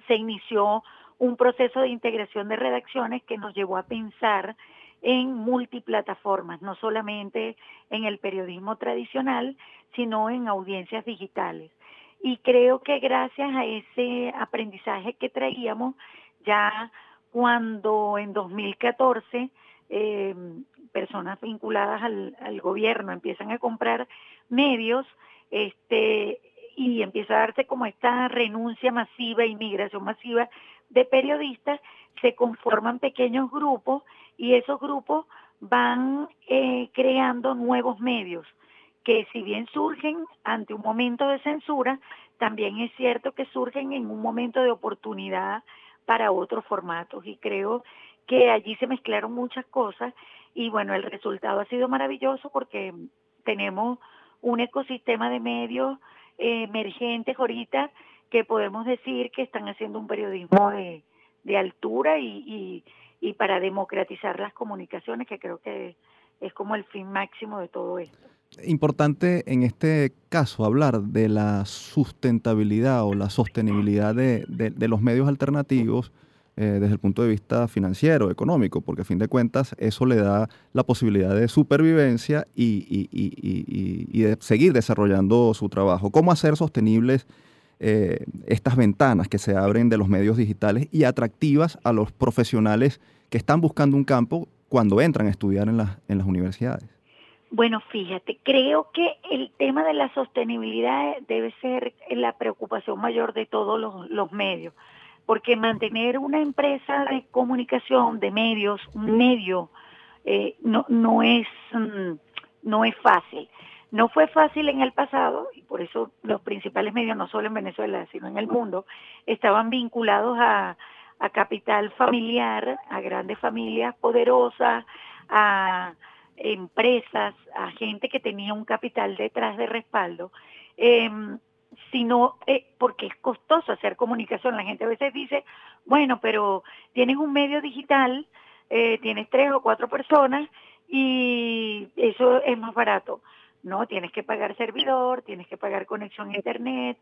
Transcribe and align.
se 0.06 0.16
inició 0.16 0.84
un 1.18 1.38
proceso 1.38 1.80
de 1.80 1.88
integración 1.88 2.50
de 2.50 2.58
redacciones 2.58 3.24
que 3.24 3.38
nos 3.38 3.56
llevó 3.56 3.78
a 3.78 3.84
pensar 3.84 4.58
en 5.02 5.34
multiplataformas, 5.34 6.62
no 6.62 6.76
solamente 6.76 7.56
en 7.90 8.06
el 8.06 8.18
periodismo 8.20 8.76
tradicional, 8.78 9.56
sino 9.96 10.30
en 10.30 10.48
audiencias 10.48 11.06
digitales. 11.06 11.72
Y 12.22 12.38
creo 12.38 12.80
que 12.80 13.00
gracias 13.00 13.56
a 13.56 13.66
ese 13.66 14.34
aprendizaje 14.38 15.14
que 15.14 15.30
traíamos, 15.30 15.96
ya 16.46 16.92
cuando 17.32 18.18
en 18.18 18.34
2014 18.34 19.50
eh, 19.90 20.36
personas 20.92 21.40
vinculadas 21.40 22.02
al, 22.02 22.36
al, 22.42 22.60
gobierno 22.62 23.12
empiezan 23.12 23.52
a 23.52 23.60
comprar 23.60 24.08
medios 24.50 25.06
este 25.52 26.42
y 26.76 27.02
empieza 27.02 27.34
a 27.34 27.40
darse 27.40 27.66
como 27.66 27.86
esta 27.86 28.28
renuncia 28.28 28.92
masiva, 28.92 29.46
inmigración 29.46 30.04
masiva 30.04 30.50
de 30.90 31.06
periodistas, 31.06 31.80
se 32.22 32.36
conforman 32.36 33.00
pequeños 33.00 33.52
grupos 33.52 34.04
y 34.38 34.56
esos 34.56 34.80
grupos 34.80 35.26
van 35.60 36.30
eh, 36.48 36.90
creando 36.94 37.56
nuevos 37.56 38.00
medios 38.00 38.46
que 39.08 39.26
si 39.32 39.42
bien 39.42 39.66
surgen 39.68 40.18
ante 40.44 40.74
un 40.74 40.82
momento 40.82 41.30
de 41.30 41.40
censura, 41.40 41.98
también 42.40 42.80
es 42.80 42.92
cierto 42.98 43.32
que 43.32 43.46
surgen 43.46 43.94
en 43.94 44.12
un 44.12 44.22
momento 44.22 44.62
de 44.62 44.70
oportunidad 44.70 45.64
para 46.06 46.34
otros 46.34 46.66
formatos 46.66 47.26
y 47.26 47.38
creo 47.38 47.86
que 48.28 48.52
allí 48.52 48.76
se 48.76 48.86
mezclaron 48.86 49.32
muchas 49.32 49.66
cosas 49.68 50.14
y 50.54 50.70
bueno, 50.70 50.94
el 50.94 51.04
resultado 51.04 51.62
ha 51.62 51.66
sido 51.68 51.88
maravilloso 51.88 52.50
porque 52.50 52.94
tenemos 53.46 53.98
un 54.42 54.60
ecosistema 54.60 55.30
de 55.30 55.40
medios 55.40 55.98
eh, 56.38 56.64
emergentes 56.64 57.40
ahorita 57.40 57.90
que 58.30 58.44
podemos 58.44 58.86
decir 58.86 59.32
que 59.32 59.44
están 59.44 59.68
haciendo 59.68 60.00
un 60.00 60.08
periodismo 60.08 60.72
de, 60.72 61.04
de 61.44 61.58
altura 61.58 62.20
y, 62.20 62.44
y, 62.46 62.84
y 63.22 63.34
para 63.34 63.60
democratizar 63.60 64.40
las 64.40 64.54
comunicaciones, 64.54 65.28
que 65.28 65.40
creo 65.40 65.60
que 65.60 65.96
es 66.42 66.54
como 66.54 66.76
el 66.76 66.84
fin 66.86 67.12
máximo 67.12 67.60
de 67.60 67.68
todo 67.68 68.00
esto. 68.00 68.28
Importante 68.64 69.44
en 69.52 69.64
este 69.64 70.14
caso 70.30 70.64
hablar 70.66 71.02
de 71.02 71.28
la 71.28 71.66
sustentabilidad 71.66 73.06
o 73.06 73.14
la 73.14 73.30
sostenibilidad 73.30 74.16
de, 74.16 74.46
de, 74.48 74.88
los 74.88 75.02
medios 75.02 75.28
alternativos 75.28 76.14
eh, 76.56 76.78
desde 76.80 76.94
el 76.94 77.00
punto 77.00 77.24
de 77.24 77.30
vista 77.30 77.68
financiero, 77.68 78.32
económico, 78.32 78.82
porque 78.82 79.02
a 79.02 79.06
fin 79.06 79.20
de 79.20 79.28
cuentas 79.28 79.76
eso 79.78 80.06
le 80.06 80.16
da 80.16 80.48
la 80.74 80.84
posibilidad 80.84 81.36
de 81.36 81.50
supervivencia 81.50 82.48
y, 82.56 82.86
y, 82.90 83.10
y, 83.12 84.08
y 84.12 84.22
de 84.24 84.38
seguir 84.40 84.72
desarrollando 84.74 85.54
su 85.54 85.68
trabajo. 85.68 86.10
¿Cómo 86.10 86.32
hacer 86.32 86.56
sostenibles 86.56 87.28
eh, 87.80 88.26
estas 88.48 88.76
ventanas 88.76 89.28
que 89.28 89.38
se 89.38 89.56
abren 89.56 89.90
de 89.90 89.98
los 89.98 90.08
medios 90.08 90.38
digitales 90.38 90.88
y 90.92 91.04
atractivas 91.04 91.78
a 91.84 91.94
los 91.94 92.12
profesionales 92.12 93.00
que 93.30 93.38
están 93.38 93.62
buscando 93.62 93.98
un 93.98 94.04
campo 94.04 94.48
cuando 94.70 95.02
entran 95.02 95.28
a 95.28 95.30
estudiar 95.30 95.70
en, 95.70 95.80
en 95.80 96.18
las 96.18 96.28
universidades? 96.28 96.86
Bueno, 97.50 97.80
fíjate, 97.92 98.40
creo 98.44 98.90
que 98.94 99.18
el 99.32 99.52
tema 99.58 99.84
de 99.86 99.94
la 99.94 100.14
sostenibilidad 100.14 101.16
debe 101.28 101.54
ser 101.62 101.94
la 102.10 102.34
preocupación 102.34 103.00
mayor 103.00 103.34
de 103.34 103.46
todos 103.46 103.80
los, 103.80 104.10
los 104.10 104.32
medios, 104.34 104.74
porque 105.26 105.56
mantener 105.56 106.18
una 106.18 106.42
empresa 106.42 107.06
de 107.06 107.26
comunicación, 107.32 108.20
de 108.20 108.32
medios, 108.32 108.82
un 108.94 109.18
medio, 109.18 109.70
eh, 110.26 110.56
no, 110.62 110.86
no, 110.90 111.24
es, 111.24 111.48
mm, 111.72 112.14
no 112.64 112.84
es 112.84 112.96
fácil. 112.98 113.48
No 113.92 114.10
fue 114.10 114.28
fácil 114.28 114.68
en 114.70 114.82
el 114.82 114.92
pasado 114.92 115.48
y 115.54 115.62
por 115.62 115.82
eso 115.82 116.12
los 116.24 116.42
principales 116.42 116.94
medios, 116.94 117.16
no 117.16 117.28
solo 117.28 117.48
en 117.48 117.54
Venezuela, 117.54 118.06
sino 118.12 118.28
en 118.28 118.38
el 118.38 118.48
mundo, 118.48 118.86
estaban 119.26 119.70
vinculados 119.70 120.38
a, 120.40 120.76
capital 121.34 121.92
familiar, 121.92 122.80
a 122.90 123.02
grandes 123.02 123.40
familias 123.40 123.96
poderosas, 123.96 124.86
a 125.30 125.94
empresas, 126.36 127.34
a 127.56 127.72
gente 127.72 128.08
que 128.08 128.20
tenía 128.20 128.54
un 128.54 128.66
capital 128.66 129.16
detrás 129.16 129.58
de 129.58 129.66
respaldo, 129.66 130.32
eh, 130.78 131.10
sino 131.92 132.36
eh, 132.46 132.68
porque 132.78 133.08
es 133.08 133.16
costoso 133.16 133.72
hacer 133.72 133.96
comunicación. 133.96 134.56
La 134.56 134.64
gente 134.64 134.84
a 134.84 134.90
veces 134.90 135.14
dice, 135.14 135.44
bueno, 135.86 136.20
pero 136.20 136.64
tienes 136.94 137.18
un 137.18 137.34
medio 137.34 137.62
digital, 137.62 138.28
eh, 138.70 139.00
tienes 139.00 139.30
tres 139.30 139.52
o 139.52 139.62
cuatro 139.62 139.88
personas 139.88 140.48
y 140.88 141.88
eso 141.96 142.42
es 142.44 142.58
más 142.58 142.74
barato. 142.74 143.22
No, 143.64 143.86
tienes 143.88 144.12
que 144.12 144.24
pagar 144.24 144.56
servidor, 144.56 145.24
tienes 145.24 145.48
que 145.48 145.58
pagar 145.58 145.86
conexión 145.86 146.30
a 146.30 146.36
internet, 146.36 146.98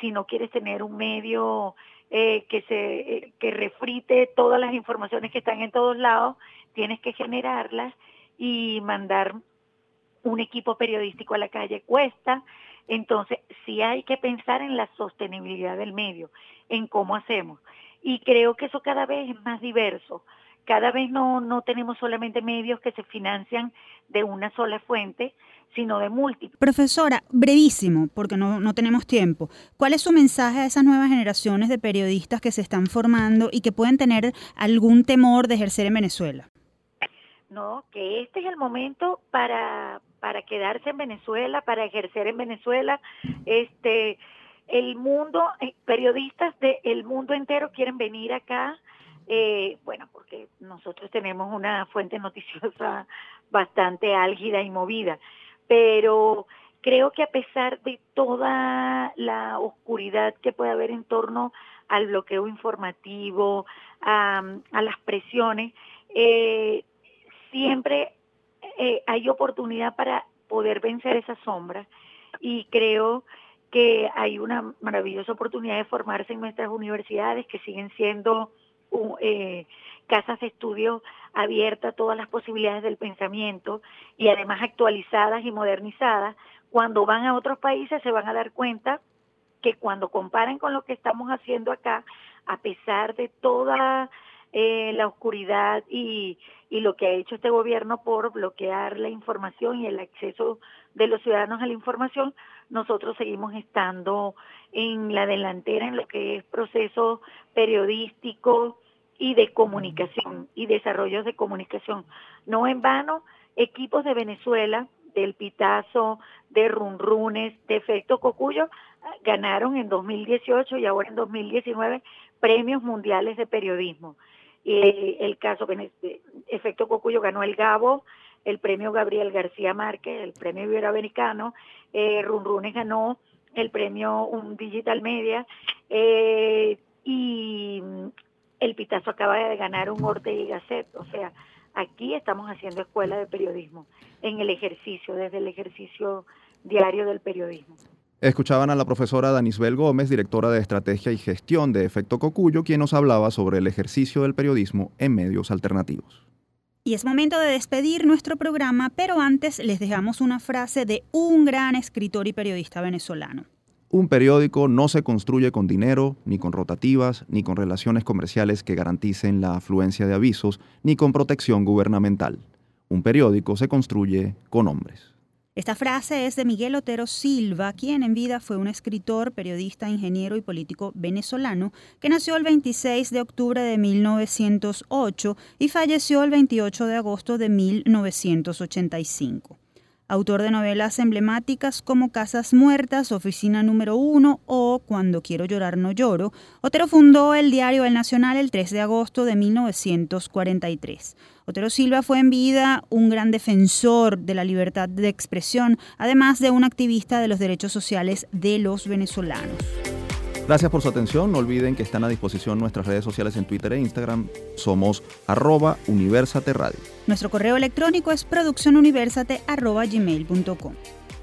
si 0.00 0.10
no 0.10 0.26
quieres 0.26 0.50
tener 0.50 0.82
un 0.82 0.96
medio 0.96 1.74
eh, 2.10 2.44
que 2.48 2.62
se 2.62 3.00
eh, 3.00 3.32
que 3.38 3.50
refrite 3.50 4.28
todas 4.34 4.60
las 4.60 4.74
informaciones 4.74 5.30
que 5.30 5.38
están 5.38 5.62
en 5.62 5.70
todos 5.70 5.96
lados, 5.96 6.36
tienes 6.74 7.00
que 7.00 7.12
generarlas 7.12 7.94
y 8.36 8.80
mandar 8.82 9.34
un 10.22 10.40
equipo 10.40 10.76
periodístico 10.76 11.34
a 11.34 11.38
la 11.38 11.48
calle 11.48 11.82
cuesta. 11.82 12.42
Entonces, 12.88 13.38
sí 13.64 13.82
hay 13.82 14.02
que 14.02 14.16
pensar 14.16 14.62
en 14.62 14.76
la 14.76 14.88
sostenibilidad 14.96 15.76
del 15.76 15.92
medio, 15.92 16.30
en 16.68 16.86
cómo 16.86 17.14
hacemos. 17.14 17.60
Y 18.02 18.20
creo 18.20 18.54
que 18.54 18.66
eso 18.66 18.80
cada 18.80 19.06
vez 19.06 19.30
es 19.30 19.40
más 19.42 19.60
diverso. 19.60 20.24
Cada 20.64 20.90
vez 20.90 21.10
no, 21.10 21.40
no 21.40 21.62
tenemos 21.62 21.98
solamente 21.98 22.42
medios 22.42 22.80
que 22.80 22.92
se 22.92 23.02
financian 23.04 23.72
de 24.08 24.24
una 24.24 24.50
sola 24.50 24.80
fuente, 24.80 25.34
sino 25.74 25.98
de 25.98 26.08
múltiples. 26.08 26.58
Profesora, 26.58 27.22
brevísimo, 27.30 28.08
porque 28.14 28.36
no, 28.36 28.60
no 28.60 28.74
tenemos 28.74 29.06
tiempo. 29.06 29.48
¿Cuál 29.76 29.92
es 29.92 30.02
su 30.02 30.12
mensaje 30.12 30.60
a 30.60 30.66
esas 30.66 30.84
nuevas 30.84 31.08
generaciones 31.08 31.68
de 31.68 31.78
periodistas 31.78 32.40
que 32.40 32.52
se 32.52 32.60
están 32.60 32.86
formando 32.86 33.48
y 33.52 33.60
que 33.60 33.72
pueden 33.72 33.96
tener 33.98 34.32
algún 34.56 35.04
temor 35.04 35.48
de 35.48 35.54
ejercer 35.54 35.86
en 35.86 35.94
Venezuela? 35.94 36.50
no, 37.50 37.84
que 37.90 38.22
este 38.22 38.40
es 38.40 38.46
el 38.46 38.56
momento 38.56 39.20
para, 39.30 40.00
para 40.20 40.42
quedarse 40.42 40.90
en 40.90 40.96
Venezuela, 40.96 41.60
para 41.60 41.84
ejercer 41.84 42.28
en 42.28 42.36
Venezuela. 42.36 43.00
Este, 43.44 44.18
el 44.68 44.94
mundo, 44.94 45.44
eh, 45.60 45.74
periodistas 45.84 46.54
del 46.60 47.04
mundo 47.04 47.34
entero 47.34 47.72
quieren 47.72 47.98
venir 47.98 48.32
acá, 48.32 48.78
eh, 49.26 49.78
bueno, 49.84 50.08
porque 50.12 50.48
nosotros 50.60 51.10
tenemos 51.10 51.52
una 51.52 51.86
fuente 51.86 52.18
noticiosa 52.18 53.06
bastante 53.50 54.14
álgida 54.14 54.62
y 54.62 54.70
movida, 54.70 55.18
pero 55.70 56.48
creo 56.80 57.12
que 57.12 57.22
a 57.22 57.28
pesar 57.28 57.80
de 57.82 58.00
toda 58.14 59.12
la 59.14 59.60
oscuridad 59.60 60.34
que 60.42 60.52
puede 60.52 60.72
haber 60.72 60.90
en 60.90 61.04
torno 61.04 61.52
al 61.86 62.08
bloqueo 62.08 62.48
informativo, 62.48 63.66
a, 64.00 64.42
las 64.72 64.98
presiones, 65.04 65.72
eh, 66.12 66.82
siempre 67.52 68.14
eh, 68.80 69.04
hay 69.06 69.28
oportunidad 69.28 69.94
para 69.94 70.26
poder 70.48 70.80
vencer 70.80 71.18
esa 71.18 71.36
sombra 71.44 71.86
y 72.40 72.64
creo 72.64 73.22
que 73.70 74.10
hay 74.16 74.40
una 74.40 74.74
maravillosa 74.80 75.30
oportunidad 75.30 75.76
de 75.76 75.84
formarse 75.84 76.32
en 76.32 76.40
nuestras 76.40 76.68
universidades 76.68 77.46
que 77.46 77.60
siguen 77.60 77.90
siendo 77.90 78.50
eh, 79.20 79.66
casas 80.08 80.40
de 80.40 80.48
estudio 80.48 81.00
abiertas 81.34 81.92
a 81.92 81.96
todas 81.96 82.16
las 82.16 82.28
posibilidades 82.28 82.82
del 82.82 82.96
pensamiento 82.96 83.82
y 84.16 84.28
además 84.28 84.62
actualizadas 84.62 85.44
y 85.44 85.50
modernizadas. 85.50 86.36
Cuando 86.70 87.06
van 87.06 87.24
a 87.24 87.34
otros 87.34 87.58
países 87.58 88.02
se 88.02 88.10
van 88.10 88.28
a 88.28 88.32
dar 88.32 88.52
cuenta 88.52 89.00
que 89.62 89.74
cuando 89.74 90.08
comparen 90.08 90.58
con 90.58 90.72
lo 90.72 90.82
que 90.82 90.92
estamos 90.92 91.28
haciendo 91.30 91.72
acá, 91.72 92.04
a 92.46 92.56
pesar 92.58 93.14
de 93.14 93.28
toda 93.28 94.10
eh, 94.52 94.92
la 94.94 95.06
oscuridad 95.06 95.84
y, 95.88 96.38
y 96.70 96.80
lo 96.80 96.96
que 96.96 97.06
ha 97.06 97.12
hecho 97.12 97.34
este 97.34 97.50
gobierno 97.50 98.02
por 98.02 98.32
bloquear 98.32 98.98
la 98.98 99.08
información 99.08 99.80
y 99.80 99.86
el 99.86 100.00
acceso 100.00 100.58
de 100.94 101.06
los 101.06 101.22
ciudadanos 101.22 101.60
a 101.62 101.66
la 101.66 101.72
información, 101.72 102.34
nosotros 102.68 103.16
seguimos 103.16 103.54
estando 103.54 104.34
en 104.72 105.14
la 105.14 105.26
delantera 105.26 105.86
en 105.86 105.96
lo 105.96 106.06
que 106.06 106.36
es 106.36 106.44
proceso 106.44 107.20
periodístico 107.54 108.78
y 109.20 109.34
de 109.34 109.52
comunicación 109.52 110.48
y 110.54 110.66
desarrollos 110.66 111.26
de 111.26 111.36
comunicación. 111.36 112.06
No 112.46 112.66
en 112.66 112.80
vano, 112.80 113.22
equipos 113.54 114.02
de 114.02 114.14
Venezuela, 114.14 114.88
del 115.14 115.34
Pitazo, 115.34 116.18
de 116.48 116.68
Runrunes, 116.68 117.54
de 117.68 117.76
Efecto 117.76 118.18
Cocuyo, 118.18 118.70
ganaron 119.22 119.76
en 119.76 119.90
2018 119.90 120.78
y 120.78 120.86
ahora 120.86 121.10
en 121.10 121.16
2019 121.16 122.02
premios 122.40 122.82
mundiales 122.82 123.36
de 123.36 123.46
periodismo. 123.46 124.16
Eh, 124.64 125.18
el 125.20 125.36
caso 125.36 125.66
Efecto 126.46 126.88
Cocuyo 126.88 127.20
ganó 127.20 127.42
el 127.42 127.56
Gabo, 127.56 128.04
el 128.46 128.58
premio 128.58 128.90
Gabriel 128.90 129.32
García 129.32 129.74
Márquez, 129.74 130.22
el 130.22 130.32
premio 130.32 130.64
Iberoamericano, 130.64 131.52
eh, 131.92 132.22
Runrunes 132.22 132.72
ganó 132.72 133.18
el 133.54 133.70
premio 133.70 134.24
un 134.24 134.56
Digital 134.56 135.02
Media 135.02 135.46
eh, 135.90 136.78
y 137.04 137.82
el 138.60 138.74
Pitazo 138.74 139.10
acaba 139.10 139.36
de 139.36 139.56
ganar 139.56 139.90
un 139.90 140.04
Orte 140.04 140.32
y 140.32 140.46
Gasset, 140.46 140.86
o 140.94 141.04
sea, 141.06 141.32
aquí 141.74 142.14
estamos 142.14 142.48
haciendo 142.50 142.82
escuela 142.82 143.18
de 143.18 143.26
periodismo 143.26 143.86
en 144.22 144.40
el 144.40 144.50
ejercicio, 144.50 145.14
desde 145.14 145.38
el 145.38 145.48
ejercicio 145.48 146.26
diario 146.62 147.06
del 147.06 147.20
periodismo. 147.20 147.76
Escuchaban 148.20 148.68
a 148.68 148.74
la 148.74 148.84
profesora 148.84 149.30
Danisbel 149.30 149.76
Gómez, 149.76 150.10
directora 150.10 150.50
de 150.50 150.60
Estrategia 150.60 151.10
y 151.10 151.16
Gestión 151.16 151.72
de 151.72 151.86
Efecto 151.86 152.18
Cocuyo, 152.18 152.64
quien 152.64 152.80
nos 152.80 152.92
hablaba 152.92 153.30
sobre 153.30 153.58
el 153.58 153.66
ejercicio 153.66 154.22
del 154.22 154.34
periodismo 154.34 154.92
en 154.98 155.14
medios 155.14 155.50
alternativos. 155.50 156.26
Y 156.84 156.94
es 156.94 157.06
momento 157.06 157.38
de 157.38 157.48
despedir 157.48 158.06
nuestro 158.06 158.36
programa, 158.36 158.90
pero 158.94 159.20
antes 159.20 159.58
les 159.58 159.78
dejamos 159.78 160.20
una 160.20 160.38
frase 160.38 160.84
de 160.84 161.02
un 161.12 161.46
gran 161.46 161.76
escritor 161.76 162.28
y 162.28 162.34
periodista 162.34 162.82
venezolano. 162.82 163.46
Un 163.92 164.06
periódico 164.06 164.68
no 164.68 164.86
se 164.86 165.02
construye 165.02 165.50
con 165.50 165.66
dinero, 165.66 166.14
ni 166.24 166.38
con 166.38 166.52
rotativas, 166.52 167.24
ni 167.26 167.42
con 167.42 167.56
relaciones 167.56 168.04
comerciales 168.04 168.62
que 168.62 168.76
garanticen 168.76 169.40
la 169.40 169.56
afluencia 169.56 170.06
de 170.06 170.14
avisos, 170.14 170.60
ni 170.84 170.94
con 170.94 171.12
protección 171.12 171.64
gubernamental. 171.64 172.38
Un 172.88 173.02
periódico 173.02 173.56
se 173.56 173.66
construye 173.66 174.36
con 174.48 174.68
hombres. 174.68 175.12
Esta 175.56 175.74
frase 175.74 176.26
es 176.26 176.36
de 176.36 176.44
Miguel 176.44 176.76
Otero 176.76 177.08
Silva, 177.08 177.72
quien 177.72 178.04
en 178.04 178.14
vida 178.14 178.38
fue 178.38 178.58
un 178.58 178.68
escritor, 178.68 179.32
periodista, 179.32 179.90
ingeniero 179.90 180.36
y 180.36 180.40
político 180.40 180.92
venezolano 180.94 181.72
que 181.98 182.08
nació 182.08 182.36
el 182.36 182.44
26 182.44 183.10
de 183.10 183.20
octubre 183.20 183.60
de 183.60 183.76
1908 183.76 185.36
y 185.58 185.68
falleció 185.68 186.22
el 186.22 186.30
28 186.30 186.86
de 186.86 186.94
agosto 186.94 187.38
de 187.38 187.48
1985 187.48 189.59
autor 190.10 190.42
de 190.42 190.50
novelas 190.50 190.98
emblemáticas 190.98 191.82
como 191.82 192.10
Casas 192.10 192.52
Muertas, 192.52 193.12
Oficina 193.12 193.62
número 193.62 193.94
1 193.94 194.40
o 194.44 194.82
Cuando 194.84 195.22
quiero 195.22 195.44
llorar 195.44 195.76
no 195.76 195.92
lloro, 195.92 196.32
Otero 196.62 196.88
fundó 196.88 197.36
el 197.36 197.52
diario 197.52 197.84
El 197.84 197.94
Nacional 197.94 198.36
el 198.36 198.50
3 198.50 198.70
de 198.70 198.80
agosto 198.80 199.24
de 199.24 199.36
1943. 199.36 201.16
Otero 201.46 201.70
Silva 201.70 202.02
fue 202.02 202.18
en 202.18 202.30
vida 202.30 202.82
un 202.88 203.08
gran 203.08 203.30
defensor 203.30 204.18
de 204.18 204.34
la 204.34 204.42
libertad 204.42 204.88
de 204.88 205.06
expresión, 205.06 205.78
además 205.96 206.40
de 206.40 206.50
un 206.50 206.64
activista 206.64 207.20
de 207.20 207.28
los 207.28 207.38
derechos 207.38 207.70
sociales 207.70 208.26
de 208.32 208.58
los 208.58 208.88
venezolanos. 208.88 209.58
Gracias 210.50 210.70
por 210.72 210.82
su 210.82 210.88
atención. 210.88 211.30
No 211.30 211.38
olviden 211.38 211.76
que 211.76 211.84
están 211.84 212.02
a 212.02 212.08
disposición 212.08 212.58
nuestras 212.58 212.84
redes 212.84 213.04
sociales 213.04 213.36
en 213.36 213.44
Twitter 213.44 213.72
e 213.72 213.78
Instagram. 213.78 214.26
Somos 214.56 215.00
arroba 215.28 215.76
Universate 215.86 216.52
Radio. 216.52 216.80
Nuestro 217.06 217.30
correo 217.30 217.56
electrónico 217.56 218.10
es 218.10 218.24
produccionuniversate.gmail.com. 218.24 220.72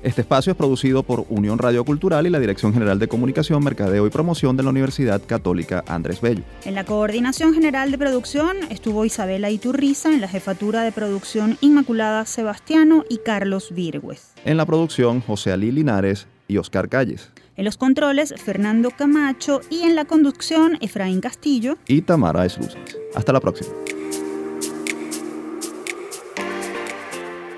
Este 0.02 0.22
espacio 0.22 0.52
es 0.52 0.58
producido 0.58 1.04
por 1.04 1.26
Unión 1.28 1.60
Radio 1.60 1.84
Cultural 1.84 2.26
y 2.26 2.30
la 2.30 2.40
Dirección 2.40 2.72
General 2.72 3.00
de 3.00 3.10
Comunicación, 3.10 3.62
Mercadeo 3.66 4.08
y 4.08 4.10
Promoción 4.10 4.56
de 4.56 4.64
la 4.64 4.70
Universidad 4.70 5.22
Católica 5.22 5.84
Andrés 5.90 6.22
Bello. 6.22 6.44
En 6.64 6.76
la 6.76 6.86
coordinación 6.86 7.54
general 7.54 7.92
de 7.92 7.98
producción 7.98 8.56
estuvo 8.70 9.04
Isabela 9.04 9.50
Iturriza, 9.50 10.14
en 10.14 10.22
la 10.22 10.30
jefatura 10.30 10.84
de 10.84 10.94
producción 10.94 11.58
Inmaculada 11.60 12.26
Sebastiano 12.26 13.04
y 13.10 13.18
Carlos 13.18 13.76
Virgües. 13.76 14.32
En 14.46 14.56
la 14.56 14.66
producción 14.66 15.20
José 15.20 15.52
Alí 15.52 15.74
Linares 15.74 16.28
y 16.48 16.60
Oscar 16.60 16.88
Calles. 16.88 17.30
En 17.58 17.66
los 17.66 17.76
controles, 17.76 18.36
Fernando 18.38 18.92
Camacho 18.92 19.62
y 19.72 19.82
en 19.82 19.96
la 19.96 20.06
conducción, 20.06 20.78
Efraín 20.80 21.22
Castillo 21.22 21.78
y 21.88 22.04
Tamara 22.04 22.46
Esluces. 22.46 22.78
Hasta 23.16 23.34
la 23.34 23.40
próxima. 23.40 23.72